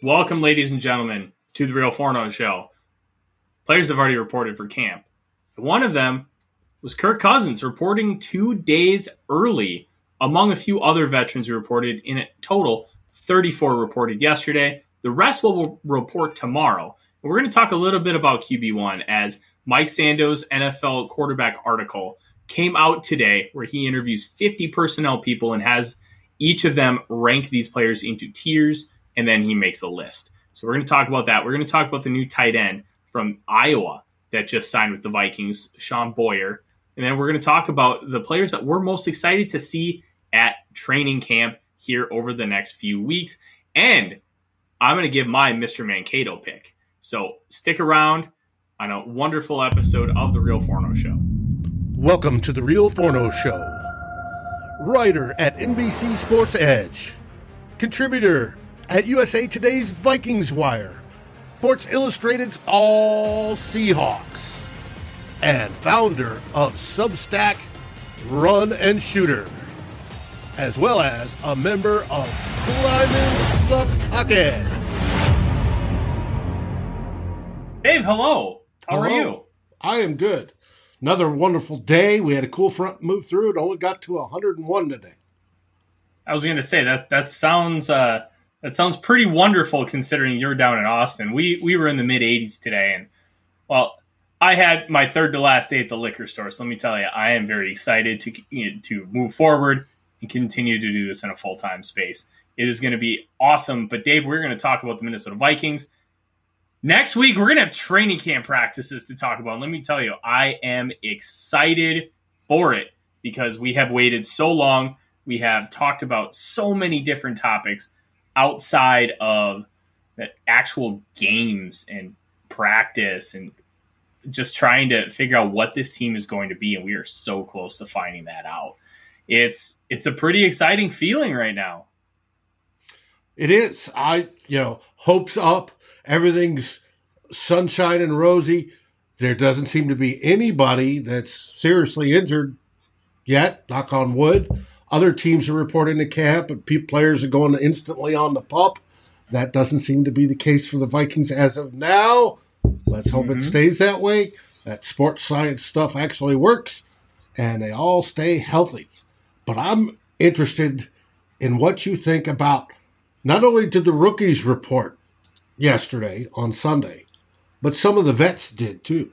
Welcome, 0.00 0.40
ladies 0.42 0.70
and 0.70 0.80
gentlemen, 0.80 1.32
to 1.54 1.66
the 1.66 1.72
Real 1.72 1.90
Forno 1.90 2.30
Show. 2.30 2.68
Players 3.66 3.88
have 3.88 3.98
already 3.98 4.14
reported 4.14 4.56
for 4.56 4.68
camp. 4.68 5.02
One 5.56 5.82
of 5.82 5.92
them 5.92 6.26
was 6.82 6.94
Kirk 6.94 7.20
Cousins, 7.20 7.64
reporting 7.64 8.20
two 8.20 8.54
days 8.54 9.08
early, 9.28 9.88
among 10.20 10.52
a 10.52 10.56
few 10.56 10.78
other 10.78 11.08
veterans 11.08 11.48
who 11.48 11.54
reported. 11.54 12.00
In 12.04 12.18
a 12.18 12.28
total, 12.42 12.90
34 13.12 13.74
reported 13.74 14.22
yesterday. 14.22 14.84
The 15.02 15.10
rest 15.10 15.42
will 15.42 15.80
report 15.82 16.36
tomorrow. 16.36 16.96
We're 17.22 17.40
going 17.40 17.50
to 17.50 17.54
talk 17.54 17.72
a 17.72 17.76
little 17.76 17.98
bit 17.98 18.14
about 18.14 18.44
QB1 18.44 19.02
as 19.08 19.40
Mike 19.66 19.88
Sando's 19.88 20.46
NFL 20.52 21.08
quarterback 21.08 21.58
article 21.64 22.18
came 22.46 22.76
out 22.76 23.02
today, 23.02 23.50
where 23.52 23.66
he 23.66 23.88
interviews 23.88 24.28
50 24.28 24.68
personnel 24.68 25.18
people 25.18 25.54
and 25.54 25.62
has 25.64 25.96
each 26.38 26.64
of 26.64 26.76
them 26.76 27.00
rank 27.08 27.48
these 27.48 27.68
players 27.68 28.04
into 28.04 28.30
tiers, 28.30 28.92
and 29.18 29.26
then 29.26 29.42
he 29.42 29.52
makes 29.52 29.82
a 29.82 29.88
list. 29.88 30.30
So 30.54 30.66
we're 30.66 30.74
going 30.74 30.86
to 30.86 30.88
talk 30.88 31.08
about 31.08 31.26
that. 31.26 31.44
We're 31.44 31.52
going 31.52 31.66
to 31.66 31.70
talk 31.70 31.88
about 31.88 32.04
the 32.04 32.08
new 32.08 32.26
tight 32.26 32.54
end 32.54 32.84
from 33.10 33.38
Iowa 33.48 34.04
that 34.30 34.46
just 34.46 34.70
signed 34.70 34.92
with 34.92 35.02
the 35.02 35.08
Vikings, 35.08 35.74
Sean 35.76 36.14
Beyer. 36.16 36.62
And 36.96 37.04
then 37.04 37.18
we're 37.18 37.28
going 37.28 37.40
to 37.40 37.44
talk 37.44 37.68
about 37.68 38.08
the 38.08 38.20
players 38.20 38.52
that 38.52 38.64
we're 38.64 38.78
most 38.78 39.08
excited 39.08 39.50
to 39.50 39.58
see 39.58 40.04
at 40.32 40.54
training 40.72 41.20
camp 41.20 41.58
here 41.78 42.06
over 42.12 42.32
the 42.32 42.46
next 42.46 42.74
few 42.74 43.02
weeks. 43.02 43.38
And 43.74 44.20
I'm 44.80 44.94
going 44.94 45.02
to 45.02 45.10
give 45.10 45.26
my 45.26 45.50
Mr. 45.50 45.84
Mankato 45.84 46.36
pick. 46.36 46.76
So 47.00 47.38
stick 47.48 47.80
around 47.80 48.28
on 48.78 48.92
a 48.92 49.04
wonderful 49.04 49.64
episode 49.64 50.16
of 50.16 50.32
The 50.32 50.40
Real 50.40 50.60
Forno 50.60 50.94
Show. 50.94 51.18
Welcome 51.96 52.40
to 52.42 52.52
The 52.52 52.62
Real 52.62 52.88
Forno 52.88 53.30
Show. 53.30 53.58
Writer 54.80 55.34
at 55.40 55.58
NBC 55.58 56.14
Sports 56.14 56.54
Edge. 56.54 57.14
Contributor 57.78 58.56
at 58.88 59.06
USA 59.06 59.46
Today's 59.46 59.90
Vikings 59.90 60.52
Wire. 60.52 60.98
Sports 61.58 61.86
Illustrated's 61.90 62.58
All 62.66 63.54
Seahawks. 63.54 64.64
And 65.42 65.72
founder 65.72 66.40
of 66.54 66.72
Substack 66.74 67.60
Run 68.28 68.72
and 68.72 69.00
Shooter. 69.02 69.46
As 70.56 70.78
well 70.78 71.00
as 71.00 71.36
a 71.44 71.54
member 71.54 72.04
of 72.10 72.28
Climbing 72.64 73.68
the 73.68 74.08
Pocket. 74.10 74.64
Dave, 77.84 78.04
hello. 78.04 78.62
How 78.88 79.00
are 79.00 79.10
you? 79.10 79.44
I 79.80 79.98
am 79.98 80.16
good. 80.16 80.52
Another 81.00 81.30
wonderful 81.30 81.76
day. 81.76 82.20
We 82.20 82.34
had 82.34 82.42
a 82.42 82.48
cool 82.48 82.70
front 82.70 83.02
move 83.02 83.26
through. 83.26 83.50
It 83.50 83.56
only 83.56 83.76
got 83.76 84.02
to 84.02 84.14
101 84.14 84.88
today. 84.88 85.14
I 86.26 86.32
was 86.32 86.42
going 86.42 86.56
to 86.56 86.62
say 86.62 86.82
that 86.84 87.10
that 87.10 87.28
sounds 87.28 87.88
uh, 87.88 88.26
that 88.62 88.74
sounds 88.74 88.96
pretty 88.96 89.26
wonderful 89.26 89.84
considering 89.84 90.38
you're 90.38 90.54
down 90.54 90.78
in 90.78 90.84
Austin. 90.84 91.32
We 91.32 91.60
we 91.62 91.76
were 91.76 91.88
in 91.88 91.96
the 91.96 92.04
mid 92.04 92.22
80s 92.22 92.60
today, 92.60 92.94
and 92.96 93.08
well, 93.68 93.96
I 94.40 94.54
had 94.54 94.88
my 94.88 95.06
third 95.06 95.32
to 95.32 95.40
last 95.40 95.70
day 95.70 95.80
at 95.80 95.88
the 95.88 95.96
liquor 95.96 96.26
store. 96.26 96.50
So 96.50 96.64
let 96.64 96.68
me 96.68 96.76
tell 96.76 96.98
you, 96.98 97.06
I 97.06 97.32
am 97.32 97.46
very 97.46 97.70
excited 97.70 98.20
to 98.20 98.32
to 98.82 99.06
move 99.10 99.34
forward 99.34 99.86
and 100.20 100.30
continue 100.30 100.80
to 100.80 100.92
do 100.92 101.06
this 101.06 101.22
in 101.22 101.30
a 101.30 101.36
full 101.36 101.56
time 101.56 101.82
space. 101.84 102.28
It 102.56 102.68
is 102.68 102.80
going 102.80 102.92
to 102.92 102.98
be 102.98 103.28
awesome. 103.40 103.86
But 103.86 104.04
Dave, 104.04 104.24
we're 104.24 104.42
going 104.42 104.50
to 104.50 104.56
talk 104.56 104.82
about 104.82 104.98
the 104.98 105.04
Minnesota 105.04 105.36
Vikings. 105.36 105.88
Next 106.82 107.16
week, 107.16 107.36
we're 107.36 107.46
going 107.46 107.56
to 107.56 107.64
have 107.64 107.72
training 107.72 108.20
camp 108.20 108.44
practices 108.44 109.04
to 109.06 109.16
talk 109.16 109.40
about. 109.40 109.60
Let 109.60 109.70
me 109.70 109.82
tell 109.82 110.02
you, 110.02 110.14
I 110.22 110.56
am 110.62 110.92
excited 111.02 112.10
for 112.40 112.72
it 112.72 112.88
because 113.22 113.58
we 113.58 113.74
have 113.74 113.90
waited 113.90 114.26
so 114.26 114.52
long. 114.52 114.96
We 115.26 115.38
have 115.38 115.70
talked 115.70 116.02
about 116.02 116.34
so 116.34 116.74
many 116.74 117.00
different 117.00 117.38
topics 117.38 117.90
outside 118.38 119.14
of 119.20 119.64
the 120.16 120.26
actual 120.46 121.02
games 121.16 121.84
and 121.88 122.14
practice 122.48 123.34
and 123.34 123.50
just 124.30 124.54
trying 124.54 124.90
to 124.90 125.10
figure 125.10 125.36
out 125.36 125.50
what 125.50 125.74
this 125.74 125.96
team 125.96 126.14
is 126.14 126.26
going 126.26 126.50
to 126.50 126.54
be. 126.54 126.76
And 126.76 126.84
we 126.84 126.94
are 126.94 127.04
so 127.04 127.42
close 127.42 127.78
to 127.78 127.86
finding 127.86 128.26
that 128.26 128.46
out. 128.46 128.76
It's 129.26 129.80
it's 129.90 130.06
a 130.06 130.12
pretty 130.12 130.44
exciting 130.44 130.90
feeling 130.90 131.34
right 131.34 131.54
now. 131.54 131.86
It 133.36 133.50
is. 133.50 133.90
I, 133.94 134.28
you 134.46 134.58
know, 134.58 134.80
hopes 134.96 135.36
up. 135.36 135.70
Everything's 136.04 136.80
sunshine 137.30 138.00
and 138.00 138.16
rosy. 138.16 138.72
There 139.18 139.34
doesn't 139.34 139.66
seem 139.66 139.88
to 139.88 139.96
be 139.96 140.22
anybody 140.24 141.00
that's 141.00 141.32
seriously 141.32 142.12
injured 142.12 142.56
yet, 143.24 143.68
knock 143.68 143.92
on 143.92 144.14
wood. 144.14 144.48
Other 144.90 145.12
teams 145.12 145.48
are 145.48 145.54
reporting 145.54 145.98
to 145.98 146.06
camp, 146.06 146.50
and 146.50 146.64
players 146.88 147.22
are 147.22 147.28
going 147.28 147.54
instantly 147.60 148.14
on 148.14 148.34
the 148.34 148.40
pup. 148.40 148.78
That 149.30 149.52
doesn't 149.52 149.80
seem 149.80 150.04
to 150.04 150.10
be 150.10 150.26
the 150.26 150.34
case 150.34 150.68
for 150.68 150.78
the 150.78 150.86
Vikings 150.86 151.30
as 151.30 151.56
of 151.56 151.74
now. 151.74 152.38
Let's 152.86 153.10
hope 153.10 153.26
it 153.26 153.32
mm-hmm. 153.32 153.40
stays 153.40 153.78
that 153.78 154.00
way. 154.00 154.32
That 154.64 154.84
sports 154.84 155.22
science 155.22 155.64
stuff 155.64 155.94
actually 155.94 156.36
works, 156.36 156.84
and 157.36 157.62
they 157.62 157.70
all 157.70 158.02
stay 158.02 158.38
healthy. 158.38 158.88
But 159.44 159.58
I'm 159.58 159.98
interested 160.18 160.88
in 161.40 161.58
what 161.58 161.86
you 161.86 161.96
think 161.96 162.26
about 162.26 162.68
not 163.22 163.44
only 163.44 163.68
did 163.68 163.84
the 163.84 163.92
rookies 163.92 164.44
report 164.44 164.98
yesterday 165.56 166.26
on 166.34 166.52
Sunday, 166.52 167.06
but 167.60 167.76
some 167.76 167.98
of 167.98 168.04
the 168.04 168.12
vets 168.12 168.50
did 168.50 168.84
too. 168.84 169.10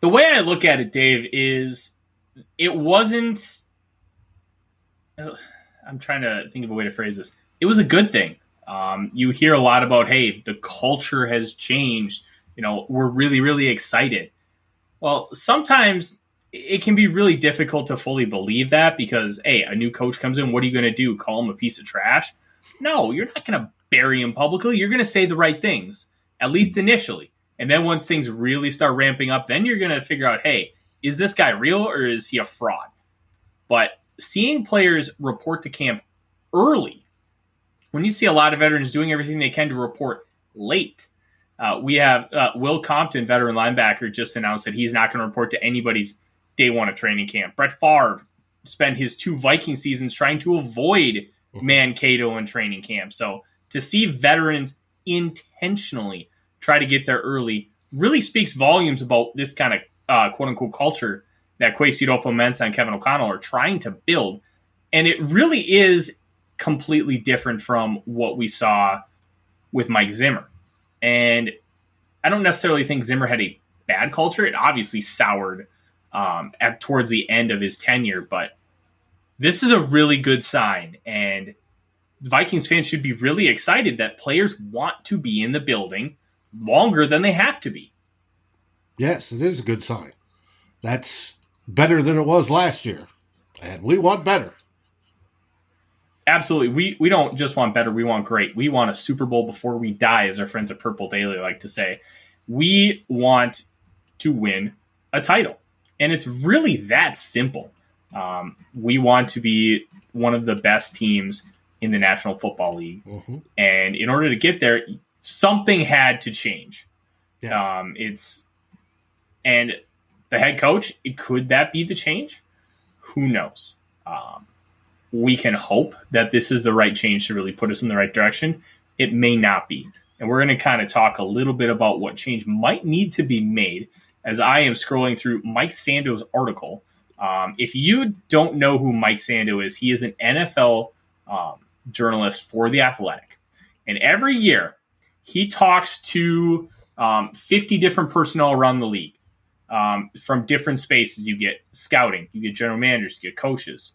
the 0.00 0.08
way 0.08 0.26
I 0.26 0.40
look 0.40 0.64
at 0.64 0.80
it, 0.80 0.92
Dave, 0.92 1.28
is 1.32 1.92
it 2.58 2.74
wasn't. 2.74 3.62
I'm 5.86 5.98
trying 5.98 6.22
to 6.22 6.48
think 6.50 6.64
of 6.64 6.70
a 6.70 6.74
way 6.74 6.84
to 6.84 6.90
phrase 6.90 7.16
this. 7.16 7.36
It 7.60 7.66
was 7.66 7.78
a 7.78 7.84
good 7.84 8.12
thing. 8.12 8.36
Um, 8.66 9.10
you 9.12 9.30
hear 9.30 9.54
a 9.54 9.60
lot 9.60 9.82
about, 9.82 10.08
hey, 10.08 10.42
the 10.44 10.54
culture 10.54 11.26
has 11.26 11.54
changed. 11.54 12.24
You 12.56 12.62
know, 12.62 12.86
we're 12.88 13.08
really, 13.08 13.40
really 13.40 13.68
excited. 13.68 14.30
Well, 15.00 15.28
sometimes 15.32 16.18
it 16.52 16.82
can 16.82 16.94
be 16.94 17.06
really 17.08 17.36
difficult 17.36 17.88
to 17.88 17.96
fully 17.96 18.24
believe 18.24 18.70
that 18.70 18.96
because, 18.96 19.40
hey, 19.44 19.62
a 19.62 19.74
new 19.74 19.90
coach 19.90 20.20
comes 20.20 20.38
in. 20.38 20.52
What 20.52 20.62
are 20.62 20.66
you 20.66 20.72
going 20.72 20.84
to 20.84 20.92
do? 20.92 21.16
Call 21.16 21.42
him 21.42 21.50
a 21.50 21.54
piece 21.54 21.78
of 21.78 21.84
trash? 21.84 22.32
No, 22.80 23.10
you're 23.10 23.26
not 23.26 23.44
going 23.44 23.60
to 23.60 23.70
bury 23.90 24.22
him 24.22 24.32
publicly. 24.32 24.76
You're 24.76 24.88
going 24.88 24.98
to 24.98 25.04
say 25.04 25.26
the 25.26 25.36
right 25.36 25.60
things, 25.60 26.06
at 26.40 26.50
least 26.50 26.76
initially. 26.76 27.32
And 27.58 27.70
then 27.70 27.84
once 27.84 28.06
things 28.06 28.30
really 28.30 28.70
start 28.70 28.96
ramping 28.96 29.30
up, 29.30 29.46
then 29.46 29.66
you're 29.66 29.78
going 29.78 29.90
to 29.90 30.00
figure 30.00 30.26
out, 30.26 30.40
hey, 30.42 30.72
is 31.02 31.18
this 31.18 31.34
guy 31.34 31.50
real 31.50 31.88
or 31.88 32.06
is 32.06 32.28
he 32.28 32.38
a 32.38 32.44
fraud? 32.44 32.88
But 33.68 33.90
seeing 34.20 34.64
players 34.64 35.10
report 35.18 35.62
to 35.62 35.70
camp 35.70 36.02
early, 36.54 37.04
when 37.90 38.04
you 38.04 38.10
see 38.10 38.26
a 38.26 38.32
lot 38.32 38.52
of 38.52 38.60
veterans 38.60 38.90
doing 38.90 39.12
everything 39.12 39.38
they 39.38 39.50
can 39.50 39.68
to 39.68 39.74
report 39.74 40.26
late, 40.54 41.06
uh, 41.58 41.80
we 41.82 41.96
have 41.96 42.32
uh, 42.32 42.50
Will 42.54 42.80
Compton, 42.80 43.26
veteran 43.26 43.54
linebacker, 43.54 44.12
just 44.12 44.36
announced 44.36 44.64
that 44.64 44.74
he's 44.74 44.92
not 44.92 45.12
going 45.12 45.20
to 45.20 45.26
report 45.26 45.50
to 45.52 45.62
anybody's 45.62 46.16
day 46.56 46.70
one 46.70 46.88
of 46.88 46.96
training 46.96 47.28
camp. 47.28 47.56
Brett 47.56 47.72
Favre 47.72 48.26
spent 48.64 48.96
his 48.96 49.16
two 49.16 49.36
Viking 49.36 49.76
seasons 49.76 50.14
trying 50.14 50.38
to 50.40 50.58
avoid 50.58 51.28
Mankato 51.54 52.36
in 52.38 52.46
training 52.46 52.82
camp. 52.82 53.12
So 53.12 53.44
to 53.70 53.80
see 53.80 54.06
veterans 54.06 54.76
intentionally 55.06 56.30
try 56.60 56.78
to 56.78 56.86
get 56.86 57.06
there 57.06 57.20
early 57.20 57.70
really 57.92 58.20
speaks 58.20 58.54
volumes 58.54 59.02
about 59.02 59.36
this 59.36 59.52
kind 59.52 59.74
of 59.74 59.80
uh, 60.12 60.30
quote 60.30 60.50
unquote 60.50 60.74
culture 60.74 61.24
that 61.58 61.76
Kwesi 61.76 62.06
Adofo-Mensah 62.06 62.66
and 62.66 62.74
Kevin 62.74 62.92
O'Connell 62.92 63.30
are 63.30 63.38
trying 63.38 63.78
to 63.80 63.90
build. 63.90 64.42
And 64.92 65.06
it 65.06 65.20
really 65.22 65.60
is 65.60 66.14
completely 66.58 67.16
different 67.16 67.62
from 67.62 68.02
what 68.04 68.36
we 68.36 68.46
saw 68.46 69.00
with 69.72 69.88
Mike 69.88 70.12
Zimmer. 70.12 70.48
And 71.00 71.50
I 72.22 72.28
don't 72.28 72.42
necessarily 72.42 72.84
think 72.84 73.04
Zimmer 73.04 73.26
had 73.26 73.40
a 73.40 73.58
bad 73.86 74.12
culture. 74.12 74.44
It 74.44 74.54
obviously 74.54 75.00
soured 75.00 75.66
um, 76.12 76.52
at 76.60 76.80
towards 76.80 77.08
the 77.08 77.28
end 77.30 77.50
of 77.50 77.62
his 77.62 77.78
tenure, 77.78 78.20
but 78.20 78.50
this 79.38 79.62
is 79.62 79.70
a 79.70 79.80
really 79.80 80.18
good 80.18 80.44
sign. 80.44 80.98
And 81.06 81.54
Vikings 82.20 82.66
fans 82.66 82.86
should 82.86 83.02
be 83.02 83.14
really 83.14 83.48
excited 83.48 83.96
that 83.96 84.18
players 84.18 84.60
want 84.60 85.04
to 85.04 85.18
be 85.18 85.42
in 85.42 85.52
the 85.52 85.60
building 85.60 86.16
longer 86.60 87.06
than 87.06 87.22
they 87.22 87.32
have 87.32 87.58
to 87.60 87.70
be. 87.70 87.91
Yes, 89.02 89.32
it 89.32 89.42
is 89.42 89.58
a 89.58 89.64
good 89.64 89.82
sign. 89.82 90.12
That's 90.80 91.34
better 91.66 92.02
than 92.02 92.16
it 92.16 92.22
was 92.22 92.50
last 92.50 92.86
year, 92.86 93.08
and 93.60 93.82
we 93.82 93.98
want 93.98 94.24
better. 94.24 94.54
Absolutely. 96.24 96.68
We 96.68 96.96
we 97.00 97.08
don't 97.08 97.36
just 97.36 97.56
want 97.56 97.74
better, 97.74 97.90
we 97.90 98.04
want 98.04 98.26
great. 98.26 98.54
We 98.54 98.68
want 98.68 98.92
a 98.92 98.94
Super 98.94 99.26
Bowl 99.26 99.44
before 99.44 99.76
we 99.76 99.90
die, 99.90 100.28
as 100.28 100.38
our 100.38 100.46
friends 100.46 100.70
at 100.70 100.78
Purple 100.78 101.08
Daily 101.08 101.38
like 101.38 101.58
to 101.60 101.68
say. 101.68 102.00
We 102.46 103.04
want 103.08 103.64
to 104.20 104.30
win 104.30 104.74
a 105.12 105.20
title. 105.20 105.58
And 105.98 106.12
it's 106.12 106.28
really 106.28 106.76
that 106.86 107.16
simple. 107.16 107.72
Um, 108.14 108.54
we 108.72 108.98
want 108.98 109.30
to 109.30 109.40
be 109.40 109.86
one 110.12 110.32
of 110.32 110.46
the 110.46 110.54
best 110.54 110.94
teams 110.94 111.42
in 111.80 111.90
the 111.90 111.98
National 111.98 112.38
Football 112.38 112.76
League. 112.76 113.04
Mhm. 113.04 113.42
And 113.58 113.96
in 113.96 114.08
order 114.08 114.28
to 114.28 114.36
get 114.36 114.60
there, 114.60 114.86
something 115.22 115.80
had 115.80 116.20
to 116.20 116.30
change. 116.30 116.86
Yes. 117.40 117.60
Um, 117.60 117.94
it's 117.96 118.46
and 119.44 119.74
the 120.30 120.38
head 120.38 120.58
coach. 120.58 120.94
Could 121.16 121.48
that 121.48 121.72
be 121.72 121.84
the 121.84 121.94
change? 121.94 122.42
Who 123.00 123.28
knows? 123.28 123.76
Um, 124.06 124.46
we 125.12 125.36
can 125.36 125.54
hope 125.54 125.94
that 126.10 126.32
this 126.32 126.50
is 126.50 126.62
the 126.62 126.72
right 126.72 126.96
change 126.96 127.26
to 127.26 127.34
really 127.34 127.52
put 127.52 127.70
us 127.70 127.82
in 127.82 127.88
the 127.88 127.96
right 127.96 128.12
direction. 128.12 128.62
It 128.98 129.12
may 129.12 129.36
not 129.36 129.68
be. 129.68 129.86
And 130.18 130.28
we're 130.28 130.38
going 130.38 130.56
to 130.56 130.62
kind 130.62 130.80
of 130.80 130.88
talk 130.88 131.18
a 131.18 131.24
little 131.24 131.52
bit 131.52 131.68
about 131.68 132.00
what 132.00 132.16
change 132.16 132.46
might 132.46 132.84
need 132.84 133.12
to 133.14 133.22
be 133.22 133.40
made 133.40 133.88
as 134.24 134.40
I 134.40 134.60
am 134.60 134.72
scrolling 134.72 135.18
through 135.18 135.42
Mike 135.42 135.70
Sando's 135.70 136.22
article. 136.32 136.82
Um, 137.18 137.54
if 137.58 137.74
you 137.74 138.14
don't 138.28 138.56
know 138.56 138.78
who 138.78 138.92
Mike 138.92 139.18
Sando 139.18 139.64
is, 139.64 139.76
he 139.76 139.90
is 139.90 140.02
an 140.02 140.14
NFL 140.22 140.92
um, 141.26 141.56
journalist 141.90 142.48
for 142.48 142.70
The 142.70 142.80
Athletic. 142.80 143.38
And 143.86 143.98
every 143.98 144.36
year, 144.36 144.76
he 145.24 145.48
talks 145.48 146.00
to 146.02 146.68
um, 146.96 147.32
50 147.34 147.78
different 147.78 148.10
personnel 148.10 148.52
around 148.52 148.78
the 148.78 148.86
league 148.86 149.14
um, 149.72 150.10
from 150.20 150.46
different 150.46 150.78
spaces. 150.78 151.26
You 151.26 151.36
get 151.36 151.64
scouting, 151.72 152.28
you 152.32 152.42
get 152.42 152.54
general 152.54 152.78
managers, 152.78 153.18
you 153.20 153.30
get 153.30 153.36
coaches. 153.36 153.92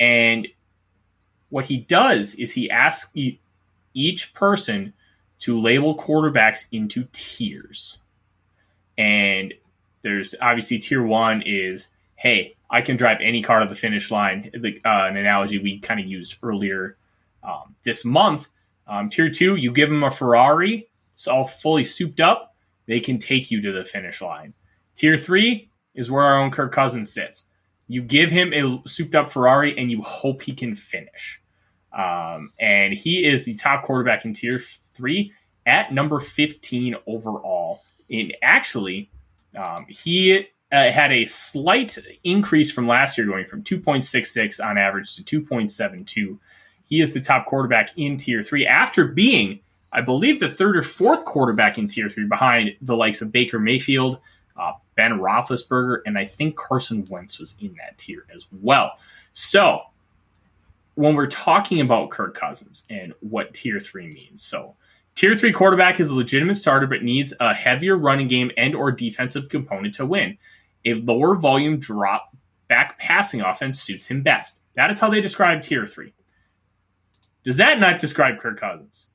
And 0.00 0.48
what 1.50 1.66
he 1.66 1.78
does 1.78 2.34
is 2.34 2.52
he 2.52 2.70
asks 2.70 3.14
each 3.94 4.34
person 4.34 4.94
to 5.40 5.60
label 5.60 5.96
quarterbacks 5.96 6.66
into 6.72 7.06
tiers. 7.12 7.98
And 8.96 9.54
there's 10.02 10.34
obviously 10.40 10.78
tier 10.78 11.04
one 11.04 11.42
is, 11.44 11.88
hey, 12.16 12.56
I 12.70 12.82
can 12.82 12.96
drive 12.96 13.18
any 13.20 13.42
car 13.42 13.60
to 13.60 13.66
the 13.66 13.74
finish 13.74 14.10
line. 14.10 14.50
The, 14.54 14.80
uh, 14.84 15.06
an 15.06 15.16
analogy 15.16 15.58
we 15.58 15.80
kind 15.80 16.00
of 16.00 16.06
used 16.06 16.36
earlier 16.42 16.96
um, 17.42 17.74
this 17.84 18.04
month. 18.04 18.48
Um, 18.86 19.10
tier 19.10 19.30
two, 19.30 19.56
you 19.56 19.72
give 19.72 19.90
them 19.90 20.02
a 20.02 20.10
Ferrari, 20.10 20.88
it's 21.14 21.28
all 21.28 21.46
fully 21.46 21.84
souped 21.84 22.20
up, 22.20 22.54
they 22.86 23.00
can 23.00 23.18
take 23.18 23.50
you 23.50 23.60
to 23.62 23.72
the 23.72 23.84
finish 23.84 24.20
line. 24.20 24.52
Tier 24.96 25.16
three 25.16 25.70
is 25.94 26.10
where 26.10 26.22
our 26.22 26.38
own 26.38 26.50
Kirk 26.50 26.72
Cousins 26.72 27.12
sits. 27.12 27.46
You 27.88 28.02
give 28.02 28.30
him 28.30 28.52
a 28.52 28.86
souped 28.86 29.14
up 29.14 29.30
Ferrari 29.30 29.76
and 29.76 29.90
you 29.90 30.02
hope 30.02 30.42
he 30.42 30.52
can 30.52 30.74
finish. 30.74 31.40
Um, 31.92 32.52
and 32.58 32.92
he 32.92 33.26
is 33.26 33.44
the 33.44 33.54
top 33.54 33.82
quarterback 33.82 34.24
in 34.24 34.32
tier 34.32 34.60
three 34.94 35.32
at 35.66 35.92
number 35.92 36.20
15 36.20 36.94
overall. 37.06 37.82
And 38.08 38.32
actually, 38.42 39.10
um, 39.56 39.86
he 39.88 40.46
uh, 40.72 40.90
had 40.90 41.12
a 41.12 41.24
slight 41.26 41.98
increase 42.22 42.70
from 42.70 42.86
last 42.86 43.18
year, 43.18 43.26
going 43.26 43.46
from 43.46 43.62
2.66 43.62 44.64
on 44.64 44.78
average 44.78 45.16
to 45.16 45.42
2.72. 45.42 46.38
He 46.84 47.00
is 47.00 47.12
the 47.12 47.20
top 47.20 47.46
quarterback 47.46 47.90
in 47.96 48.16
tier 48.16 48.42
three 48.42 48.66
after 48.66 49.04
being, 49.04 49.60
I 49.92 50.00
believe, 50.00 50.40
the 50.40 50.48
third 50.48 50.76
or 50.76 50.82
fourth 50.82 51.24
quarterback 51.24 51.78
in 51.78 51.88
tier 51.88 52.08
three 52.08 52.26
behind 52.26 52.76
the 52.80 52.96
likes 52.96 53.22
of 53.22 53.32
Baker 53.32 53.58
Mayfield, 53.58 54.18
uh, 54.56 54.72
Ben 54.96 55.12
Roethlisberger, 55.12 56.00
and 56.06 56.18
I 56.18 56.26
think 56.26 56.56
Carson 56.56 57.04
Wentz 57.08 57.38
was 57.38 57.56
in 57.60 57.74
that 57.74 57.98
tier 57.98 58.26
as 58.34 58.46
well. 58.52 58.92
So 59.32 59.80
when 60.94 61.14
we're 61.14 61.28
talking 61.28 61.80
about 61.80 62.10
Kirk 62.10 62.34
Cousins 62.34 62.84
and 62.90 63.14
what 63.20 63.54
tier 63.54 63.80
three 63.80 64.08
means, 64.08 64.42
so 64.42 64.74
tier 65.14 65.34
three 65.34 65.52
quarterback 65.52 66.00
is 66.00 66.10
a 66.10 66.14
legitimate 66.14 66.56
starter 66.56 66.86
but 66.86 67.02
needs 67.02 67.32
a 67.40 67.54
heavier 67.54 67.96
running 67.96 68.28
game 68.28 68.50
and 68.56 68.74
or 68.74 68.92
defensive 68.92 69.48
component 69.48 69.94
to 69.94 70.06
win. 70.06 70.36
A 70.84 70.94
lower 70.94 71.36
volume 71.36 71.78
drop 71.78 72.34
back 72.68 72.98
passing 72.98 73.40
offense 73.40 73.80
suits 73.80 74.06
him 74.06 74.22
best. 74.22 74.60
That 74.74 74.90
is 74.90 75.00
how 75.00 75.10
they 75.10 75.20
describe 75.20 75.62
tier 75.62 75.86
three. 75.86 76.12
Does 77.42 77.56
that 77.56 77.80
not 77.80 77.98
describe 77.98 78.38
Kirk 78.38 78.60
Cousins? 78.60 79.08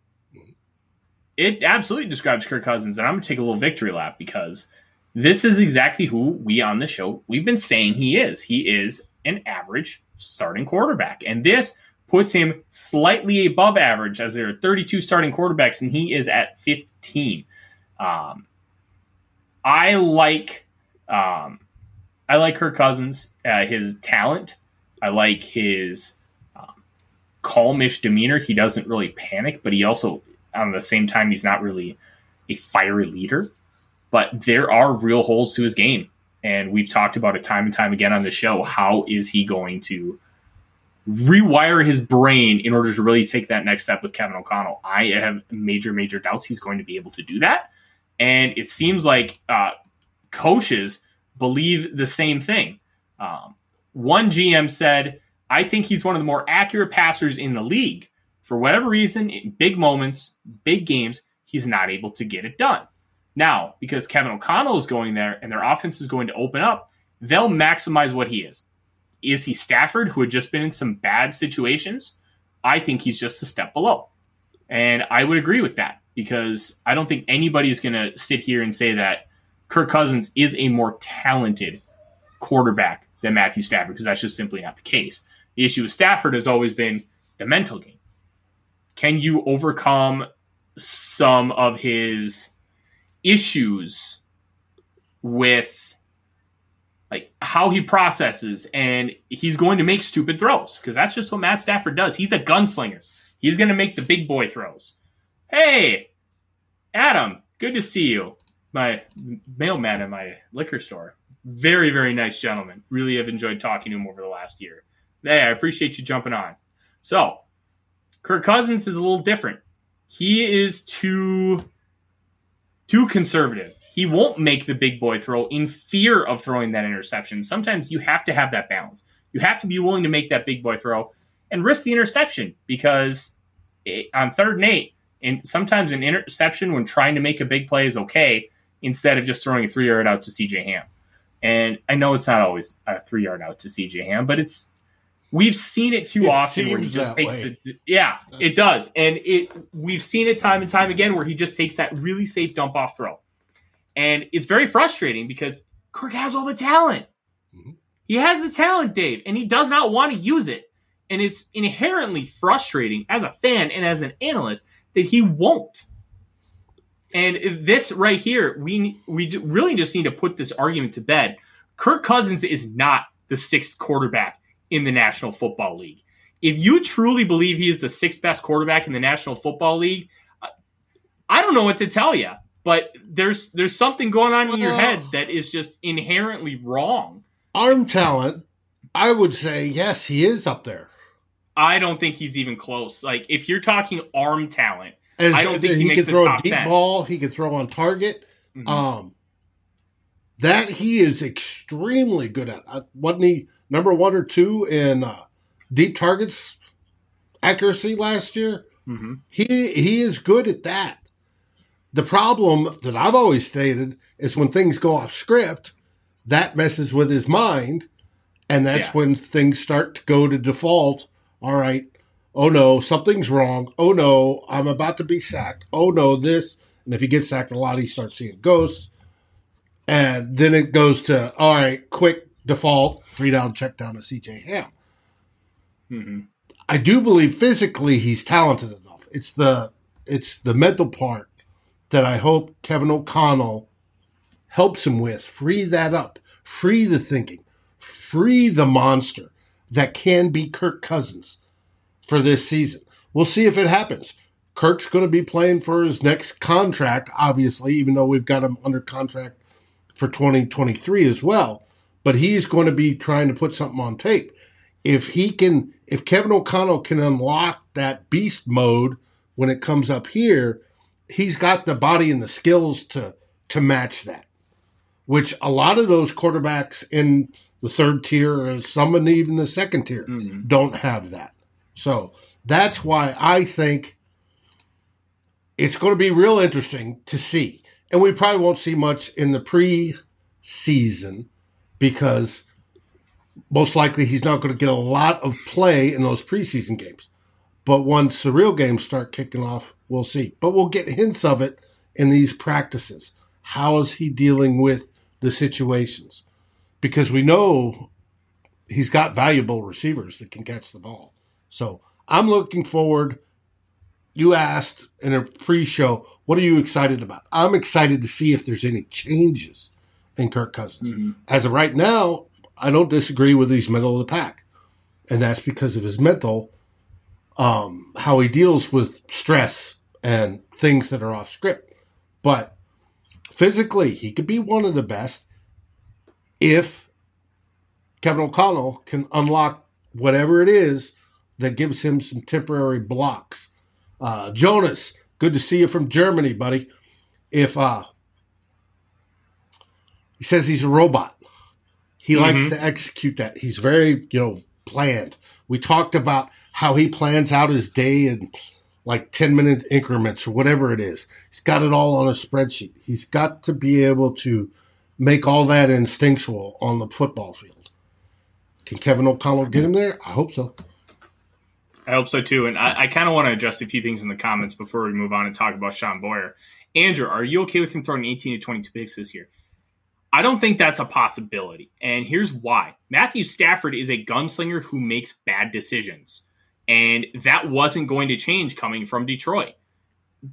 It 1.37 1.63
absolutely 1.63 2.09
describes 2.09 2.45
Kirk 2.45 2.63
Cousins, 2.63 2.97
and 2.97 3.05
I'm 3.05 3.15
gonna 3.15 3.23
take 3.23 3.39
a 3.39 3.41
little 3.41 3.57
victory 3.57 3.91
lap 3.91 4.17
because 4.17 4.67
this 5.15 5.45
is 5.45 5.59
exactly 5.59 6.05
who 6.05 6.31
we 6.43 6.61
on 6.61 6.79
the 6.79 6.87
show 6.87 7.23
we've 7.27 7.45
been 7.45 7.57
saying 7.57 7.93
he 7.93 8.17
is. 8.17 8.41
He 8.41 8.69
is 8.69 9.07
an 9.23 9.41
average 9.45 10.03
starting 10.17 10.65
quarterback, 10.65 11.23
and 11.25 11.43
this 11.43 11.75
puts 12.07 12.33
him 12.33 12.63
slightly 12.69 13.45
above 13.45 13.77
average 13.77 14.19
as 14.19 14.33
there 14.33 14.49
are 14.49 14.57
32 14.61 15.01
starting 15.01 15.31
quarterbacks, 15.31 15.81
and 15.81 15.89
he 15.89 16.13
is 16.13 16.27
at 16.27 16.59
15. 16.59 17.45
Um, 17.97 18.45
I 19.63 19.95
like 19.95 20.67
um, 21.07 21.59
I 22.27 22.35
like 22.35 22.55
Kirk 22.55 22.75
Cousins, 22.75 23.33
uh, 23.45 23.65
his 23.65 23.97
talent. 23.99 24.57
I 25.01 25.09
like 25.09 25.43
his 25.43 26.15
um, 26.55 26.83
calmish 27.41 28.01
demeanor. 28.01 28.39
He 28.39 28.53
doesn't 28.53 28.87
really 28.87 29.09
panic, 29.09 29.63
but 29.63 29.71
he 29.71 29.83
also, 29.83 30.23
at 30.53 30.71
the 30.73 30.81
same 30.81 31.07
time, 31.07 31.29
he's 31.29 31.43
not 31.43 31.61
really 31.61 31.97
a 32.49 32.55
fiery 32.55 33.05
leader 33.05 33.49
but 34.15 34.45
there 34.45 34.71
are 34.71 34.93
real 34.93 35.23
holes 35.23 35.53
to 35.55 35.61
his 35.61 35.75
game. 35.75 36.09
And 36.41 36.71
we've 36.71 36.89
talked 36.89 37.17
about 37.17 37.35
it 37.35 37.43
time 37.43 37.65
and 37.65 37.73
time 37.73 37.91
again 37.91 38.13
on 38.13 38.23
the 38.23 38.31
show. 38.31 38.63
How 38.63 39.03
is 39.09 39.27
he 39.27 39.43
going 39.43 39.81
to 39.81 40.17
rewire 41.05 41.85
his 41.85 41.99
brain 41.99 42.61
in 42.61 42.73
order 42.73 42.93
to 42.93 43.03
really 43.03 43.25
take 43.25 43.49
that 43.49 43.65
next 43.65 43.83
step 43.83 44.01
with 44.01 44.13
Kevin 44.13 44.37
O'Connell? 44.37 44.79
I 44.85 45.07
have 45.19 45.41
major, 45.51 45.91
major 45.91 46.17
doubts 46.19 46.45
he's 46.45 46.61
going 46.61 46.77
to 46.77 46.85
be 46.85 46.95
able 46.95 47.11
to 47.11 47.23
do 47.23 47.39
that. 47.39 47.71
And 48.17 48.53
it 48.55 48.67
seems 48.67 49.03
like 49.03 49.41
uh, 49.49 49.71
coaches 50.31 51.01
believe 51.37 51.97
the 51.97 52.07
same 52.07 52.39
thing. 52.39 52.79
Um, 53.19 53.55
one 53.91 54.31
GM 54.31 54.71
said, 54.71 55.19
I 55.49 55.65
think 55.65 55.87
he's 55.87 56.05
one 56.05 56.15
of 56.15 56.21
the 56.21 56.25
more 56.25 56.45
accurate 56.47 56.91
passers 56.91 57.37
in 57.37 57.53
the 57.53 57.61
league. 57.61 58.09
For 58.43 58.57
whatever 58.57 58.87
reason, 58.87 59.29
in 59.29 59.49
big 59.49 59.77
moments, 59.77 60.35
big 60.63 60.85
games, 60.85 61.23
he's 61.43 61.67
not 61.67 61.89
able 61.89 62.11
to 62.11 62.23
get 62.23 62.45
it 62.45 62.57
done. 62.57 62.87
Now, 63.35 63.75
because 63.79 64.07
Kevin 64.07 64.31
O'Connell 64.31 64.77
is 64.77 64.85
going 64.85 65.13
there 65.13 65.39
and 65.41 65.51
their 65.51 65.63
offense 65.63 65.99
is 65.99 66.07
going 66.07 66.27
to 66.27 66.33
open 66.33 66.61
up, 66.61 66.91
they'll 67.21 67.49
maximize 67.49 68.13
what 68.13 68.29
he 68.29 68.39
is. 68.39 68.63
Is 69.21 69.43
he 69.43 69.53
Stafford, 69.53 70.09
who 70.09 70.21
had 70.21 70.29
just 70.29 70.51
been 70.51 70.61
in 70.61 70.71
some 70.71 70.95
bad 70.95 71.33
situations? 71.33 72.13
I 72.63 72.79
think 72.79 73.01
he's 73.01 73.19
just 73.19 73.41
a 73.41 73.45
step 73.45 73.73
below. 73.73 74.09
And 74.69 75.03
I 75.09 75.23
would 75.23 75.37
agree 75.37 75.61
with 75.61 75.75
that 75.75 76.01
because 76.15 76.77
I 76.85 76.95
don't 76.95 77.07
think 77.07 77.25
anybody's 77.27 77.79
going 77.79 77.93
to 77.93 78.17
sit 78.17 78.39
here 78.39 78.63
and 78.63 78.73
say 78.73 78.93
that 78.93 79.27
Kirk 79.67 79.89
Cousins 79.89 80.31
is 80.35 80.55
a 80.55 80.69
more 80.69 80.97
talented 80.99 81.81
quarterback 82.39 83.07
than 83.21 83.33
Matthew 83.33 83.63
Stafford 83.63 83.95
because 83.95 84.05
that's 84.05 84.21
just 84.21 84.37
simply 84.37 84.61
not 84.61 84.75
the 84.75 84.81
case. 84.81 85.23
The 85.55 85.65
issue 85.65 85.83
with 85.83 85.91
Stafford 85.91 86.33
has 86.33 86.47
always 86.47 86.73
been 86.73 87.03
the 87.37 87.45
mental 87.45 87.79
game. 87.79 87.99
Can 88.95 89.19
you 89.19 89.43
overcome 89.45 90.25
some 90.77 91.51
of 91.53 91.79
his 91.79 92.49
issues 93.25 94.21
with 95.21 95.95
like 97.09 97.33
how 97.41 97.71
he 97.71 97.81
processes 97.81 98.67
and 98.73 99.11
he's 99.29 99.57
going 99.57 99.79
to 99.79 99.83
make 99.83 100.03
stupid 100.03 100.39
throws 100.39 100.77
because 100.77 100.95
that's 100.95 101.15
just 101.15 101.31
what 101.31 101.41
Matt 101.41 101.59
Stafford 101.59 101.97
does. 101.97 102.15
He's 102.15 102.31
a 102.31 102.39
gunslinger. 102.39 103.05
He's 103.39 103.57
going 103.57 103.69
to 103.69 103.75
make 103.75 103.95
the 103.95 104.01
big 104.01 104.27
boy 104.27 104.47
throws. 104.47 104.93
Hey, 105.49 106.11
Adam, 106.93 107.41
good 107.59 107.73
to 107.73 107.81
see 107.81 108.03
you. 108.03 108.37
My 108.73 109.01
mailman 109.57 110.01
at 110.01 110.09
my 110.09 110.35
liquor 110.53 110.79
store. 110.79 111.15
Very, 111.45 111.91
very 111.91 112.13
nice 112.13 112.39
gentleman. 112.39 112.83
Really 112.89 113.17
have 113.17 113.29
enjoyed 113.29 113.59
talking 113.59 113.91
to 113.91 113.97
him 113.97 114.07
over 114.07 114.21
the 114.21 114.27
last 114.27 114.61
year. 114.61 114.83
Hey, 115.23 115.41
I 115.41 115.49
appreciate 115.49 115.97
you 115.97 116.03
jumping 116.03 116.33
on. 116.33 116.55
So, 117.01 117.37
Kirk 118.23 118.43
Cousins 118.43 118.87
is 118.87 118.97
a 118.97 119.01
little 119.01 119.19
different. 119.19 119.59
He 120.07 120.63
is 120.63 120.83
too 120.83 121.69
too 122.87 123.07
conservative. 123.07 123.73
He 123.93 124.05
won't 124.05 124.39
make 124.39 124.65
the 124.65 124.73
big 124.73 124.99
boy 124.99 125.21
throw 125.21 125.47
in 125.47 125.67
fear 125.67 126.23
of 126.23 126.43
throwing 126.43 126.71
that 126.73 126.85
interception. 126.85 127.43
Sometimes 127.43 127.91
you 127.91 127.99
have 127.99 128.25
to 128.25 128.33
have 128.33 128.51
that 128.51 128.67
balance. 128.67 129.05
You 129.31 129.39
have 129.39 129.61
to 129.61 129.67
be 129.67 129.79
willing 129.79 130.03
to 130.03 130.09
make 130.09 130.29
that 130.29 130.45
big 130.45 130.61
boy 130.61 130.77
throw 130.77 131.11
and 131.51 131.63
risk 131.63 131.83
the 131.83 131.91
interception 131.91 132.55
because 132.67 133.37
it, 133.85 134.07
on 134.13 134.31
third 134.31 134.55
and 134.55 134.65
eight, 134.65 134.93
and 135.23 135.45
sometimes 135.47 135.91
an 135.91 136.03
interception 136.03 136.73
when 136.73 136.85
trying 136.85 137.15
to 137.15 137.21
make 137.21 137.39
a 137.39 137.45
big 137.45 137.67
play 137.67 137.87
is 137.87 137.97
okay 137.97 138.49
instead 138.81 139.17
of 139.17 139.25
just 139.25 139.43
throwing 139.43 139.65
a 139.65 139.67
three 139.67 139.87
yard 139.87 140.07
out 140.07 140.21
to 140.23 140.31
CJ 140.31 140.65
Ham. 140.65 140.83
And 141.41 141.79
I 141.87 141.95
know 141.95 142.13
it's 142.13 142.27
not 142.27 142.41
always 142.41 142.79
a 142.87 142.99
three 142.99 143.23
yard 143.23 143.41
out 143.41 143.59
to 143.59 143.67
CJ 143.67 144.05
Ham, 144.05 144.25
but 144.25 144.39
it's 144.39 144.69
we've 145.35 145.55
seen 145.55 145.93
it 145.93 146.07
too 146.07 146.23
It 146.23 146.29
often 146.29 146.69
where 146.69 146.79
he 146.79 146.87
just 146.89 147.15
takes 147.15 147.33
way. 147.33 147.57
the 147.63 147.73
yeah 147.85 148.17
it 148.39 148.55
does. 148.55 148.91
And 148.95 149.17
it 149.17 149.49
we've 149.73 150.01
seen 150.01 150.27
it 150.27 150.37
time 150.37 150.61
and 150.61 150.69
time 150.69 150.89
again 150.91 151.15
where 151.15 151.25
he 151.25 151.33
just 151.35 151.57
takes 151.57 151.75
that 151.75 151.97
really 151.97 152.25
safe 152.25 152.53
dump 152.55 152.75
off 152.75 152.95
throw. 152.97 153.19
And 153.95 154.25
it's 154.31 154.45
very 154.45 154.67
frustrating 154.67 155.27
because 155.27 155.63
kirk 155.91 156.13
has 156.13 156.35
all 156.35 156.45
the 156.45 156.53
talent. 156.53 157.05
Mhm. 157.55 157.75
he 158.07 158.15
has 158.15 158.41
the 158.41 158.49
talent 158.49 158.93
dave 158.93 159.21
and 159.25 159.37
he 159.37 159.45
does 159.45 159.69
not 159.69 159.91
want 159.91 160.13
to 160.13 160.19
use 160.19 160.47
it. 160.47 160.71
And 161.09 161.21
it's 161.21 161.45
inherently 161.53 162.25
frustrating 162.25 163.05
as 163.09 163.23
a 163.23 163.31
fan 163.31 163.71
and 163.71 163.85
as 163.85 164.01
an 164.01 164.13
analyst 164.21 164.65
that 164.95 165.05
he 165.05 165.21
won't. 165.21 165.85
And 167.13 167.65
this 167.65 167.91
right 167.91 168.19
here 168.19 168.57
we 168.59 168.97
we 169.07 169.29
really 169.37 169.75
just 169.75 169.95
need 169.95 170.03
to 170.03 170.11
put 170.11 170.37
this 170.37 170.51
argument 170.51 170.93
to 170.95 171.01
bed. 171.01 171.37
Kirk 171.77 172.03
cousins 172.03 172.43
is 172.43 172.73
not 172.73 173.03
the 173.27 173.37
sixth 173.37 173.77
quarterback 173.77 174.39
in 174.69 174.83
the 174.83 174.91
National 174.91 175.31
Football 175.31 175.77
League. 175.77 176.01
If 176.41 176.57
you 176.57 176.83
truly 176.83 177.23
believe 177.23 177.57
he 177.57 177.69
is 177.69 177.79
the 177.79 177.89
sixth 177.89 178.21
best 178.21 178.43
quarterback 178.43 178.87
in 178.87 178.93
the 178.93 178.99
National 178.99 179.35
Football 179.35 179.77
League, 179.77 180.09
I- 181.29 181.41
don't 181.41 181.53
know 181.53 181.63
what 181.63 181.77
to 181.77 181.87
tell 181.87 182.13
you. 182.15 182.31
But 182.63 182.91
there's 183.03 183.51
there's 183.51 183.75
something 183.75 184.09
going 184.09 184.33
on 184.33 184.51
in 184.51 184.59
your 184.59 184.73
head 184.73 184.99
that 185.11 185.29
is 185.29 185.51
just 185.51 185.77
inherently 185.83 186.55
wrong. 186.55 187.23
Arm 187.53 187.85
talent, 187.85 188.43
I 188.95 189.11
would 189.11 189.35
say 189.35 189.67
yes, 189.67 190.05
he 190.07 190.25
is 190.25 190.47
up 190.47 190.63
there. 190.63 190.89
I 191.55 191.77
don't 191.79 191.99
think 191.99 192.15
he's 192.15 192.37
even 192.37 192.55
close. 192.55 193.03
Like 193.03 193.27
if 193.29 193.47
you're 193.47 193.61
talking 193.61 194.01
arm 194.15 194.47
talent, 194.47 194.95
As, 195.19 195.33
I 195.35 195.43
don't 195.43 195.61
think 195.61 195.75
he 195.75 195.83
he 195.83 195.87
makes 195.89 196.05
can 196.05 196.11
throw 196.13 196.25
a 196.25 196.37
deep 196.41 196.53
10. 196.53 196.67
ball. 196.67 197.03
He 197.03 197.19
can 197.19 197.29
throw 197.29 197.53
on 197.53 197.67
target. 197.67 198.25
Mhm. 198.55 198.67
Um, 198.67 199.15
that 200.39 200.69
he 200.69 200.99
is 200.99 201.21
extremely 201.21 202.27
good 202.29 202.49
at. 202.49 202.63
Uh, 202.67 202.81
wasn't 202.93 203.23
he 203.23 203.47
number 203.69 203.93
one 203.93 204.15
or 204.15 204.23
two 204.23 204.65
in 204.65 205.03
uh, 205.03 205.23
deep 205.73 205.95
targets 205.97 206.57
accuracy 207.41 207.95
last 207.95 208.35
year? 208.35 208.65
Mhm. 208.87 209.19
He 209.29 209.73
he 209.73 210.01
is 210.01 210.19
good 210.19 210.47
at 210.47 210.63
that. 210.63 210.99
The 211.93 212.03
problem 212.03 212.77
that 212.83 212.95
I've 212.95 213.15
always 213.15 213.47
stated 213.47 213.97
is 214.19 214.35
when 214.37 214.49
things 214.49 214.77
go 214.79 214.95
off 214.95 215.13
script, 215.13 215.71
that 216.25 216.55
messes 216.55 216.93
with 216.93 217.09
his 217.09 217.27
mind, 217.27 217.87
and 218.49 218.65
that's 218.65 218.87
Yeah. 218.87 218.91
when 218.91 219.15
things 219.15 219.59
start 219.59 219.95
to 219.95 220.03
go 220.05 220.27
to 220.27 220.37
default. 220.37 221.07
All 221.41 221.55
right, 221.55 221.85
oh 222.33 222.49
no, 222.49 222.79
something's 222.79 223.29
wrong. 223.29 223.71
Oh 223.77 223.93
no, 223.93 224.43
I'm 224.49 224.67
about 224.67 224.97
to 224.97 225.03
be 225.03 225.19
sacked. 225.19 225.65
Oh 225.71 225.89
no, 225.89 226.15
this. 226.15 226.57
And 226.85 226.93
if 226.93 227.01
he 227.01 227.07
gets 227.07 227.29
sacked 227.29 227.51
a 227.51 227.57
lot, 227.59 227.79
he 227.79 227.87
starts 227.87 228.17
seeing 228.17 228.37
ghosts. 228.41 228.89
And 229.87 230.37
then 230.37 230.53
it 230.53 230.71
goes 230.71 231.01
to 231.03 231.33
all 231.37 231.55
right, 231.55 231.89
quick 231.89 232.24
default, 232.45 233.03
three 233.05 233.31
down, 233.31 233.53
check 233.53 233.77
down 233.77 233.95
to 233.95 234.01
CJ 234.01 234.43
Ham. 234.45 234.71
Mhm. 235.91 236.27
I 236.67 236.77
do 236.77 237.01
believe 237.01 237.35
physically 237.35 237.99
he's 237.99 238.23
talented 238.23 238.71
enough. 238.71 239.07
It's 239.11 239.31
the 239.31 239.71
it's 240.05 240.37
the 240.37 240.53
mental 240.53 240.87
part 240.87 241.29
that 241.89 242.05
I 242.05 242.17
hope 242.17 242.55
Kevin 242.61 242.91
O'Connell 242.91 243.69
helps 244.49 244.85
him 244.85 244.99
with. 244.99 245.23
Free 245.23 245.63
that 245.63 245.93
up. 245.93 246.19
Free 246.43 246.85
the 246.85 246.99
thinking. 246.99 247.43
Free 247.79 248.49
the 248.49 248.65
monster 248.65 249.31
that 249.71 249.93
can 249.93 250.29
be 250.29 250.47
Kirk 250.47 250.81
Cousins 250.81 251.39
for 252.07 252.19
this 252.19 252.47
season. 252.47 252.81
We'll 253.13 253.25
see 253.25 253.45
if 253.45 253.57
it 253.57 253.67
happens. 253.67 254.13
Kirk's 254.53 254.87
going 254.87 255.03
to 255.03 255.09
be 255.09 255.21
playing 255.21 255.61
for 255.61 255.83
his 255.83 256.01
next 256.01 256.39
contract, 256.39 257.09
obviously, 257.17 257.73
even 257.73 257.93
though 257.93 258.05
we've 258.05 258.25
got 258.25 258.43
him 258.43 258.57
under 258.63 258.79
contract 258.79 259.41
for 259.93 260.07
2023 260.07 261.05
as 261.05 261.21
well. 261.21 261.65
But 262.05 262.15
he's 262.17 262.45
going 262.45 262.67
to 262.67 262.71
be 262.71 262.95
trying 262.95 263.27
to 263.29 263.33
put 263.33 263.55
something 263.55 263.79
on 263.79 263.97
tape. 263.97 264.31
If 264.83 265.09
he 265.09 265.31
can, 265.31 265.73
if 265.87 266.05
Kevin 266.05 266.31
O'Connell 266.31 266.81
can 266.81 266.99
unlock 266.99 267.65
that 267.73 268.11
beast 268.11 268.43
mode 268.47 268.95
when 269.33 269.49
it 269.49 269.59
comes 269.59 269.89
up 269.89 270.05
here, 270.05 270.61
he's 271.09 271.35
got 271.35 271.65
the 271.65 271.73
body 271.73 272.11
and 272.11 272.21
the 272.21 272.27
skills 272.27 272.83
to 272.83 273.15
to 273.49 273.59
match 273.59 274.03
that. 274.03 274.25
Which 275.07 275.33
a 275.41 275.51
lot 275.51 275.79
of 275.79 275.87
those 275.87 276.13
quarterbacks 276.13 276.83
in 276.91 277.29
the 277.63 277.69
third 277.69 278.03
tier, 278.03 278.39
or 278.39 278.61
some 278.61 278.93
and 278.93 279.09
even 279.09 279.37
the 279.37 279.47
second 279.47 279.85
tier, 279.85 280.05
Mhm. 280.07 280.47
don't 280.47 280.75
have 280.75 281.09
that. 281.09 281.33
So 281.73 282.13
that's 282.45 282.83
why 282.85 283.15
I 283.19 283.43
think 283.45 283.97
it's 285.57 285.77
going 285.77 285.93
to 285.93 285.97
be 285.97 286.11
real 286.11 286.37
interesting 286.37 287.01
to 287.07 287.17
see. 287.17 287.63
And 287.91 287.99
we 287.99 288.11
probably 288.11 288.41
won't 288.43 288.59
see 288.59 288.75
much 288.75 289.09
in 289.09 289.31
the 289.31 289.39
pre-season 289.39 291.29
because 291.79 292.43
most 293.49 293.75
likely 293.75 294.05
he's 294.05 294.23
not 294.23 294.41
going 294.41 294.53
to 294.53 294.59
get 294.59 294.69
a 294.69 294.73
lot 294.73 295.21
of 295.21 295.37
play 295.45 295.93
in 295.93 296.03
those 296.03 296.23
preseason 296.23 296.77
games. 296.77 297.09
But 297.65 297.81
once 297.81 298.21
the 298.21 298.31
real 298.31 298.53
games 298.53 298.83
start 298.83 299.11
kicking 299.11 299.43
off, 299.43 299.73
we'll 299.89 300.03
see. 300.03 300.35
But 300.39 300.51
we'll 300.51 300.69
get 300.69 300.87
hints 300.87 301.25
of 301.25 301.41
it 301.41 301.59
in 301.95 302.09
these 302.09 302.33
practices. 302.33 303.13
How 303.41 303.77
is 303.79 303.93
he 303.93 304.09
dealing 304.09 304.61
with 304.61 304.91
the 305.19 305.31
situations? 305.31 306.23
Because 306.81 307.11
we 307.11 307.23
know 307.23 307.89
he's 308.67 308.89
got 308.89 309.15
valuable 309.15 309.63
receivers 309.63 310.19
that 310.19 310.31
can 310.31 310.43
catch 310.43 310.71
the 310.71 310.79
ball. 310.79 311.13
So 311.49 311.81
I'm 312.07 312.29
looking 312.29 312.63
forward. 312.63 313.19
You 314.13 314.33
asked 314.33 314.87
in 315.01 315.13
a 315.13 315.23
pre-show, 315.23 316.07
what 316.25 316.37
are 316.37 316.41
you 316.41 316.57
excited 316.57 317.03
about? 317.03 317.23
I'm 317.31 317.55
excited 317.55 318.01
to 318.01 318.07
see 318.07 318.33
if 318.33 318.45
there's 318.45 318.65
any 318.65 318.83
changes 318.83 319.71
in 320.17 320.29
Kirk 320.29 320.53
Cousins. 320.53 320.93
Mhm. 320.93 321.15
As 321.27 321.45
of 321.45 321.51
right 321.51 321.75
now, 321.75 322.27
I 322.57 322.71
don't 322.71 322.89
disagree 322.89 323.33
with 323.33 323.51
he's 323.51 323.69
middle 323.69 323.99
of 323.99 324.07
the 324.07 324.11
pack, 324.11 324.45
and 325.09 325.21
that's 325.21 325.39
because 325.39 325.75
of 325.75 325.83
his 325.83 325.99
mental, 325.99 326.51
um, 327.37 327.91
how 327.97 328.19
he 328.19 328.27
deals 328.27 328.71
with 328.71 328.99
stress 329.09 329.75
and 330.03 330.43
things 330.57 330.89
that 330.89 331.03
are 331.03 331.13
off 331.13 331.29
script. 331.29 331.73
But 332.21 332.57
physically, 333.31 333.93
he 333.93 334.11
could 334.11 334.27
be 334.27 334.39
one 334.39 334.65
of 334.65 334.73
the 334.73 334.83
best 334.83 335.27
if 336.39 336.89
Kevin 338.01 338.23
O'Connell 338.23 338.83
can 338.85 339.07
unlock 339.11 339.67
whatever 339.93 340.41
it 340.41 340.49
is 340.49 340.93
that 341.37 341.57
gives 341.57 341.81
him 341.81 341.99
some 341.99 342.21
temporary 342.21 342.79
blocks. 342.79 343.49
Uh, 343.99 344.31
Jonas, 344.31 344.93
good 345.19 345.33
to 345.33 345.39
see 345.39 345.59
you 345.59 345.67
from 345.67 345.89
Germany, 345.89 346.33
buddy. 346.33 346.69
If 347.31 347.57
uh, 347.57 347.83
he 350.17 350.23
says 350.23 350.47
he's 350.47 350.63
a 350.63 350.69
robot, 350.69 351.15
he 351.97 352.13
mm-hmm. 352.13 352.23
likes 352.23 352.49
to 352.49 352.61
execute 352.61 353.17
that. 353.17 353.37
He's 353.37 353.57
very, 353.57 354.07
you 354.11 354.19
know, 354.19 354.39
planned. 354.65 355.17
We 355.47 355.59
talked 355.59 355.95
about 355.95 356.29
how 356.53 356.75
he 356.75 356.87
plans 356.87 357.31
out 357.31 357.49
his 357.49 357.69
day 357.69 358.07
in 358.07 358.31
like 358.85 359.11
10 359.11 359.35
minute 359.35 359.65
increments 359.69 360.27
or 360.27 360.31
whatever 360.31 360.71
it 360.71 360.79
is. 360.79 361.07
He's 361.29 361.41
got 361.41 361.63
it 361.63 361.73
all 361.73 361.97
on 361.97 362.07
a 362.07 362.11
spreadsheet. 362.11 362.71
He's 362.81 363.05
got 363.05 363.43
to 363.43 363.53
be 363.53 363.83
able 363.83 364.13
to 364.17 364.49
make 364.97 365.27
all 365.27 365.45
that 365.47 365.69
instinctual 365.69 366.57
on 366.61 366.79
the 366.79 366.87
football 366.87 367.33
field. 367.33 367.69
Can 368.65 368.77
Kevin 368.77 369.07
O'Connell 369.07 369.47
get 369.47 369.65
him 369.65 369.73
there? 369.73 369.99
I 370.05 370.11
hope 370.11 370.31
so. 370.31 370.55
I 371.85 371.91
hope 371.91 372.07
so 372.07 372.21
too. 372.21 372.47
And 372.47 372.57
I, 372.57 372.83
I 372.83 372.87
kind 372.87 373.07
of 373.07 373.13
want 373.13 373.27
to 373.27 373.31
address 373.31 373.61
a 373.61 373.65
few 373.65 373.81
things 373.81 374.01
in 374.01 374.09
the 374.09 374.15
comments 374.15 374.55
before 374.55 374.83
we 374.83 374.93
move 374.93 375.13
on 375.13 375.25
and 375.25 375.35
talk 375.35 375.53
about 375.53 375.75
Sean 375.75 376.01
Beyer. 376.01 376.35
Andrew, 376.75 377.07
are 377.07 377.23
you 377.23 377.43
okay 377.43 377.59
with 377.59 377.73
him 377.73 377.83
throwing 377.83 378.05
18 378.05 378.39
to 378.39 378.43
22 378.43 378.71
picks 378.71 378.95
this 378.95 379.13
year? 379.13 379.29
I 380.15 380.21
don't 380.21 380.39
think 380.39 380.57
that's 380.57 380.79
a 380.79 380.85
possibility. 380.85 381.71
And 381.81 382.05
here's 382.05 382.31
why 382.31 382.77
Matthew 382.89 383.25
Stafford 383.25 383.75
is 383.75 383.89
a 383.89 384.05
gunslinger 384.05 384.63
who 384.63 384.79
makes 384.79 385.15
bad 385.25 385.51
decisions. 385.51 386.23
And 386.69 387.05
that 387.25 387.49
wasn't 387.49 387.89
going 387.89 388.07
to 388.07 388.15
change 388.15 388.55
coming 388.55 388.85
from 388.85 389.05
Detroit. 389.05 389.55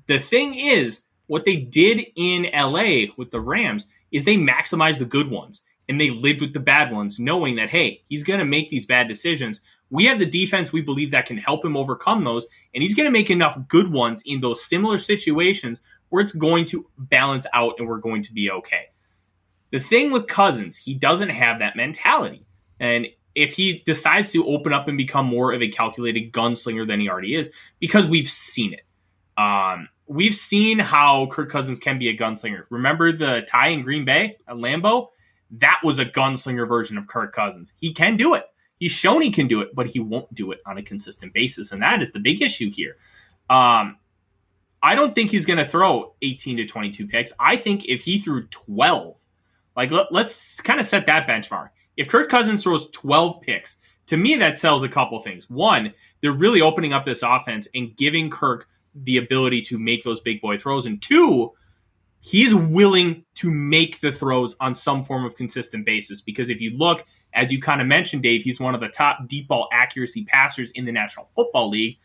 The 0.07 0.21
thing 0.21 0.55
is, 0.55 1.03
what 1.27 1.45
they 1.45 1.57
did 1.57 2.01
in 2.15 2.47
LA 2.55 3.07
with 3.17 3.33
the 3.33 3.41
Rams 3.41 3.87
is 4.13 4.25
they 4.25 4.37
maximized 4.37 4.99
the 4.99 5.05
good 5.05 5.29
ones 5.29 5.63
and 5.89 6.01
they 6.01 6.11
lived 6.11 6.43
with 6.43 6.53
the 6.53 6.61
bad 6.61 6.93
ones, 6.93 7.19
knowing 7.19 7.57
that, 7.57 7.69
hey, 7.69 8.05
he's 8.09 8.23
going 8.23 8.39
to 8.39 8.45
make 8.45 8.71
these 8.71 8.87
bad 8.87 9.09
decisions. 9.09 9.61
We 9.91 10.05
have 10.05 10.21
the 10.21 10.27
defense 10.31 10.73
we 10.73 10.83
believe 10.83 11.11
that 11.11 11.27
can 11.27 11.39
help 11.39 11.65
him 11.65 11.77
overcome 11.77 12.23
those, 12.23 12.47
and 12.73 12.85
he's 12.85 12.95
going 12.95 13.07
to 13.07 13.11
make 13.11 13.31
enough 13.31 13.59
good 13.67 13.91
ones 13.91 14.23
in 14.25 14.39
those 14.39 14.65
similar 14.65 14.99
situations 14.99 15.81
where 16.11 16.23
it's 16.23 16.37
going 16.37 16.67
to 16.67 16.87
balance 16.97 17.49
out 17.53 17.81
and 17.81 17.89
we're 17.89 17.99
going 17.99 18.23
to 18.23 18.33
be 18.33 18.49
okay. 18.49 18.92
The 19.73 19.81
thing 19.81 20.13
with 20.13 20.29
Cousins, 20.29 20.77
he 20.77 20.95
doesn't 20.95 21.31
have 21.31 21.59
that 21.59 21.77
mentality. 21.77 22.47
And 22.79 23.07
if 23.35 23.55
he 23.55 23.83
decides 23.87 24.31
to 24.33 24.47
open 24.47 24.73
up 24.73 24.87
and 24.87 24.99
become 24.99 25.27
more 25.27 25.53
of 25.53 25.63
a 25.63 25.69
calculated 25.69 26.33
gunslinger 26.33 26.87
than 26.87 27.01
he 27.01 27.09
already 27.09 27.35
is, 27.35 27.51
because 27.81 28.07
we've 28.07 28.29
seen 28.29 28.75
it. 28.75 28.85
Um, 29.41 29.89
we've 30.07 30.35
seen 30.35 30.79
how 30.79 31.27
Kirk 31.27 31.51
Cousins 31.51 31.79
can 31.79 31.99
be 31.99 32.11
a 32.11 32.17
gunslinger. 32.17 32.65
Remember 32.69 33.13
the 33.13 33.47
tie 33.49 33.69
in 33.69 33.83
Green 33.83 34.05
Bay 34.05 34.37
at 34.47 34.57
Lambeau? 34.57 35.09
That 35.53 35.81
was 35.83 35.99
a 35.99 36.05
gunslinger 36.05 36.69
version 36.69 36.99
of 36.99 37.07
Kirk 37.07 37.35
Cousins. 37.35 37.73
He 37.81 37.95
can 37.95 38.17
do 38.17 38.35
it. 38.35 38.45
He's 38.79 38.93
shown 38.93 39.23
he 39.23 39.31
can 39.31 39.49
do 39.49 39.63
it, 39.63 39.75
but 39.75 39.87
he 39.87 40.01
won't 40.01 40.35
do 40.35 40.51
it 40.53 40.61
on 40.67 40.77
a 40.77 40.83
consistent 40.83 41.33
basis. 41.33 41.73
And 41.73 41.83
that 41.83 42.03
is 42.03 42.13
the 42.13 42.19
big 42.19 42.43
issue 42.43 42.71
here. 42.71 42.97
Um, 43.49 43.97
I 44.83 44.97
don't 44.97 45.15
think 45.15 45.31
he's 45.31 45.47
going 45.47 45.59
to 45.59 45.65
throw 45.67 46.15
18 46.21 46.57
to 46.59 46.67
22 46.67 47.07
picks. 47.07 47.33
I 47.39 47.57
think 47.57 47.85
if 47.87 48.03
he 48.03 48.21
threw 48.21 48.47
12, 48.49 49.17
like 49.77 49.91
let, 49.91 50.13
let's 50.13 50.61
kind 50.61 50.81
of 50.81 50.87
set 50.87 51.07
that 51.07 51.27
benchmark. 51.27 51.71
If 51.97 52.09
Kirk 52.09 52.29
Cousins 52.29 52.63
throws 52.63 52.91
12 52.91 53.41
picks, 53.43 53.79
to 54.07 54.17
me 54.17 54.37
that 54.37 54.57
tells 54.57 54.83
a 54.83 54.89
couple 54.89 55.21
things. 55.21 55.49
One, 55.49 55.93
they're 56.21 56.33
really 56.33 56.61
opening 56.61 56.93
up 56.93 57.05
this 57.05 57.23
offense 57.23 57.69
and 57.75 57.97
giving 57.97 58.31
Kirk 58.31 58.69
the 58.95 59.17
ability 59.17 59.63
to 59.63 59.79
make 59.79 60.05
those 60.05 60.21
big 60.21 60.41
boy 60.41 60.57
throws. 60.57 60.87
And 60.87 61.01
two, 61.01 61.53
he's 62.21 62.55
willing 62.55 63.25
to 63.35 63.51
make 63.51 64.01
the 64.01 64.13
throws 64.13 64.57
on 64.61 64.75
some 64.75 65.05
form 65.05 65.25
of 65.25 65.37
consistent 65.37 65.85
basis. 65.85 66.21
Because 66.21 66.51
if 66.51 66.61
you 66.61 66.77
look, 66.77 67.05
as 67.35 67.53
you 67.53 67.61
kind 67.61 67.81
of 67.81 67.87
mentioned, 67.87 68.23
Dave, 68.23 68.43
he's 68.43 68.61
one 68.61 68.75
of 68.75 68.81
the 68.81 68.89
top 68.89 69.27
deep 69.27 69.49
ball 69.49 69.69
accuracy 69.73 70.25
passers 70.25 70.71
in 70.73 70.85
the 70.85 70.93
National 70.93 71.29
Football 71.35 71.71
League. 71.71 71.99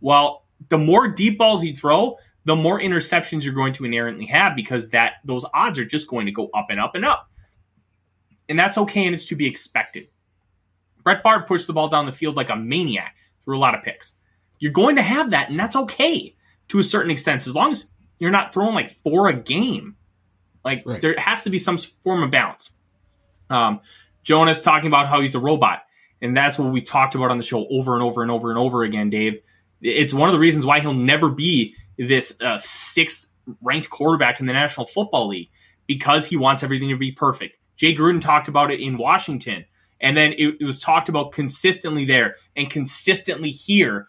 Well, 0.00 0.44
the 0.68 0.78
more 0.78 1.08
deep 1.08 1.38
balls 1.38 1.64
you 1.64 1.74
throw, 1.74 2.18
the 2.44 2.56
more 2.56 2.80
interceptions 2.80 3.42
you're 3.44 3.54
going 3.54 3.72
to 3.74 3.84
inherently 3.84 4.26
have 4.26 4.54
because 4.54 4.90
that 4.90 5.14
those 5.24 5.44
odds 5.54 5.78
are 5.78 5.84
just 5.84 6.08
going 6.08 6.26
to 6.26 6.32
go 6.32 6.48
up 6.54 6.66
and 6.70 6.78
up 6.80 6.94
and 6.94 7.04
up. 7.04 7.30
And 8.48 8.58
that's 8.58 8.76
okay 8.76 9.06
and 9.06 9.14
it's 9.14 9.24
to 9.26 9.36
be 9.36 9.46
expected. 9.46 10.08
Brett 11.02 11.22
Favre 11.22 11.44
pushed 11.46 11.66
the 11.66 11.72
ball 11.72 11.88
down 11.88 12.06
the 12.06 12.12
field 12.12 12.36
like 12.36 12.50
a 12.50 12.56
maniac 12.56 13.16
through 13.44 13.56
a 13.56 13.60
lot 13.60 13.74
of 13.74 13.82
picks. 13.82 14.14
You're 14.58 14.72
going 14.72 14.96
to 14.96 15.02
have 15.02 15.30
that, 15.30 15.50
and 15.50 15.58
that's 15.58 15.76
okay 15.76 16.34
to 16.68 16.78
a 16.78 16.82
certain 16.82 17.10
extent, 17.10 17.46
as 17.46 17.54
long 17.54 17.72
as 17.72 17.90
you're 18.18 18.30
not 18.30 18.54
throwing 18.54 18.74
like 18.74 18.90
four 19.02 19.28
a 19.28 19.34
game. 19.34 19.96
Like 20.64 20.82
Right. 20.86 21.00
there 21.00 21.14
has 21.18 21.44
to 21.44 21.50
be 21.50 21.58
some 21.58 21.76
form 21.76 22.22
of 22.22 22.30
balance. 22.30 22.74
Um, 23.50 23.80
Jonas 24.22 24.62
talking 24.62 24.86
about 24.86 25.08
how 25.08 25.20
he's 25.20 25.34
a 25.34 25.40
robot, 25.40 25.82
And 26.22 26.34
that's 26.34 26.58
what 26.58 26.72
we 26.72 26.80
talked 26.80 27.14
about 27.14 27.30
on 27.30 27.36
the 27.36 27.44
show 27.44 27.66
over 27.68 27.94
and 27.94 28.02
over 28.02 28.22
and 28.22 28.30
over 28.30 28.48
and 28.48 28.58
over 28.58 28.82
again, 28.82 29.10
Dave. 29.10 29.42
It's 29.82 30.14
one 30.14 30.30
of 30.30 30.32
the 30.32 30.38
reasons 30.38 30.64
why 30.64 30.80
he'll 30.80 30.94
never 30.94 31.30
be 31.30 31.74
this 31.98 32.40
uh, 32.40 32.58
sixth 32.58 33.28
ranked 33.62 33.90
quarterback 33.90 34.40
in 34.40 34.46
the 34.46 34.52
National 34.52 34.86
Football 34.86 35.28
League 35.28 35.50
because 35.86 36.26
he 36.26 36.36
wants 36.36 36.62
everything 36.62 36.88
to 36.90 36.96
be 36.96 37.12
perfect. 37.12 37.58
Jay 37.76 37.94
Gruden 37.94 38.20
talked 38.20 38.48
about 38.48 38.70
it 38.70 38.80
in 38.80 38.96
Washington, 38.96 39.64
and 40.00 40.16
then 40.16 40.32
it, 40.32 40.56
it 40.60 40.64
was 40.64 40.80
talked 40.80 41.08
about 41.08 41.32
consistently 41.32 42.04
there 42.04 42.36
and 42.56 42.70
consistently 42.70 43.50
here. 43.50 44.06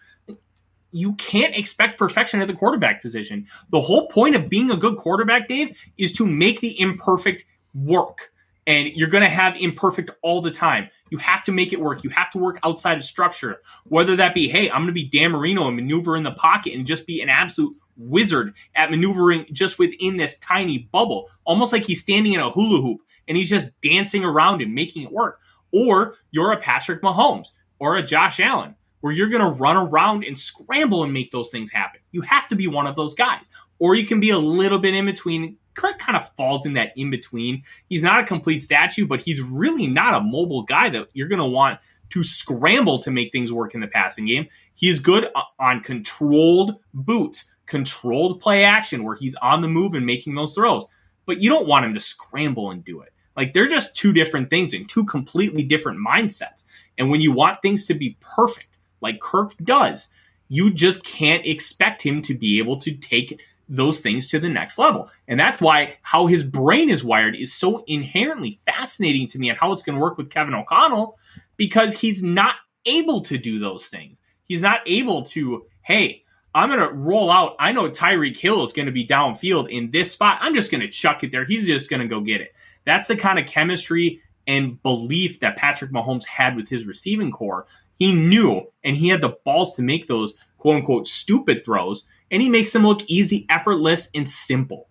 You 0.92 1.14
can't 1.14 1.56
expect 1.56 2.00
perfection 2.00 2.42
at 2.42 2.48
the 2.48 2.54
quarterback 2.54 3.02
position. 3.02 3.48
The 3.70 3.82
whole 3.82 4.08
point 4.08 4.36
of 4.36 4.50
being 4.50 4.72
a 4.72 4.78
good 4.78 4.96
quarterback, 4.96 5.48
Dave, 5.48 5.78
is 5.98 6.14
to 6.14 6.26
make 6.26 6.62
the 6.62 6.80
imperfect 6.80 7.46
work. 7.74 8.32
And 8.68 8.88
you're 8.96 9.10
going 9.10 9.24
to 9.24 9.30
have 9.30 9.56
imperfect 9.58 10.10
all 10.24 10.42
the 10.42 10.52
time. 10.52 10.90
You 11.12 11.20
have 11.20 11.44
to 11.44 11.52
make 11.52 11.72
it 11.72 11.80
work. 11.80 12.04
You 12.04 12.10
have 12.10 12.32
to 12.32 12.40
work 12.40 12.58
outside 12.64 12.98
of 12.98 13.04
structure. 13.04 13.62
Whether 13.84 14.16
that 14.16 14.34
be, 14.34 14.48
hey, 14.48 14.70
I'm 14.70 14.78
going 14.78 14.88
to 14.88 14.94
be 14.94 15.08
Dan 15.08 15.32
Marino 15.32 15.68
and 15.68 15.76
maneuver 15.76 16.18
in 16.18 16.24
the 16.24 16.32
pocket 16.32 16.74
and 16.74 16.88
just 16.88 17.06
be 17.06 17.22
an 17.22 17.30
absolute 17.30 17.76
wizard 17.98 18.56
at 18.76 18.92
maneuvering 18.92 19.46
just 19.52 19.80
within 19.80 20.18
this 20.18 20.38
tiny 20.40 20.90
bubble, 20.92 21.30
almost 21.46 21.74
like 21.74 21.84
he's 21.84 22.02
standing 22.02 22.34
in 22.34 22.40
a 22.40 22.50
hula 22.50 22.82
hoop 22.82 23.02
and 23.28 23.38
he's 23.38 23.50
just 23.50 23.80
dancing 23.82 24.24
around 24.24 24.62
and 24.62 24.74
making 24.74 25.04
it 25.04 25.12
work. 25.12 25.40
Or 25.72 26.16
you're 26.32 26.52
a 26.52 26.58
Patrick 26.58 27.02
Mahomes 27.02 27.50
or 27.80 27.96
a 27.98 28.04
Josh 28.04 28.40
Allen, 28.40 28.76
where 29.02 29.14
you're 29.14 29.30
going 29.30 29.44
to 29.44 29.60
run 29.60 29.78
around 29.78 30.24
and 30.24 30.38
scramble 30.38 31.04
and 31.04 31.14
make 31.14 31.32
those 31.32 31.52
things 31.52 31.72
happen. 31.72 32.00
You 32.12 32.22
have 32.22 32.48
to 32.48 32.56
be 32.56 32.68
one 32.68 32.88
of 32.88 32.96
those 32.96 33.14
guys. 33.14 33.50
Or 33.80 33.96
you 33.96 34.06
can 34.06 34.20
be 34.20 34.30
a 34.30 34.38
little 34.38 34.80
bit 34.80 34.94
in 34.94 35.06
between. 35.06 35.58
Kirk 35.74 36.00
kind 36.00 36.16
of 36.16 36.34
falls 36.36 36.66
in 36.66 36.74
that 36.74 36.94
in 36.96 37.10
between. 37.10 37.64
He's 37.90 38.04
not 38.04 38.22
a 38.22 38.26
complete 38.26 38.64
statue, 38.64 39.06
but 39.06 39.22
he's 39.22 39.42
really 39.42 39.88
not 39.88 40.16
a 40.16 40.22
mobile 40.22 40.64
guy 40.64 40.90
that 40.90 41.10
you're 41.14 41.28
going 41.28 41.40
to 41.40 41.46
want 41.46 41.80
to 42.12 42.24
scramble 42.24 43.00
to 43.00 43.12
make 43.12 43.32
things 43.32 43.52
work 43.52 43.76
in 43.76 43.82
the 43.82 43.88
passing 43.88 44.26
game. 44.26 44.48
He's 44.74 45.00
good 45.00 45.28
on 45.60 45.82
controlled 45.82 46.76
boots, 46.94 47.52
controlled 47.66 48.40
play 48.40 48.64
action 48.64 49.04
where 49.04 49.16
he's 49.16 49.36
on 49.36 49.62
the 49.62 49.68
move 49.68 49.94
and 49.94 50.06
making 50.06 50.36
those 50.36 50.54
throws. 50.54 50.88
But 51.26 51.42
you 51.42 51.50
don't 51.50 51.68
want 51.68 51.86
him 51.86 51.94
to 51.96 52.00
scramble 52.00 52.72
and 52.72 52.86
do 52.86 53.02
it. 53.02 53.12
Like 53.36 53.54
they're 53.54 53.68
just 53.68 53.96
two 53.96 54.14
different 54.14 54.50
things 54.50 54.74
and 54.74 54.88
two 54.88 55.06
completely 55.06 55.64
different 55.64 56.00
mindsets. 56.00 56.64
And 56.98 57.10
when 57.10 57.22
you 57.22 57.32
want 57.32 57.62
things 57.62 57.86
to 57.88 57.94
be 57.94 58.18
perfect, 58.22 58.78
like 59.02 59.20
Kirk 59.20 59.54
does, 59.62 60.08
you 60.48 60.74
just 60.74 61.04
can't 61.04 61.46
expect 61.46 62.02
him 62.02 62.22
to 62.24 62.34
be 62.34 62.60
able 62.60 62.78
to 62.78 62.96
take 62.96 63.42
those 63.68 64.02
things 64.02 64.30
to 64.30 64.40
the 64.40 64.50
next 64.50 64.78
level. 64.78 65.10
And 65.28 65.40
that's 65.40 65.60
why 65.60 65.98
how 66.02 66.28
his 66.28 66.44
brain 66.44 66.90
is 66.90 67.04
wired 67.04 67.36
is 67.36 67.54
so 67.54 67.84
inherently 67.88 68.60
fascinating 68.66 69.28
to 69.30 69.40
me 69.40 69.50
and 69.50 69.58
how 69.58 69.72
it's 69.72 69.84
going 69.84 69.96
to 69.96 70.02
work 70.02 70.18
with 70.18 70.30
Kevin 70.30 70.54
O'Connell 70.54 71.18
because 71.58 72.00
he's 72.00 72.22
not 72.22 72.56
able 72.86 73.22
to 73.22 73.38
do 73.38 73.60
those 73.60 73.88
things. 73.88 74.22
He's 74.44 74.62
not 74.62 74.82
able 74.86 75.24
to, 75.24 75.66
hey, 75.82 76.24
I'm 76.54 76.70
going 76.70 76.80
to 76.80 76.94
roll 76.96 77.30
out. 77.30 77.56
I 77.60 77.72
know 77.72 77.90
Tyreek 77.90 78.38
Hill 78.38 78.64
is 78.64 78.72
going 78.72 78.86
to 78.86 78.92
be 78.92 79.06
downfield 79.06 79.70
in 79.70 79.92
this 79.92 80.12
spot. 80.12 80.38
I'm 80.40 80.56
just 80.56 80.72
going 80.72 80.82
to 80.82 80.88
chuck 80.88 81.24
it 81.24 81.32
there. 81.32 81.46
He's 81.46 81.66
just 81.66 81.90
going 81.90 82.02
to 82.02 82.08
go 82.08 82.22
get 82.22 82.42
it. 82.42 82.54
That's 82.86 83.08
the 83.08 83.18
kind 83.18 83.40
of 83.40 83.48
chemistry 83.48 84.22
and 84.48 84.82
belief 84.84 85.40
that 85.40 85.56
Patrick 85.58 85.92
Mahomes 85.92 86.26
had 86.26 86.56
with 86.56 86.70
his 86.70 86.86
receiving 86.86 87.32
corps. 87.32 87.66
He 87.98 88.14
knew 88.14 88.62
and 88.84 88.96
he 88.96 89.10
had 89.10 89.22
the 89.22 89.36
balls 89.44 89.76
to 89.76 89.82
make 89.82 90.08
those 90.08 90.34
quote 90.66 90.78
unquote 90.78 91.08
stupid 91.08 91.64
throws, 91.64 92.08
and 92.32 92.42
he 92.42 92.50
makes 92.50 92.74
them 92.74 92.88
look 92.88 93.04
easy, 93.06 93.46
effortless, 93.52 94.10
and 94.16 94.28
simple. 94.28 94.90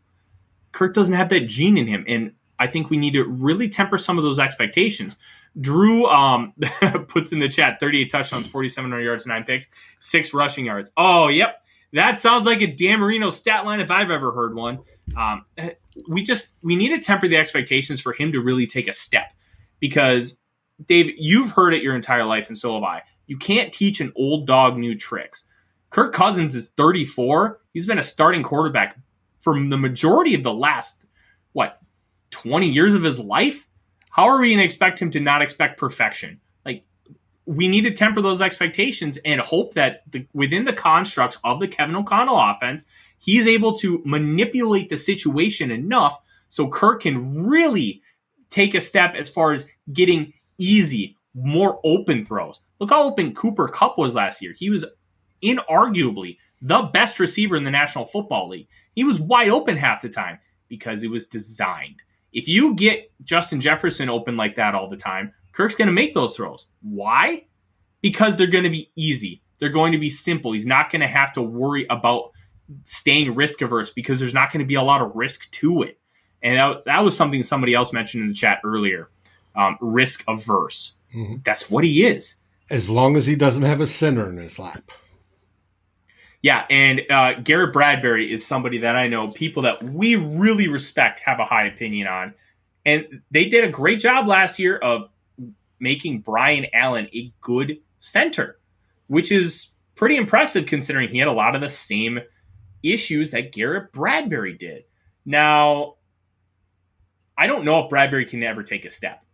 Kirk 0.71 0.95
doesn't 0.95 1.15
have 1.15 1.31
that 1.31 1.49
gene 1.49 1.77
in 1.77 1.89
him, 1.89 2.05
and 2.07 2.31
I 2.61 2.69
think 2.69 2.91
we 2.91 2.97
need 2.97 3.15
to 3.15 3.25
really 3.25 3.69
temper 3.69 3.99
some 3.99 4.17
of 4.17 4.23
those 4.23 4.39
expectations. 4.39 5.17
Drew 5.61 6.07
um, 6.07 6.53
puts 7.09 7.33
in 7.33 7.41
the 7.41 7.49
chat 7.49 7.81
38 7.81 8.09
touchdowns, 8.09 8.47
4,700 8.47 9.01
yards, 9.03 9.27
nine 9.27 9.43
picks, 9.43 9.67
six 9.99 10.33
rushing 10.33 10.67
yards. 10.67 10.93
Oh, 10.97 11.27
yep. 11.27 11.61
That 11.93 12.19
sounds 12.19 12.47
like 12.47 12.61
a 12.61 12.69
Dan 12.69 13.01
Marino 13.01 13.31
stat 13.31 13.65
line 13.65 13.81
if 13.81 13.91
I've 13.91 14.13
ever 14.13 14.31
heard 14.31 14.55
one. 14.55 14.79
Um, 15.17 15.45
we 16.09 16.23
just 16.23 16.51
we 16.63 16.77
need 16.77 16.91
to 16.91 17.01
temper 17.01 17.27
the 17.27 17.37
expectations 17.37 18.01
for 18.01 18.13
him 18.13 18.31
to 18.31 18.41
really 18.41 18.69
take 18.69 18.87
a 18.87 18.93
step 18.93 19.33
because 19.81 20.41
Dave, 20.87 21.15
you've 21.19 21.51
heard 21.51 21.75
it 21.75 21.83
your 21.83 21.97
entire 21.97 22.25
life, 22.25 22.47
and 22.47 22.57
so 22.57 22.75
have 22.75 22.85
I. 22.85 23.03
You 23.27 23.39
can't 23.39 23.73
teach 23.73 24.01
an 24.01 24.13
old 24.15 24.47
dog 24.47 24.77
new 24.77 24.97
tricks. 24.97 25.47
Kirk 25.95 26.13
Cousins 26.13 26.57
is 26.57 26.71
34. 26.71 27.61
He's 27.73 27.87
been 27.87 28.01
a 28.01 28.03
starting 28.03 28.43
quarterback 28.43 28.99
for 29.39 29.55
the 29.55 29.79
majority 29.79 30.35
of 30.35 30.43
the 30.43 30.53
last 30.53 31.07
what 31.53 31.81
20 32.33 32.69
years 32.69 32.95
of 32.95 33.05
his 33.05 33.21
life. 33.21 33.69
How 34.11 34.25
are 34.25 34.41
we 34.41 34.49
going 34.49 34.59
to 34.59 34.65
expect 34.65 35.01
him 35.01 35.13
to 35.13 35.21
not 35.21 35.41
expect 35.41 35.79
perfection? 35.79 36.41
Like 36.67 36.83
we 37.47 37.69
need 37.69 37.83
to 37.83 37.93
temper 37.93 38.23
those 38.23 38.43
expectations 38.43 39.21
and 39.25 39.41
hope 39.41 39.75
that 39.75 40.03
the, 40.11 40.27
within 40.35 40.65
the 40.65 40.73
constructs 40.73 41.39
of 41.45 41.61
the 41.61 41.69
Kevin 41.69 41.95
O'Connell 41.95 42.41
offense, 42.41 42.87
he's 43.21 43.47
able 43.47 43.73
to 43.75 44.03
manipulate 44.05 44.89
the 44.89 44.97
situation 44.97 45.71
enough 45.71 46.21
so 46.51 46.67
Kirk 46.67 47.03
can 47.03 47.47
really 47.47 48.03
take 48.51 48.75
a 48.75 48.81
step 48.81 49.15
as 49.15 49.31
far 49.31 49.53
as 49.53 49.65
getting 49.93 50.33
easy, 50.59 51.17
more 51.35 51.79
open 51.85 52.27
throws. 52.27 52.63
Look 52.81 52.91
how 52.91 53.05
open 53.05 53.33
Cooper 53.33 53.69
Kupp 53.69 53.97
was 53.97 54.17
last 54.17 54.43
year. 54.43 54.55
He 54.59 54.71
was 54.71 54.85
inarguably 55.45 56.39
the 56.63 56.83
best 56.83 57.21
receiver 57.21 57.57
in 57.57 57.65
the 57.65 57.71
National 57.71 58.07
Football 58.07 58.49
League. 58.49 58.69
He 58.95 59.05
was 59.05 59.21
wide 59.21 59.51
open 59.51 59.77
half 59.77 60.03
the 60.03 60.09
time 60.09 60.39
because 60.69 61.03
it 61.03 61.11
was 61.11 61.27
designed. 61.27 61.97
If 62.33 62.49
you 62.49 62.75
get 62.75 63.13
Justin 63.23 63.61
Jefferson 63.61 64.09
open 64.09 64.37
like 64.37 64.57
that 64.57 64.75
all 64.75 64.89
the 64.89 64.97
time, 64.97 65.33
Kirk's 65.53 65.75
going 65.75 65.87
to 65.87 65.93
make 65.93 66.15
those 66.15 66.37
throws. 66.37 66.67
Why? 66.83 67.47
Because 68.01 68.37
they're 68.37 68.47
going 68.49 68.65
to 68.65 68.71
be 68.71 68.91
easy. 68.97 69.43
They're 69.59 69.69
going 69.69 69.93
to 69.93 69.99
be 69.99 70.11
simple. 70.11 70.53
He's 70.53 70.67
not 70.67 70.91
going 70.91 71.01
to 71.01 71.07
have 71.07 71.33
to 71.35 71.43
worry 71.43 71.87
about 71.89 72.33
staying 72.85 73.35
risk 73.35 73.63
averse 73.63 73.91
because 73.91 74.19
there's 74.19 74.35
not 74.35 74.53
going 74.53 74.61
to 74.61 74.67
be 74.67 74.75
a 74.75 74.83
lot 74.83 75.01
of 75.01 75.15
risk 75.15 75.51
to 75.53 75.83
it. 75.83 75.99
And 76.43 76.59
that, 76.59 76.85
that 76.87 77.05
was 77.05 77.17
something 77.17 77.43
somebody 77.43 77.75
else 77.75 77.93
mentioned 77.93 78.23
in 78.23 78.29
the 78.29 78.35
chat 78.35 78.61
earlier 78.65 79.11
um, 79.57 79.79
risk 79.81 80.25
averse. 80.27 80.95
Mm-hmm. 81.15 81.37
That's 81.45 81.71
what 81.71 81.85
he 81.85 82.07
is. 82.07 82.37
As 82.71 82.91
long 82.91 83.17
as 83.17 83.27
he 83.27 83.37
doesn't 83.37 83.63
have 83.63 83.81
a 83.81 83.87
center 83.87 84.29
in 84.29 84.39
his 84.39 84.59
lap. 84.59 84.91
Yeah, 86.45 86.67
and 86.69 87.01
uh, 87.09 87.41
Garrett 87.41 87.73
Bradbury 87.73 88.31
is 88.31 88.45
somebody 88.45 88.77
that 88.81 88.97
I 88.97 89.09
know 89.09 89.29
people 89.29 89.63
that 89.63 89.83
we 89.83 90.17
really 90.17 90.69
respect 90.69 91.21
have 91.21 91.41
a 91.41 91.45
high 91.47 91.65
opinion 91.65 92.07
on. 92.07 92.35
And 92.85 93.23
they 93.31 93.47
did 93.47 93.65
a 93.65 93.71
great 93.71 93.99
job 93.99 94.27
last 94.27 94.59
year 94.59 94.77
of 94.77 95.09
making 95.81 96.21
Brian 96.21 96.67
Allen 96.75 97.09
a 97.15 97.33
good 97.41 97.79
center, 98.01 98.59
which 99.07 99.33
is 99.33 99.69
pretty 99.95 100.17
impressive 100.17 100.67
considering 100.67 101.09
he 101.09 101.17
had 101.17 101.29
a 101.29 101.33
lot 101.33 101.55
of 101.55 101.63
the 101.63 101.71
same 101.71 102.21
issues 102.83 103.31
that 103.31 103.53
Garrett 103.53 103.91
Bradbury 103.91 104.53
did. 104.53 104.85
Now, 105.25 105.95
I 107.39 107.47
don't 107.47 107.65
know 107.65 107.85
if 107.85 107.89
Bradbury 107.89 108.27
can 108.27 108.43
ever 108.43 108.63
take 108.63 108.85
a 108.85 108.91
step. 108.91 109.25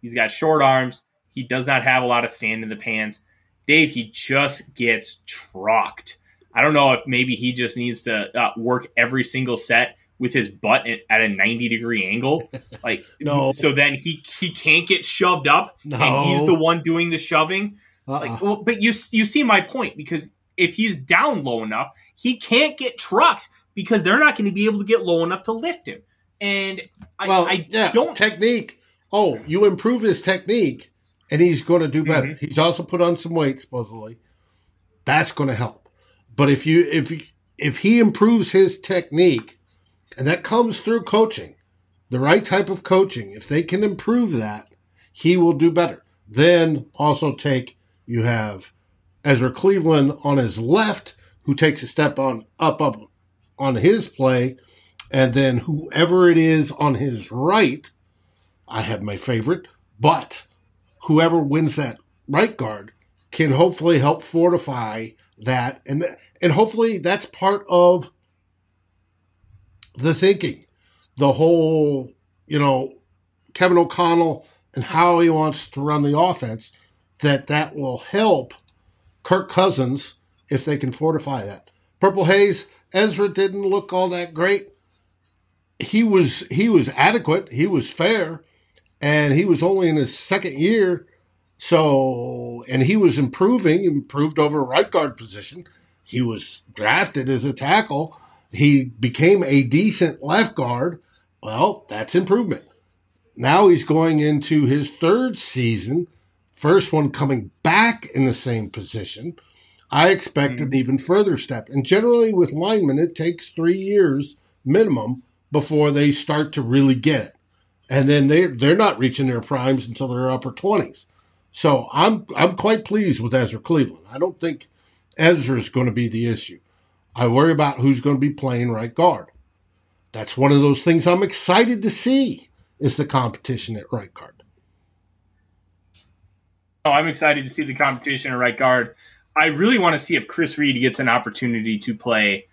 He's 0.00 0.14
got 0.14 0.30
short 0.30 0.62
arms. 0.62 1.02
He 1.34 1.42
does 1.42 1.66
not 1.66 1.82
have 1.82 2.04
a 2.04 2.06
lot 2.06 2.24
of 2.24 2.30
sand 2.30 2.62
in 2.62 2.68
the 2.68 2.76
pants. 2.76 3.22
Dave, 3.66 3.90
he 3.90 4.12
just 4.12 4.72
gets 4.74 5.22
trucked. 5.26 6.18
I 6.56 6.62
don't 6.62 6.72
know 6.72 6.94
if 6.94 7.02
maybe 7.06 7.36
he 7.36 7.52
just 7.52 7.76
needs 7.76 8.04
to 8.04 8.34
uh, 8.34 8.52
work 8.56 8.88
every 8.96 9.22
single 9.22 9.58
set 9.58 9.96
with 10.18 10.32
his 10.32 10.48
butt 10.48 10.86
at 11.10 11.20
a 11.20 11.28
90 11.28 11.68
degree 11.68 12.06
angle. 12.06 12.50
Like, 12.84 13.04
no. 13.20 13.50
So 13.50 13.72
then 13.72 13.94
he 13.94 14.22
he 14.38 14.52
can't 14.52 14.86
get 14.86 15.04
shoved 15.04 15.48
up, 15.48 15.76
no. 15.84 15.96
and 15.96 16.26
he's 16.28 16.46
the 16.46 16.54
one 16.54 16.82
doing 16.84 17.10
the 17.10 17.18
shoving. 17.18 17.78
Uh-uh. 18.06 18.20
Like, 18.20 18.40
well, 18.40 18.62
but 18.62 18.80
you 18.80 18.92
you 19.10 19.24
see 19.24 19.42
my 19.42 19.60
point 19.60 19.96
because 19.96 20.30
if 20.56 20.74
he's 20.74 20.98
down 20.98 21.42
low 21.42 21.64
enough, 21.64 21.88
he 22.14 22.36
can't 22.36 22.78
get 22.78 22.96
trucked 22.96 23.48
because 23.74 24.04
they're 24.04 24.20
not 24.20 24.36
going 24.36 24.44
to 24.44 24.54
be 24.54 24.66
able 24.66 24.78
to 24.78 24.84
get 24.84 25.04
low 25.04 25.24
enough 25.24 25.42
to 25.44 25.52
lift 25.52 25.88
him. 25.88 26.00
And 26.40 26.82
I, 27.18 27.26
well, 27.26 27.46
I 27.46 27.66
yeah, 27.68 27.90
don't 27.90 28.16
technique. 28.16 28.80
Oh, 29.12 29.40
you 29.48 29.64
improve 29.64 30.02
his 30.02 30.22
technique, 30.22 30.92
and 31.30 31.40
he's 31.40 31.62
going 31.62 31.82
to 31.82 31.88
do 31.88 32.04
better. 32.04 32.28
Mm-hmm. 32.28 32.46
He's 32.46 32.58
also 32.58 32.84
put 32.84 33.00
on 33.00 33.16
some 33.16 33.32
weight, 33.32 33.58
supposedly. 33.60 34.18
That's 35.04 35.32
going 35.32 35.48
to 35.48 35.56
help. 35.56 35.85
But 36.36 36.50
if 36.50 36.66
you 36.66 36.86
if 36.92 37.12
if 37.58 37.78
he 37.78 37.98
improves 37.98 38.52
his 38.52 38.78
technique, 38.78 39.58
and 40.16 40.26
that 40.26 40.44
comes 40.44 40.80
through 40.80 41.02
coaching, 41.02 41.56
the 42.10 42.20
right 42.20 42.44
type 42.44 42.68
of 42.68 42.82
coaching, 42.82 43.32
if 43.32 43.48
they 43.48 43.62
can 43.62 43.82
improve 43.82 44.32
that, 44.32 44.68
he 45.10 45.36
will 45.36 45.54
do 45.54 45.70
better. 45.70 46.04
Then 46.28 46.86
also 46.94 47.34
take 47.34 47.78
you 48.04 48.22
have 48.22 48.72
Ezra 49.24 49.50
Cleveland 49.50 50.18
on 50.22 50.36
his 50.36 50.60
left, 50.60 51.16
who 51.42 51.54
takes 51.54 51.82
a 51.82 51.86
step 51.86 52.18
on 52.18 52.44
up 52.58 52.80
up 52.82 53.00
on 53.58 53.76
his 53.76 54.06
play, 54.06 54.56
and 55.10 55.32
then 55.32 55.58
whoever 55.58 56.28
it 56.28 56.36
is 56.36 56.70
on 56.72 56.96
his 56.96 57.32
right, 57.32 57.90
I 58.68 58.82
have 58.82 59.02
my 59.02 59.16
favorite, 59.16 59.66
but 59.98 60.46
whoever 61.04 61.38
wins 61.38 61.76
that 61.76 61.98
right 62.28 62.56
guard 62.56 62.92
can 63.30 63.52
hopefully 63.52 63.98
help 63.98 64.22
fortify 64.22 65.08
that, 65.38 65.82
and 65.86 66.04
and 66.40 66.52
hopefully 66.52 66.98
that's 66.98 67.26
part 67.26 67.66
of 67.68 68.10
the 69.94 70.14
thinking, 70.14 70.64
the 71.16 71.32
whole 71.32 72.12
you 72.46 72.58
know 72.58 72.94
Kevin 73.54 73.78
O'Connell 73.78 74.46
and 74.74 74.84
how 74.84 75.20
he 75.20 75.30
wants 75.30 75.68
to 75.70 75.80
run 75.80 76.02
the 76.02 76.18
offense 76.18 76.72
that 77.20 77.46
that 77.46 77.74
will 77.74 77.98
help 77.98 78.54
Kirk 79.22 79.48
Cousins 79.48 80.14
if 80.50 80.64
they 80.64 80.76
can 80.76 80.92
fortify 80.92 81.44
that. 81.44 81.70
Purple 82.00 82.26
Haze, 82.26 82.66
Ezra 82.92 83.28
didn't 83.28 83.62
look 83.62 83.92
all 83.92 84.08
that 84.10 84.34
great. 84.34 84.68
He 85.78 86.02
was 86.02 86.40
he 86.50 86.68
was 86.68 86.88
adequate, 86.90 87.50
he 87.50 87.66
was 87.66 87.90
fair, 87.90 88.44
and 89.00 89.34
he 89.34 89.44
was 89.44 89.62
only 89.62 89.88
in 89.88 89.96
his 89.96 90.16
second 90.16 90.58
year. 90.58 91.06
So 91.58 92.64
and 92.68 92.82
he 92.82 92.96
was 92.96 93.18
improving, 93.18 93.84
improved 93.84 94.38
over 94.38 94.62
right 94.62 94.90
guard 94.90 95.16
position. 95.16 95.66
He 96.04 96.20
was 96.20 96.64
drafted 96.74 97.28
as 97.28 97.44
a 97.44 97.52
tackle. 97.52 98.18
He 98.52 98.84
became 98.84 99.42
a 99.42 99.62
decent 99.62 100.22
left 100.22 100.54
guard. 100.54 101.00
Well, 101.42 101.84
that's 101.88 102.14
improvement. 102.14 102.64
Now 103.36 103.68
he's 103.68 103.84
going 103.84 104.18
into 104.18 104.64
his 104.64 104.90
third 104.90 105.36
season, 105.36 106.06
first 106.52 106.92
one 106.92 107.10
coming 107.10 107.50
back 107.62 108.06
in 108.06 108.24
the 108.24 108.32
same 108.32 108.70
position. 108.70 109.38
I 109.90 110.08
expect 110.08 110.54
mm-hmm. 110.54 110.64
an 110.64 110.74
even 110.74 110.98
further 110.98 111.36
step. 111.36 111.68
And 111.68 111.84
generally, 111.84 112.32
with 112.32 112.52
linemen, 112.52 112.98
it 112.98 113.14
takes 113.14 113.48
three 113.48 113.78
years 113.78 114.36
minimum 114.64 115.22
before 115.52 115.90
they 115.90 116.12
start 116.12 116.52
to 116.52 116.62
really 116.62 116.94
get 116.94 117.22
it. 117.22 117.36
And 117.88 118.08
then 118.08 118.26
they 118.26 118.46
they're 118.46 118.76
not 118.76 118.98
reaching 118.98 119.28
their 119.28 119.40
primes 119.40 119.86
until 119.86 120.08
their 120.08 120.30
upper 120.30 120.50
twenties. 120.50 121.06
So 121.56 121.88
I'm 121.90 122.26
I'm 122.36 122.54
quite 122.54 122.84
pleased 122.84 123.18
with 123.18 123.34
Ezra 123.34 123.58
Cleveland. 123.58 124.04
I 124.12 124.18
don't 124.18 124.38
think 124.38 124.66
Ezra 125.16 125.56
is 125.56 125.70
going 125.70 125.86
to 125.86 125.92
be 125.92 126.06
the 126.06 126.26
issue. 126.28 126.60
I 127.14 127.28
worry 127.28 127.50
about 127.50 127.78
who's 127.78 128.02
going 128.02 128.14
to 128.14 128.20
be 128.20 128.28
playing 128.28 128.72
right 128.72 128.94
guard. 128.94 129.28
That's 130.12 130.36
one 130.36 130.52
of 130.52 130.60
those 130.60 130.82
things 130.82 131.06
I'm 131.06 131.22
excited 131.22 131.80
to 131.80 131.88
see 131.88 132.50
is 132.78 132.98
the 132.98 133.06
competition 133.06 133.78
at 133.78 133.90
right 133.90 134.12
guard. 134.12 134.42
Oh, 136.84 136.90
I'm 136.90 137.08
excited 137.08 137.44
to 137.44 137.50
see 137.50 137.64
the 137.64 137.74
competition 137.74 138.32
at 138.32 138.36
right 138.36 138.58
guard. 138.58 138.94
I 139.34 139.46
really 139.46 139.78
want 139.78 139.98
to 139.98 140.06
see 140.06 140.14
if 140.14 140.28
Chris 140.28 140.58
Reed 140.58 140.78
gets 140.78 141.00
an 141.00 141.08
opportunity 141.08 141.78
to 141.78 141.94
play 141.94 142.48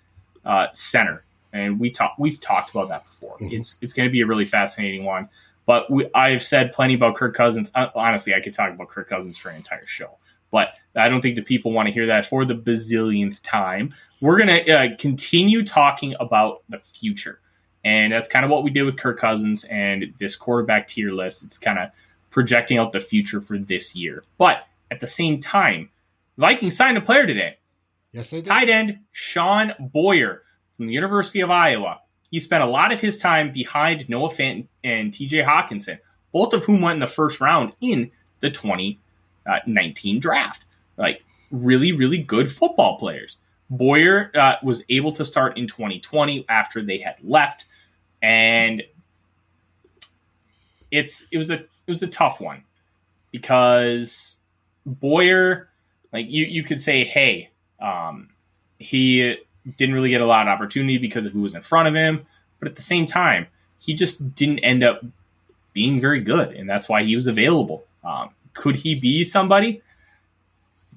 uh, 0.45 0.67
center, 0.71 1.25
and 1.51 1.77
we 1.77 1.91
talk 1.91 2.13
we've 2.17 2.39
talked 2.39 2.71
about 2.71 2.87
that 2.87 3.03
before. 3.03 3.35
Mm-hmm. 3.35 3.53
It's 3.53 3.77
it's 3.81 3.91
going 3.91 4.07
to 4.07 4.13
be 4.13 4.21
a 4.21 4.25
really 4.25 4.45
fascinating 4.45 5.03
one. 5.03 5.27
But 5.65 5.89
we, 5.89 6.09
I've 6.13 6.43
said 6.43 6.73
plenty 6.73 6.93
about 6.93 7.15
Kirk 7.15 7.35
Cousins. 7.35 7.71
Uh, 7.73 7.87
honestly, 7.95 8.33
I 8.33 8.41
could 8.41 8.53
talk 8.53 8.71
about 8.71 8.89
Kirk 8.89 9.07
Cousins 9.09 9.37
for 9.37 9.49
an 9.49 9.55
entire 9.55 9.85
show, 9.85 10.17
but 10.51 10.69
I 10.95 11.09
don't 11.09 11.21
think 11.21 11.35
the 11.35 11.41
people 11.41 11.71
want 11.71 11.87
to 11.87 11.93
hear 11.93 12.07
that 12.07 12.25
for 12.25 12.45
the 12.45 12.55
bazillionth 12.55 13.39
time. 13.43 13.93
We're 14.21 14.37
going 14.37 14.65
to 14.65 14.71
uh, 14.71 14.87
continue 14.97 15.63
talking 15.65 16.15
about 16.19 16.63
the 16.69 16.79
future. 16.79 17.39
And 17.85 18.13
that's 18.13 18.27
kind 18.27 18.45
of 18.45 18.51
what 18.51 18.63
we 18.63 18.69
did 18.69 18.83
with 18.83 18.97
Kirk 18.97 19.19
Cousins 19.19 19.65
and 19.65 20.13
this 20.19 20.35
quarterback 20.35 20.87
tier 20.87 21.11
list. 21.11 21.43
It's 21.43 21.57
kind 21.57 21.79
of 21.79 21.89
projecting 22.29 22.77
out 22.77 22.93
the 22.93 22.99
future 22.99 23.41
for 23.41 23.57
this 23.57 23.95
year. 23.95 24.23
But 24.37 24.65
at 24.89 24.99
the 24.99 25.07
same 25.07 25.39
time, 25.39 25.89
Vikings 26.37 26.77
signed 26.77 26.97
a 26.97 27.01
player 27.01 27.25
today. 27.27 27.57
Yes, 28.11 28.29
they 28.29 28.37
did. 28.37 28.45
Tight 28.45 28.69
end 28.69 28.99
Sean 29.11 29.73
Beyer 29.93 30.43
from 30.77 30.87
the 30.87 30.93
University 30.93 31.41
of 31.41 31.51
Iowa. 31.51 31.99
He 32.33 32.39
spent 32.39 32.63
a 32.63 32.67
lot 32.67 32.91
of 32.91 32.99
his 32.99 33.19
time 33.19 33.53
behind 33.53 34.09
Noah 34.09 34.29
Fant 34.29 34.65
and 34.83 35.11
TJ 35.11 35.45
Hockenson, 35.45 35.99
both 36.31 36.51
of 36.53 36.65
whom 36.65 36.81
went 36.81 36.95
in 36.95 36.99
the 36.99 37.05
first 37.05 37.39
round 37.39 37.73
in 37.79 38.09
the 38.39 38.49
2019 38.49 40.19
draft. 40.19 40.65
Like, 40.97 41.23
really, 41.51 41.91
really 41.91 42.17
good 42.17 42.51
football 42.51 42.97
players. 42.97 43.37
Beyer 43.69 44.31
uh, 44.33 44.55
was 44.63 44.83
able 44.89 45.11
to 45.11 45.23
start 45.23 45.59
in 45.59 45.67
2020 45.67 46.47
after 46.49 46.81
they 46.81 46.97
had 46.97 47.17
left, 47.21 47.65
and 48.19 48.81
it's 50.89 51.27
it 51.31 51.37
was 51.37 51.51
a 51.51 51.59
it 51.59 51.69
was 51.85 52.01
a 52.01 52.07
tough 52.07 52.41
one 52.41 52.63
because 53.29 54.39
Beyer, 54.87 55.69
like 56.11 56.25
you 56.29 56.45
you 56.45 56.63
could 56.63 56.81
say, 56.81 57.03
hey, 57.03 57.51
um, 57.79 58.29
he 58.79 59.37
didn't 59.77 59.95
really 59.95 60.09
get 60.09 60.21
a 60.21 60.25
lot 60.25 60.47
of 60.47 60.51
opportunity 60.51 60.97
because 60.97 61.25
of 61.25 61.33
who 61.33 61.41
was 61.41 61.55
in 61.55 61.61
front 61.61 61.87
of 61.87 61.95
him, 61.95 62.25
but 62.59 62.67
at 62.67 62.75
the 62.75 62.81
same 62.81 63.05
time, 63.05 63.47
he 63.79 63.93
just 63.93 64.35
didn't 64.35 64.59
end 64.59 64.83
up 64.83 65.03
being 65.73 65.99
very 65.99 66.21
good, 66.21 66.53
and 66.53 66.69
that's 66.69 66.87
why 66.87 67.03
he 67.03 67.15
was 67.15 67.27
available. 67.27 67.83
Um, 68.03 68.29
could 68.53 68.75
he 68.75 68.95
be 68.95 69.23
somebody? 69.23 69.81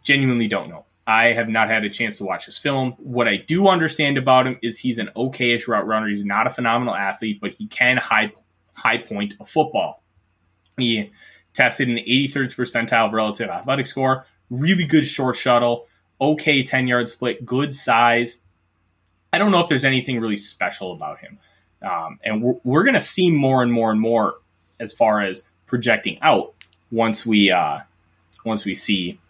Genuinely 0.04 0.48
don't 0.48 0.68
know. 0.68 0.84
I 1.06 1.32
have 1.32 1.48
not 1.48 1.68
had 1.68 1.84
a 1.84 1.90
chance 1.90 2.18
to 2.18 2.24
watch 2.24 2.46
his 2.46 2.58
film. 2.58 2.92
What 2.98 3.28
I 3.28 3.36
do 3.36 3.68
understand 3.68 4.18
about 4.18 4.46
him 4.46 4.58
is 4.60 4.78
he's 4.78 4.98
an 4.98 5.10
okayish 5.16 5.68
route 5.68 5.86
runner. 5.86 6.08
He's 6.08 6.24
not 6.24 6.46
a 6.46 6.50
phenomenal 6.50 6.94
athlete, 6.94 7.40
but 7.40 7.52
he 7.52 7.66
can 7.68 7.96
high 7.96 8.32
high 8.74 8.98
point 8.98 9.34
a 9.40 9.44
football. 9.44 10.02
He 10.76 11.12
tested 11.54 11.88
an 11.88 11.96
83rd 11.96 12.54
percentile 12.54 13.12
relative 13.12 13.48
athletic 13.48 13.86
score, 13.86 14.26
really 14.50 14.84
good 14.84 15.06
short 15.06 15.36
shuttle, 15.36 15.86
okay 16.20 16.62
10 16.62 16.88
yard 16.88 17.08
split, 17.08 17.46
good 17.46 17.74
size. 17.74 18.40
I 19.36 19.38
don't 19.38 19.52
know 19.52 19.60
if 19.60 19.68
there's 19.68 19.84
anything 19.84 20.18
really 20.18 20.38
special 20.38 20.94
about 20.94 21.18
him. 21.18 21.38
Um, 21.82 22.18
and 22.24 22.42
we're, 22.42 22.54
we're 22.64 22.84
going 22.84 22.94
to 22.94 23.02
see 23.02 23.30
more 23.30 23.62
and 23.62 23.70
more 23.70 23.90
and 23.90 24.00
more 24.00 24.36
as 24.80 24.94
far 24.94 25.20
as 25.20 25.44
projecting 25.66 26.18
out 26.22 26.54
once 26.90 27.26
we 27.26 27.50
uh, 27.50 27.80
once 28.46 28.64
we 28.64 28.74
see 28.74 29.20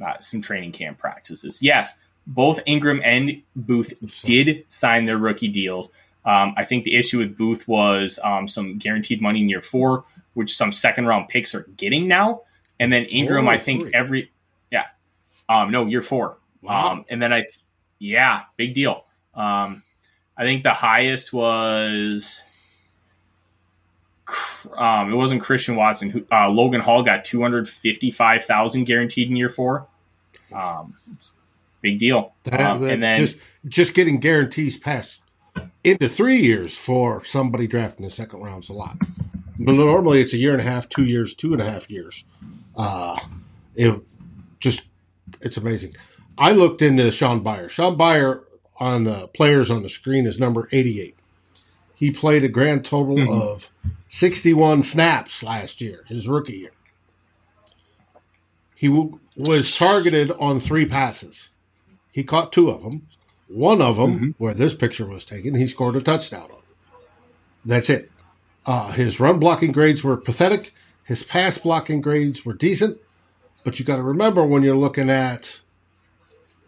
uh, 0.00 0.16
some 0.20 0.42
training 0.42 0.70
camp 0.70 0.98
practices. 0.98 1.60
Yes, 1.60 1.98
both 2.24 2.60
Ingram 2.66 3.00
and 3.04 3.42
Booth 3.56 3.94
did 4.22 4.64
sign 4.68 5.06
their 5.06 5.18
rookie 5.18 5.48
deals. 5.48 5.90
Um, 6.24 6.54
I 6.56 6.64
think 6.64 6.84
the 6.84 6.94
issue 6.94 7.18
with 7.18 7.36
Booth 7.36 7.66
was 7.66 8.20
um, 8.22 8.46
some 8.46 8.78
guaranteed 8.78 9.20
money 9.20 9.40
in 9.40 9.48
year 9.48 9.60
four, 9.60 10.04
which 10.34 10.54
some 10.54 10.70
second 10.70 11.06
round 11.06 11.28
picks 11.28 11.52
are 11.52 11.66
getting 11.76 12.06
now. 12.06 12.42
And 12.78 12.92
then 12.92 13.06
Ingram, 13.06 13.48
I 13.48 13.58
think 13.58 13.82
three. 13.82 13.90
every, 13.92 14.30
yeah, 14.70 14.84
um, 15.48 15.72
no, 15.72 15.86
year 15.86 16.02
four. 16.02 16.36
Wow. 16.62 16.92
Um, 16.92 17.04
and 17.08 17.20
then 17.20 17.32
I, 17.32 17.42
yeah, 17.98 18.42
big 18.56 18.74
deal. 18.74 19.04
Um, 19.34 19.82
I 20.36 20.44
think 20.44 20.62
the 20.62 20.72
highest 20.72 21.32
was 21.32 22.42
um, 24.76 25.12
it 25.12 25.16
wasn't 25.16 25.42
Christian 25.42 25.76
Watson. 25.76 26.10
Who, 26.10 26.24
uh, 26.30 26.48
Logan 26.48 26.80
Hall 26.80 27.02
got 27.02 27.24
two 27.24 27.42
hundred 27.42 27.68
fifty 27.68 28.10
five 28.10 28.44
thousand 28.44 28.84
guaranteed 28.84 29.30
in 29.30 29.36
year 29.36 29.50
four. 29.50 29.86
Um, 30.52 30.94
it's 31.12 31.34
big 31.80 31.98
deal. 31.98 32.32
Um, 32.50 32.84
and 32.84 33.02
then 33.02 33.20
just 33.20 33.36
just 33.68 33.94
getting 33.94 34.20
guarantees 34.20 34.78
past 34.78 35.22
into 35.84 36.08
three 36.08 36.38
years 36.38 36.76
for 36.76 37.24
somebody 37.24 37.66
drafting 37.66 38.04
the 38.04 38.10
second 38.10 38.40
round 38.40 38.64
is 38.64 38.70
a 38.70 38.74
lot. 38.74 38.96
But 39.58 39.72
normally 39.72 40.20
it's 40.20 40.32
a 40.32 40.38
year 40.38 40.52
and 40.52 40.60
a 40.60 40.64
half, 40.64 40.88
two 40.88 41.04
years, 41.04 41.34
two 41.34 41.52
and 41.52 41.60
a 41.60 41.70
half 41.70 41.90
years. 41.90 42.24
Uh, 42.76 43.18
it 43.74 44.00
just 44.60 44.82
it's 45.40 45.56
amazing. 45.56 45.94
I 46.38 46.52
looked 46.52 46.82
into 46.82 47.10
Sean 47.10 47.40
Beyer. 47.42 47.68
Sean 47.68 47.96
Beyer 47.96 48.44
on 48.82 49.04
the 49.04 49.28
players 49.28 49.70
on 49.70 49.82
the 49.82 49.88
screen 49.88 50.26
is 50.26 50.40
number 50.40 50.68
eighty 50.72 51.00
eight. 51.00 51.16
He 51.94 52.10
played 52.10 52.42
a 52.42 52.48
grand 52.48 52.84
total 52.84 53.14
mm-hmm. 53.14 53.32
of 53.32 53.70
61 54.08 54.82
snaps 54.82 55.44
last 55.44 55.80
year, 55.80 56.02
his 56.08 56.26
rookie 56.26 56.58
year. 56.58 56.72
He 58.74 58.88
w- 58.88 59.20
was 59.36 59.72
targeted 59.72 60.32
on 60.32 60.58
three 60.58 60.84
passes. 60.84 61.50
He 62.10 62.24
caught 62.24 62.52
two 62.52 62.70
of 62.70 62.82
them. 62.82 63.06
One 63.46 63.80
of 63.80 63.98
them, 63.98 64.14
mm-hmm. 64.14 64.30
where 64.36 64.52
this 64.52 64.74
picture 64.74 65.06
was 65.06 65.24
taken, 65.24 65.54
he 65.54 65.68
scored 65.68 65.94
a 65.94 66.00
touchdown 66.00 66.50
on. 66.50 66.62
That's 67.64 67.88
it. 67.88 68.10
Uh, 68.66 68.90
his 68.92 69.20
run 69.20 69.38
blocking 69.38 69.70
grades 69.70 70.02
were 70.02 70.16
pathetic. 70.16 70.74
His 71.04 71.22
pass 71.22 71.56
blocking 71.56 72.00
grades 72.00 72.44
were 72.44 72.54
decent. 72.54 72.98
But 73.62 73.78
you 73.78 73.84
got 73.84 73.96
to 73.96 74.02
remember 74.02 74.44
when 74.44 74.64
you're 74.64 74.74
looking 74.74 75.08
at 75.08 75.60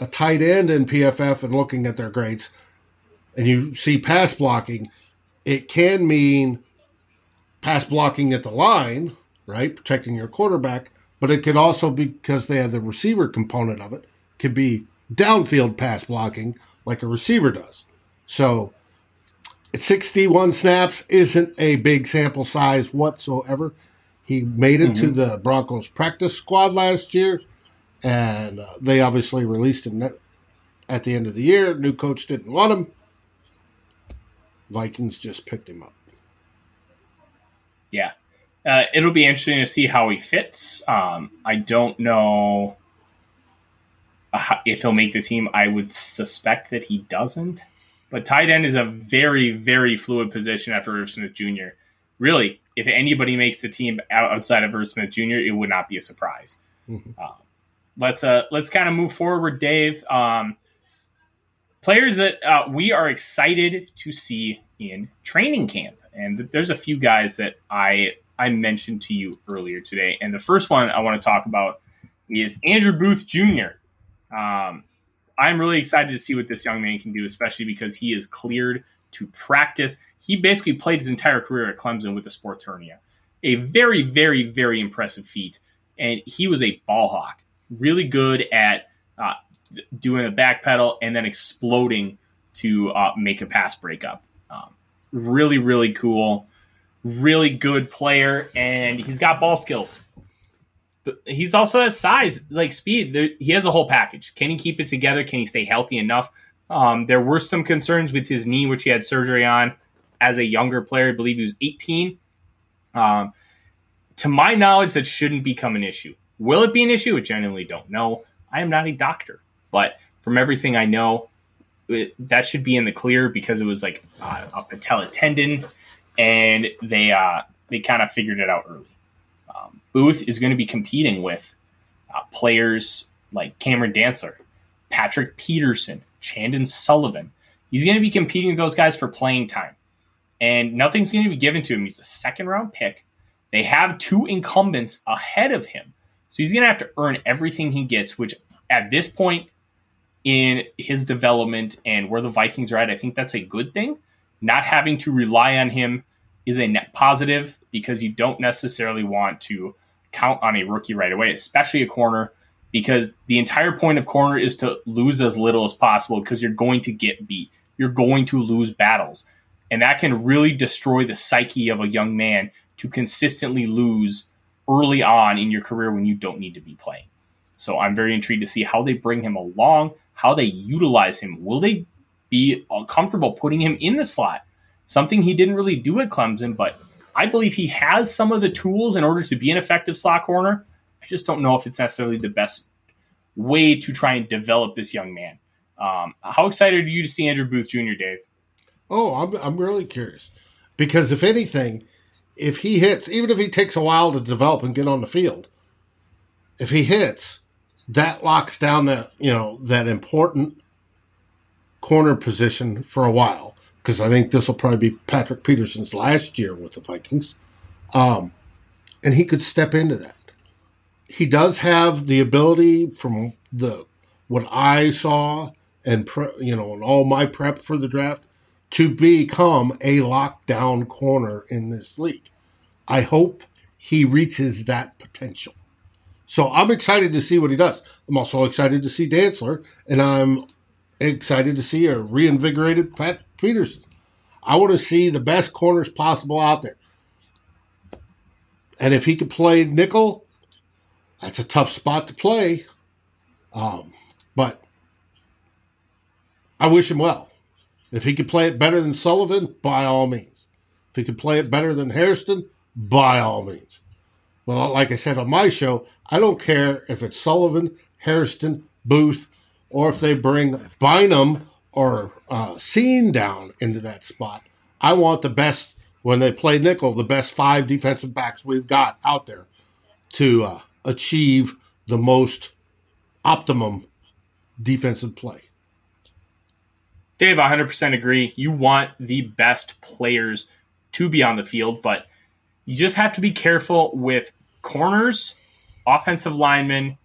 a 0.00 0.07
tight 0.07 0.42
end 0.42 0.70
in 0.70 0.87
PFF 0.87 1.42
and 1.42 1.54
looking 1.54 1.87
at 1.87 1.96
their 1.96 2.11
grades, 2.11 2.50
and 3.37 3.46
you 3.46 3.74
see 3.74 3.98
pass 3.98 4.35
blocking, 4.35 4.88
it 5.44 5.68
can 5.68 6.07
mean 6.07 6.62
pass 7.61 7.85
blocking 7.85 8.33
at 8.33 8.42
the 8.42 8.50
line, 8.50 9.16
right? 9.46 9.74
Protecting 9.74 10.14
your 10.14 10.28
quarterback, 10.28 10.90
but 11.20 11.30
it 11.30 11.42
could 11.42 11.57
also 11.57 11.90
be 11.90 12.07
because 12.07 12.46
they 12.46 12.59
have 12.59 12.72
the 12.72 12.80
receiver 12.80 13.28
component 13.28 13.80
of 13.80 13.92
it, 13.92 14.04
could 14.38 14.54
be 14.54 14.87
downfield 15.12 15.76
pass 15.76 16.04
blocking 16.04 16.57
like 16.85 17.02
a 17.02 17.07
receiver 17.07 17.50
does. 17.50 17.85
So 18.26 18.72
at 19.72 19.83
61 19.83 20.52
snaps 20.52 21.04
isn't 21.09 21.54
a 21.59 21.76
big 21.76 22.07
sample 22.07 22.44
size 22.44 22.92
whatsoever. 22.92 23.72
He 24.24 24.42
made 24.42 24.80
it 24.80 24.92
mm-hmm. 24.92 25.07
to 25.07 25.11
the 25.11 25.40
Broncos 25.42 25.88
practice 25.88 26.37
squad 26.37 26.72
last 26.72 27.14
year, 27.14 27.40
and 28.04 28.60
uh, 28.60 28.66
they 28.80 29.00
obviously 29.00 29.46
released 29.46 29.86
him 29.86 30.02
at 30.88 31.04
the 31.04 31.14
end 31.14 31.26
of 31.26 31.34
the 31.34 31.42
year. 31.42 31.74
New 31.74 31.94
coach 31.94 32.26
didn't 32.26 32.52
want 32.52 32.72
him. 32.72 32.92
Vikings 34.70 35.18
just 35.18 35.46
picked 35.46 35.68
him 35.68 35.82
up. 35.82 35.94
Yeah. 37.90 38.12
Uh, 38.66 38.84
it'll 38.92 39.10
be 39.10 39.24
interesting 39.24 39.58
to 39.60 39.66
see 39.66 39.86
how 39.86 40.10
he 40.10 40.18
fits. 40.18 40.82
Um, 40.86 41.30
I 41.44 41.56
don't 41.56 41.98
know 41.98 42.76
uh, 44.32 44.56
if 44.66 44.82
he'll 44.82 44.92
make 44.92 45.12
the 45.12 45.22
team. 45.22 45.48
I 45.54 45.68
would 45.68 45.88
suspect 45.88 46.70
that 46.70 46.84
he 46.84 46.98
doesn't. 46.98 47.62
But 48.10 48.26
tight 48.26 48.50
end 48.50 48.66
is 48.66 48.74
a 48.74 48.84
very, 48.84 49.52
very 49.52 49.96
fluid 49.96 50.30
position 50.30 50.72
after 50.72 50.96
Irv 51.00 51.10
Smith 51.10 51.32
Jr. 51.32 51.68
Really, 52.18 52.60
if 52.76 52.86
anybody 52.86 53.36
makes 53.36 53.60
the 53.60 53.68
team 53.68 54.00
outside 54.10 54.62
of 54.62 54.74
Irv 54.74 54.90
Smith 54.90 55.10
Jr., 55.10 55.40
it 55.40 55.54
would 55.54 55.70
not 55.70 55.88
be 55.88 55.96
a 55.96 56.00
surprise. 56.00 56.58
Mm-hmm. 56.88 57.10
Uh, 57.18 57.32
let's 57.98 58.24
uh 58.24 58.42
let's 58.50 58.70
kind 58.70 58.88
of 58.88 58.94
move 58.94 59.12
forward, 59.12 59.61
Dave. 59.61 60.04
Um, 60.04 60.57
players 61.80 62.16
that 62.16 62.42
uh, 62.42 62.68
we 62.70 62.92
are 62.92 63.09
excited 63.09 63.90
to 63.96 64.12
see 64.12 64.61
in 64.78 65.09
training 65.22 65.68
camp, 65.68 65.96
and 66.12 66.48
there's 66.52 66.70
a 66.70 66.76
few 66.76 66.98
guys 66.98 67.37
that 67.37 67.54
I 67.70 68.12
I 68.38 68.48
mentioned 68.48 69.02
to 69.02 69.14
you 69.14 69.33
earlier 69.48 69.80
today, 69.80 70.18
and 70.20 70.33
the 70.33 70.38
first 70.38 70.70
one 70.70 70.90
I 70.90 71.00
want 71.00 71.20
to 71.20 71.24
talk 71.24 71.46
about 71.46 71.80
is 72.28 72.59
Andrew 72.64 72.92
Booth 72.92 73.26
Jr. 73.26 73.78
Um, 74.35 74.85
I'm 75.38 75.61
really 75.61 75.78
excited 75.78 76.11
to 76.12 76.18
see 76.18 76.35
what 76.35 76.48
this 76.48 76.64
young 76.64 76.83
man 76.83 76.98
can 76.98 77.12
do, 77.12 77.26
especially 77.26 77.64
because 77.64 77.96
he 77.96 78.12
is 78.12 78.26
cleared 78.26 78.85
to 79.12 79.26
practice. 79.28 79.96
He 80.20 80.37
basically 80.37 80.74
played 80.74 81.00
his 81.00 81.09
entire 81.09 81.40
career 81.40 81.68
at 81.68 81.76
Clemson 81.76 82.14
with 82.14 82.26
a 82.26 82.30
sports 82.30 82.64
hernia. 82.64 83.00
A 83.42 83.57
very, 83.57 84.02
very, 84.02 84.44
very 84.44 84.80
impressive 84.80 85.26
feat. 85.26 85.61
And 85.98 86.20
he 86.24 86.48
was 86.48 86.62
a 86.62 86.80
ball 86.87 87.09
hawk, 87.09 87.42
really 87.70 88.05
good 88.05 88.44
at 88.53 88.88
uh, 89.18 89.35
doing 89.98 90.27
a 90.27 90.31
back 90.31 90.62
pedal 90.62 90.98
and 91.03 91.14
then 91.14 91.24
exploding 91.24 92.18
to 92.55 92.90
uh, 92.90 93.12
make 93.16 93.42
a 93.42 93.46
pass 93.46 93.77
breakup. 93.77 94.22
Um, 94.50 94.74
really, 95.12 95.59
really 95.59 95.92
cool. 95.92 96.46
Really 97.03 97.50
good 97.50 97.90
player, 97.90 98.48
and 98.57 98.98
he's 98.98 99.18
got 99.18 99.38
ball 99.38 99.57
skills 99.57 100.00
he's 101.27 101.55
also 101.55 101.83
has 101.83 101.98
size, 101.98 102.44
like 102.50 102.72
speed. 102.72 103.12
There, 103.12 103.29
he 103.38 103.53
has 103.53 103.64
a 103.64 103.70
whole 103.70 103.88
package. 103.88 104.35
Can 104.35 104.50
he 104.50 104.57
keep 104.57 104.81
it 104.81 104.88
together? 104.88 105.24
Can 105.24 105.38
he 105.38 105.46
stay 105.46 105.64
healthy 105.64 105.98
enough? 105.98 106.31
Um, 106.70 107.07
there 107.07 107.20
were 107.20 107.40
some 107.40 107.64
concerns 107.64 108.12
with 108.12 108.29
his 108.29 108.46
knee, 108.46 108.66
which 108.66 108.85
he 108.85 108.90
had 108.90 109.05
surgery 109.05 109.44
on 109.44 109.74
as 110.20 110.38
a 110.38 110.44
younger 110.44 110.81
player. 110.83 111.11
I 111.11 111.12
believe 111.12 111.37
he 111.37 111.42
was 111.42 111.57
18. 111.61 112.18
Um, 112.94 113.33
to 114.16 114.29
my 114.29 114.55
knowledge, 114.55 114.94
that 114.94 115.07
shouldn't 115.07 115.44
become 115.44 115.77
an 115.77 115.85
issue. 115.85 116.14
Will 116.38 116.62
it 116.62 116.72
be 116.72 116.82
an 116.82 116.90
issue? 116.90 117.16
I 117.16 117.20
genuinely 117.20 117.64
don't 117.64 117.88
know. 117.90 118.24
I 118.52 118.60
am 118.60 118.70
not 118.70 118.86
a 118.86 118.92
doctor, 118.92 119.40
but 119.70 119.98
from 120.22 120.38
everything 120.38 120.76
I 120.76 120.86
know, 120.86 121.28
it, 121.88 122.14
that 122.28 122.46
should 122.46 122.64
be 122.64 122.76
in 122.76 122.84
the 122.84 122.92
clear 122.92 123.28
because 123.28 123.60
it 123.60 123.64
was 123.64 123.82
like 123.82 124.02
uh, 124.20 124.46
a 124.54 124.62
patella 124.62 125.06
tendon, 125.06 125.64
and 126.18 126.66
they 126.82 127.12
uh, 127.12 127.42
they 127.68 127.80
kind 127.80 128.02
of 128.02 128.10
figured 128.12 128.40
it 128.40 128.48
out 128.48 128.64
early. 128.68 128.86
Booth 129.94 130.28
is 130.28 130.40
going 130.40 130.50
to 130.50 130.56
be 130.56 130.66
competing 130.66 131.22
with 131.22 131.54
uh, 132.12 132.20
players 132.32 133.06
like 133.32 133.58
Cameron 133.60 133.92
Dantzler, 133.92 134.34
Patrick 134.90 135.36
Peterson, 135.36 136.02
Chandon 136.20 136.66
Sullivan. 136.66 137.30
He's 137.70 137.84
going 137.84 137.94
to 137.94 138.00
be 138.00 138.10
competing 138.10 138.50
with 138.50 138.58
those 138.58 138.74
guys 138.74 138.96
for 138.96 139.08
playing 139.08 139.46
time. 139.46 139.74
And 140.40 140.74
nothing's 140.74 141.12
going 141.12 141.24
to 141.24 141.30
be 141.30 141.36
given 141.36 141.62
to 141.62 141.74
him. 141.74 141.84
He's 141.84 142.00
a 142.00 142.04
second 142.04 142.48
round 142.48 142.72
pick. 142.72 143.04
They 143.52 143.62
have 143.62 143.98
two 143.98 144.26
incumbents 144.26 145.00
ahead 145.06 145.52
of 145.52 145.64
him. 145.64 145.93
So 146.34 146.42
he's 146.42 146.52
going 146.52 146.64
to 146.64 146.68
have 146.68 146.78
to 146.78 146.90
earn 146.98 147.18
everything 147.24 147.70
he 147.70 147.84
gets, 147.84 148.18
which 148.18 148.34
at 148.68 148.90
this 148.90 149.06
point 149.06 149.50
in 150.24 150.64
his 150.76 151.04
development 151.04 151.76
and 151.86 152.10
where 152.10 152.20
the 152.20 152.28
Vikings 152.28 152.72
are 152.72 152.76
at, 152.76 152.90
I 152.90 152.96
think 152.96 153.14
that's 153.14 153.36
a 153.36 153.40
good 153.40 153.72
thing. 153.72 153.98
Not 154.40 154.64
having 154.64 154.98
to 154.98 155.12
rely 155.12 155.58
on 155.58 155.70
him 155.70 156.02
is 156.44 156.58
a 156.58 156.66
net 156.66 156.92
positive 156.92 157.56
because 157.70 158.02
you 158.02 158.10
don't 158.10 158.40
necessarily 158.40 159.04
want 159.04 159.42
to 159.42 159.76
count 160.10 160.42
on 160.42 160.56
a 160.56 160.64
rookie 160.64 160.94
right 160.94 161.12
away, 161.12 161.30
especially 161.30 161.84
a 161.84 161.86
corner, 161.86 162.32
because 162.72 163.14
the 163.28 163.38
entire 163.38 163.78
point 163.78 164.00
of 164.00 164.06
corner 164.06 164.36
is 164.36 164.56
to 164.56 164.78
lose 164.86 165.20
as 165.20 165.38
little 165.38 165.64
as 165.64 165.74
possible 165.74 166.18
because 166.18 166.42
you're 166.42 166.50
going 166.50 166.80
to 166.80 166.90
get 166.90 167.28
beat. 167.28 167.52
You're 167.78 167.90
going 167.90 168.24
to 168.26 168.42
lose 168.42 168.72
battles. 168.72 169.24
And 169.70 169.82
that 169.82 170.00
can 170.00 170.24
really 170.24 170.52
destroy 170.52 171.04
the 171.04 171.14
psyche 171.14 171.68
of 171.68 171.78
a 171.78 171.86
young 171.86 172.16
man 172.16 172.50
to 172.78 172.88
consistently 172.88 173.68
lose 173.68 174.26
early 174.68 175.03
on 175.03 175.38
in 175.38 175.50
your 175.50 175.62
career 175.62 175.92
when 175.92 176.07
you 176.07 176.14
don't 176.14 176.38
need 176.38 176.55
to 176.55 176.61
be 176.61 176.74
playing. 176.74 177.05
So 177.57 177.79
I'm 177.79 177.94
very 177.94 178.14
intrigued 178.14 178.42
to 178.42 178.46
see 178.46 178.64
how 178.64 178.83
they 178.83 178.94
bring 178.94 179.22
him 179.22 179.37
along, 179.37 179.92
how 180.14 180.35
they 180.35 180.44
utilize 180.44 181.20
him. 181.20 181.44
Will 181.44 181.61
they 181.61 181.87
be 182.31 182.64
comfortable 182.88 183.33
putting 183.33 183.61
him 183.61 183.77
in 183.81 183.96
the 183.96 184.05
slot? 184.05 184.42
Something 184.87 185.22
he 185.22 185.35
didn't 185.35 185.55
really 185.55 185.77
do 185.77 186.00
at 186.00 186.11
Clemson, 186.11 186.57
but 186.57 186.79
I 187.16 187.27
believe 187.27 187.55
he 187.55 187.68
has 187.68 188.12
some 188.14 188.33
of 188.33 188.40
the 188.40 188.50
tools 188.50 188.96
in 188.96 189.05
order 189.05 189.22
to 189.22 189.37
be 189.37 189.50
an 189.50 189.57
effective 189.57 189.96
slot 189.96 190.24
corner. 190.24 190.66
I 191.03 191.07
just 191.07 191.27
don't 191.27 191.42
know 191.42 191.55
if 191.55 191.66
it's 191.66 191.79
necessarily 191.79 192.18
the 192.18 192.29
best 192.29 192.66
way 193.37 193.79
to 193.81 193.92
try 193.92 194.14
and 194.14 194.29
develop 194.29 194.74
this 194.74 194.92
young 194.92 195.14
man. 195.14 195.38
Um, 195.79 196.14
how 196.22 196.46
excited 196.46 196.85
are 196.85 196.88
you 196.88 197.03
to 197.03 197.09
see 197.09 197.29
Andrew 197.29 197.44
Booth 197.44 197.68
Jr., 197.68 197.94
Dave? 197.98 198.18
Oh, 198.90 199.14
I'm, 199.14 199.35
I'm 199.37 199.57
really 199.57 199.85
curious 199.85 200.31
because 200.77 201.12
if 201.12 201.22
anything, 201.22 201.85
if 202.36 202.58
he 202.58 202.78
hits, 202.78 203.08
even 203.08 203.30
if 203.30 203.38
he 203.38 203.48
takes 203.48 203.76
a 203.76 203.80
while 203.80 204.12
to 204.12 204.20
develop 204.20 204.62
and 204.62 204.74
get 204.74 204.88
on 204.88 205.00
the 205.00 205.06
field, 205.06 205.46
if 206.58 206.70
he 206.70 206.84
hits, 206.84 207.40
that 207.88 208.24
locks 208.24 208.58
down 208.58 208.86
that 208.86 209.12
you 209.18 209.32
know 209.32 209.58
that 209.62 209.86
important 209.86 210.60
corner 211.80 212.14
position 212.14 212.82
for 212.82 213.04
a 213.04 213.10
while 213.10 213.54
because 213.84 214.00
I 214.00 214.08
think 214.08 214.30
this 214.30 214.48
will 214.48 214.54
probably 214.54 214.90
be 214.90 214.96
Patrick 215.06 215.42
Peterson's 215.42 215.92
last 215.92 216.38
year 216.38 216.54
with 216.54 216.72
the 216.72 216.80
Vikings. 216.80 217.36
Um, 217.92 218.32
and 219.04 219.12
he 219.12 219.26
could 219.26 219.42
step 219.42 219.74
into 219.74 219.96
that. 219.96 220.16
He 221.06 221.26
does 221.26 221.58
have 221.58 222.06
the 222.06 222.18
ability 222.20 222.90
from 222.90 223.34
the 223.52 223.84
what 224.26 224.48
I 224.50 224.90
saw 224.90 225.50
and 225.84 226.06
pre, 226.06 226.28
you 226.40 226.56
know 226.56 226.72
and 226.72 226.82
all 226.82 227.04
my 227.04 227.26
prep 227.26 227.58
for 227.58 227.76
the 227.76 227.86
draft 227.88 228.22
to 228.74 228.92
become 228.92 229.70
a 229.82 229.98
lockdown 229.98 230.88
corner 230.88 231.44
in 231.48 231.70
this 231.70 231.96
league. 231.96 232.28
I 232.88 233.02
hope 233.02 233.44
he 233.78 234.04
reaches 234.04 234.64
that 234.64 234.98
potential. 234.98 235.54
So 236.26 236.50
I'm 236.50 236.72
excited 236.72 237.12
to 237.12 237.20
see 237.20 237.38
what 237.38 237.52
he 237.52 237.56
does. 237.56 237.84
I'm 238.08 238.16
also 238.16 238.42
excited 238.42 238.82
to 238.82 238.88
see 238.88 239.08
Dantzler, 239.08 239.64
and 239.87 240.02
I'm 240.02 240.46
excited 240.98 241.54
to 241.54 241.62
see 241.62 241.87
a 241.87 242.00
reinvigorated 242.00 242.96
Pat 242.96 243.20
Peterson. 243.37 243.84
I 244.42 244.56
want 244.56 244.72
to 244.72 244.78
see 244.78 245.08
the 245.08 245.20
best 245.20 245.52
corners 245.52 245.88
possible 245.88 246.40
out 246.40 246.62
there. 246.62 246.76
And 248.80 248.92
if 248.92 249.04
he 249.04 249.14
could 249.14 249.30
play 249.30 249.64
nickel, 249.64 250.24
that's 251.22 251.38
a 251.38 251.44
tough 251.44 251.70
spot 251.70 252.08
to 252.08 252.14
play. 252.14 252.66
Um, 253.52 253.94
but 254.34 254.64
I 256.58 256.66
wish 256.66 256.90
him 256.90 256.98
well. 256.98 257.30
If 257.94 258.02
he 258.02 258.14
could 258.14 258.26
play 258.26 258.48
it 258.48 258.59
better 258.59 258.80
than 258.80 258.92
Sullivan, 258.92 259.54
by 259.62 259.85
all 259.85 260.09
means. 260.09 260.48
If 260.90 260.96
he 260.96 261.04
could 261.04 261.16
play 261.16 261.38
it 261.38 261.48
better 261.48 261.72
than 261.72 261.90
Hairston, 261.90 262.50
by 262.74 263.20
all 263.20 263.44
means. 263.44 263.83
Well, 264.46 264.72
like 264.72 264.90
I 264.90 264.96
said 264.96 265.16
on 265.16 265.30
my 265.30 265.48
show, 265.48 265.87
I 266.11 266.18
don't 266.18 266.40
care 266.40 266.85
if 266.88 267.04
it's 267.04 267.16
Sullivan, 267.16 267.76
Hairston, 267.98 268.64
Booth, 268.85 269.28
or 269.70 269.90
if 269.90 270.00
they 270.00 270.12
bring 270.14 270.61
Bynum 270.80 271.48
or 271.70 272.11
uh, 272.28 272.54
Cine 272.54 273.12
down 273.12 273.52
into 273.61 273.78
that 273.80 274.02
spot. 274.02 274.42
I 274.80 274.94
want 274.94 275.22
the 275.22 275.30
best 275.30 275.76
when 276.02 276.18
they 276.18 276.33
play 276.33 276.59
nickel, 276.59 276.94
the 276.94 277.04
best 277.04 277.30
five 277.30 277.68
defensive 277.68 278.12
backs 278.12 278.44
we've 278.44 278.66
got 278.66 278.98
out 279.04 279.26
there 279.26 279.46
to 280.14 280.42
uh, 280.42 280.61
achieve 280.85 281.54
the 281.87 281.96
most 281.96 282.54
optimum 283.24 283.87
defensive 284.61 285.14
play. 285.14 285.42
Dave, 287.18 287.37
100% 287.37 287.94
agree. 287.94 288.33
You 288.37 288.50
want 288.50 288.90
the 288.98 289.22
best 289.22 289.81
players 289.81 290.48
to 290.92 291.09
be 291.09 291.22
on 291.22 291.37
the 291.37 291.44
field, 291.44 291.83
but 291.83 292.07
you 292.64 292.77
just 292.77 292.96
have 292.96 293.12
to 293.14 293.20
be 293.20 293.33
careful 293.33 293.92
with 293.94 294.33
corners, 294.62 295.37
offensive 295.87 296.35
linemen, 296.35 296.98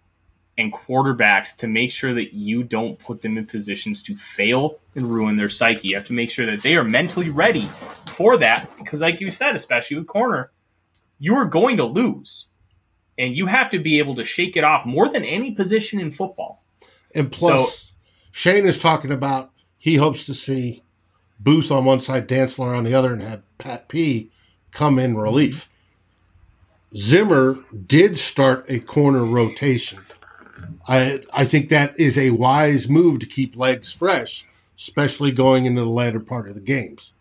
and 0.58 0.72
quarterbacks 0.72 1.56
to 1.56 1.66
make 1.66 1.90
sure 1.90 2.14
that 2.14 2.34
you 2.34 2.62
don't 2.62 2.98
put 2.98 3.22
them 3.22 3.38
in 3.38 3.46
positions 3.46 4.02
to 4.02 4.14
fail 4.14 4.78
and 4.94 5.06
ruin 5.06 5.36
their 5.36 5.48
psyche. 5.48 5.88
You 5.88 5.96
have 5.96 6.06
to 6.06 6.12
make 6.12 6.30
sure 6.30 6.46
that 6.46 6.62
they 6.62 6.76
are 6.76 6.84
mentally 6.84 7.30
ready 7.30 7.68
for 8.06 8.36
that 8.38 8.68
because, 8.78 9.00
like 9.00 9.20
you 9.20 9.30
said, 9.30 9.56
especially 9.56 9.98
with 9.98 10.06
corner, 10.06 10.50
you 11.18 11.34
are 11.36 11.46
going 11.46 11.76
to 11.78 11.84
lose. 11.84 12.48
And 13.18 13.36
you 13.36 13.46
have 13.46 13.70
to 13.70 13.78
be 13.78 13.98
able 13.98 14.14
to 14.16 14.24
shake 14.24 14.56
it 14.56 14.64
off 14.64 14.86
more 14.86 15.08
than 15.08 15.24
any 15.24 15.52
position 15.52 16.00
in 16.00 16.10
football. 16.10 16.62
And 17.14 17.30
plus, 17.30 17.80
so, 17.80 17.86
Shane 18.32 18.66
is 18.66 18.78
talking 18.78 19.10
about 19.10 19.50
he 19.80 19.96
hopes 19.96 20.24
to 20.26 20.34
see 20.34 20.84
Booth 21.40 21.72
on 21.72 21.84
one 21.84 21.98
side, 21.98 22.28
Dantzler 22.28 22.76
on 22.76 22.84
the 22.84 22.94
other, 22.94 23.12
and 23.12 23.22
have 23.22 23.42
Pat 23.58 23.88
P 23.88 24.30
come 24.70 25.00
in 25.00 25.16
relief. 25.16 25.68
Zimmer 26.96 27.58
did 27.86 28.18
start 28.18 28.66
a 28.68 28.78
corner 28.78 29.24
rotation 29.24 30.00
I 30.86 31.20
I 31.32 31.44
think 31.44 31.68
that 31.68 31.98
is 31.98 32.18
a 32.18 32.30
wise 32.30 32.88
move 32.88 33.20
to 33.20 33.26
keep 33.26 33.56
legs 33.56 33.92
fresh, 33.92 34.46
especially 34.76 35.32
going 35.32 35.64
into 35.66 35.82
the 35.82 35.88
latter 35.88 36.20
part 36.20 36.48
of 36.48 36.54
the 36.54 36.60
games. 36.60 37.12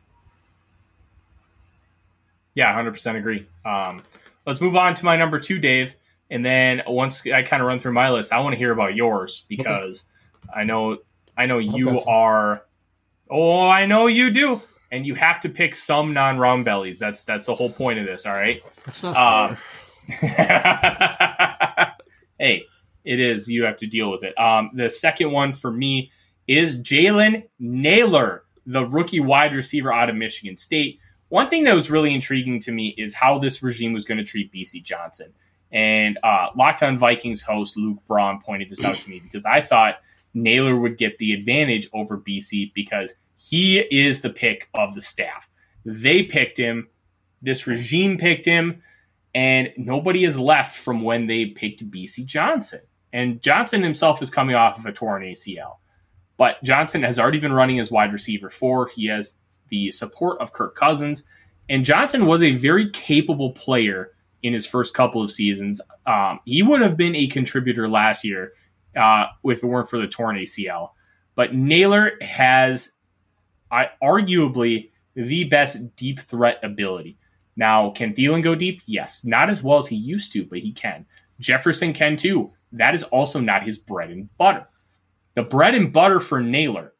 Yeah, 2.55 2.73
hundred 2.73 2.91
percent 2.91 3.17
agree. 3.17 3.47
Um, 3.65 4.01
let's 4.45 4.61
move 4.61 4.75
on 4.75 4.95
to 4.95 5.05
my 5.05 5.17
number 5.17 5.39
two, 5.39 5.59
Dave, 5.59 5.93
and 6.29 6.45
then 6.45 6.81
once 6.87 7.25
I 7.27 7.43
kind 7.43 7.61
of 7.61 7.67
run 7.67 7.79
through 7.79 7.93
my 7.93 8.09
list, 8.09 8.33
I 8.33 8.39
want 8.39 8.53
to 8.53 8.57
hear 8.57 8.71
about 8.71 8.95
yours 8.95 9.45
because 9.47 10.07
okay. 10.49 10.61
I 10.61 10.63
know 10.63 10.97
I 11.39 11.45
know 11.45 11.57
you 11.57 12.01
are. 12.01 12.63
Oh, 13.29 13.65
I 13.65 13.85
know 13.85 14.07
you 14.07 14.29
do, 14.29 14.61
and 14.91 15.05
you 15.05 15.15
have 15.15 15.39
to 15.41 15.49
pick 15.49 15.73
some 15.73 16.13
non-round 16.13 16.65
bellies. 16.65 16.99
That's 16.99 17.23
that's 17.23 17.45
the 17.45 17.55
whole 17.55 17.69
point 17.71 17.97
of 17.97 18.05
this. 18.05 18.25
All 18.25 18.33
right. 18.33 18.61
That's 18.85 19.01
not 19.01 19.15
uh, 19.15 19.55
hey, 22.39 22.65
it 23.05 23.19
is. 23.21 23.47
You 23.47 23.63
have 23.63 23.77
to 23.77 23.87
deal 23.87 24.11
with 24.11 24.23
it. 24.23 24.37
Um, 24.37 24.71
the 24.73 24.89
second 24.89 25.31
one 25.31 25.53
for 25.53 25.71
me 25.71 26.11
is 26.45 26.75
Jalen 26.77 27.47
Nailor, 27.57 28.43
the 28.65 28.85
rookie 28.85 29.21
wide 29.21 29.53
receiver 29.53 29.93
out 29.93 30.09
of 30.09 30.17
Michigan 30.17 30.57
State. 30.57 30.99
One 31.29 31.47
thing 31.49 31.63
that 31.63 31.73
was 31.73 31.89
really 31.89 32.13
intriguing 32.13 32.59
to 32.61 32.71
me 32.73 32.93
is 32.97 33.13
how 33.13 33.39
this 33.39 33.63
regime 33.63 33.93
was 33.93 34.03
going 34.03 34.17
to 34.17 34.25
treat 34.25 34.51
Bisi 34.51 34.83
Johnson. 34.83 35.31
And 35.71 36.17
uh, 36.21 36.47
Locked 36.57 36.83
On 36.83 36.97
Vikings 36.97 37.41
host 37.41 37.77
Luke 37.77 37.99
Braun 38.09 38.41
pointed 38.41 38.67
this 38.67 38.83
out 38.83 38.97
to 38.97 39.09
me 39.09 39.19
because 39.19 39.45
I 39.45 39.61
thought 39.61 39.99
Nailor 40.33 40.77
would 40.77 40.97
get 40.97 41.17
the 41.17 41.33
advantage 41.33 41.89
over 41.93 42.17
Bisi 42.17 42.73
because 42.73 43.15
he 43.37 43.79
is 43.79 44.21
the 44.21 44.29
pick 44.29 44.69
of 44.73 44.95
the 44.95 45.01
staff. 45.01 45.49
They 45.85 46.23
picked 46.23 46.57
him. 46.57 46.87
This 47.41 47.67
regime 47.67 48.17
picked 48.17 48.45
him 48.45 48.83
and 49.33 49.69
nobody 49.77 50.25
is 50.25 50.39
left 50.39 50.75
from 50.75 51.01
when 51.01 51.27
they 51.27 51.45
picked 51.45 51.89
Bisi 51.89 52.25
Johnson. 52.25 52.81
And 53.13 53.41
Johnson 53.41 53.83
himself 53.83 54.21
is 54.21 54.29
coming 54.29 54.55
off 54.55 54.77
of 54.77 54.85
a 54.85 54.91
torn 54.91 55.23
ACL. 55.23 55.77
But 56.37 56.63
Johnson 56.63 57.03
has 57.03 57.19
already 57.19 57.39
been 57.39 57.53
running 57.53 57.79
as 57.79 57.91
wide 57.91 58.13
receiver 58.13 58.49
four. 58.49 58.87
He 58.87 59.07
has 59.07 59.37
the 59.69 59.91
support 59.91 60.39
of 60.39 60.53
Kirk 60.53 60.75
Cousins. 60.75 61.25
And 61.69 61.85
Johnson 61.85 62.25
was 62.25 62.41
a 62.41 62.55
very 62.55 62.89
capable 62.91 63.51
player 63.51 64.11
in 64.41 64.53
his 64.53 64.65
first 64.65 64.93
couple 64.93 65.21
of 65.21 65.31
seasons. 65.31 65.81
Um, 66.05 66.39
he 66.45 66.63
would 66.63 66.81
have 66.81 66.97
been 66.97 67.15
a 67.15 67.27
contributor 67.27 67.89
last 67.89 68.23
year 68.23 68.53
uh, 68.95 69.27
if 69.43 69.63
it 69.63 69.67
weren't 69.67 69.89
for 69.89 69.99
the 69.99 70.07
torn 70.07 70.37
ACL. 70.37 70.91
But 71.35 71.55
Nailor 71.55 72.13
has 72.21 72.91
I, 73.71 73.89
arguably 74.03 74.91
the 75.15 75.45
best 75.45 75.95
deep 75.95 76.19
threat 76.19 76.59
ability. 76.63 77.17
Now, 77.55 77.89
can 77.91 78.13
Thielen 78.13 78.43
go 78.43 78.55
deep? 78.55 78.81
Yes. 78.85 79.25
Not 79.25 79.49
as 79.49 79.61
well 79.61 79.77
as 79.77 79.87
he 79.87 79.95
used 79.95 80.31
to, 80.33 80.45
but 80.45 80.59
he 80.59 80.71
can. 80.71 81.05
Jefferson 81.39 81.93
can 81.93 82.17
too. 82.17 82.51
That 82.71 82.95
is 82.95 83.03
also 83.03 83.39
not 83.39 83.63
his 83.63 83.77
bread 83.77 84.11
and 84.11 84.29
butter. 84.37 84.67
The 85.35 85.43
bread 85.43 85.75
and 85.75 85.91
butter 85.91 86.19
for 86.19 86.41
Nailor 86.41 86.93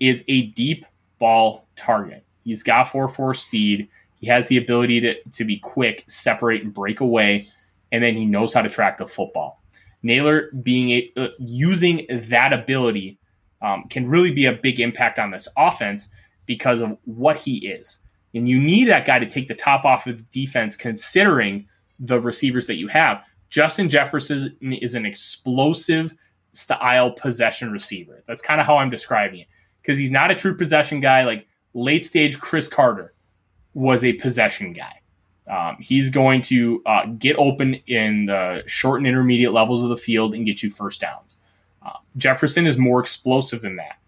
is 0.00 0.24
a 0.28 0.46
deep 0.48 0.86
ball 1.18 1.68
target. 1.76 2.24
He's 2.44 2.62
got 2.62 2.88
4 2.88 3.08
4 3.08 3.34
speed. 3.34 3.88
He 4.20 4.26
has 4.28 4.48
the 4.48 4.56
ability 4.56 5.00
to, 5.00 5.22
to 5.22 5.44
be 5.44 5.58
quick, 5.58 6.04
separate, 6.08 6.62
and 6.62 6.72
break 6.72 7.00
away. 7.00 7.48
And 7.92 8.02
then 8.02 8.16
he 8.16 8.24
knows 8.24 8.54
how 8.54 8.62
to 8.62 8.68
track 8.68 8.98
the 8.98 9.06
football. 9.06 9.62
Nailor 10.06 10.50
being 10.62 11.10
uh, 11.16 11.28
using 11.38 12.06
that 12.10 12.52
ability 12.52 13.18
um, 13.60 13.84
can 13.90 14.08
really 14.08 14.32
be 14.32 14.46
a 14.46 14.52
big 14.52 14.80
impact 14.80 15.18
on 15.18 15.30
this 15.30 15.48
offense 15.56 16.10
because 16.46 16.80
of 16.80 16.96
what 17.04 17.36
he 17.36 17.66
is. 17.66 18.00
And 18.34 18.48
you 18.48 18.58
need 18.60 18.88
that 18.88 19.06
guy 19.06 19.18
to 19.18 19.26
take 19.26 19.48
the 19.48 19.54
top 19.54 19.84
off 19.84 20.06
of 20.06 20.18
the 20.18 20.22
defense, 20.24 20.76
considering 20.76 21.66
the 21.98 22.20
receivers 22.20 22.66
that 22.66 22.76
you 22.76 22.88
have. 22.88 23.22
Justin 23.48 23.88
Jefferson 23.88 24.56
is 24.62 24.94
an 24.94 25.06
explosive 25.06 26.14
style 26.52 27.10
possession 27.12 27.72
receiver. 27.72 28.22
That's 28.26 28.42
kind 28.42 28.60
of 28.60 28.66
how 28.66 28.76
I'm 28.76 28.90
describing 28.90 29.40
it 29.40 29.48
because 29.82 29.98
he's 29.98 30.10
not 30.10 30.30
a 30.30 30.34
true 30.34 30.56
possession 30.56 31.00
guy. 31.00 31.24
Like 31.24 31.46
late 31.74 32.04
stage 32.04 32.38
Cris 32.38 32.68
Carter 32.68 33.14
was 33.74 34.04
a 34.04 34.14
possession 34.14 34.72
guy. 34.72 35.00
Um, 35.48 35.76
he's 35.78 36.10
going 36.10 36.42
to 36.42 36.82
uh, 36.86 37.06
get 37.18 37.36
open 37.36 37.74
in 37.86 38.26
the 38.26 38.62
short 38.66 39.00
and 39.00 39.06
intermediate 39.06 39.52
levels 39.52 39.82
of 39.82 39.90
the 39.90 39.96
field 39.96 40.34
and 40.34 40.44
get 40.44 40.62
you 40.62 40.70
first 40.70 41.00
downs. 41.00 41.36
Uh, 41.84 41.92
Jefferson 42.16 42.66
is 42.66 42.76
more 42.76 43.00
explosive 43.00 43.62
than 43.62 43.76
that 43.76 43.98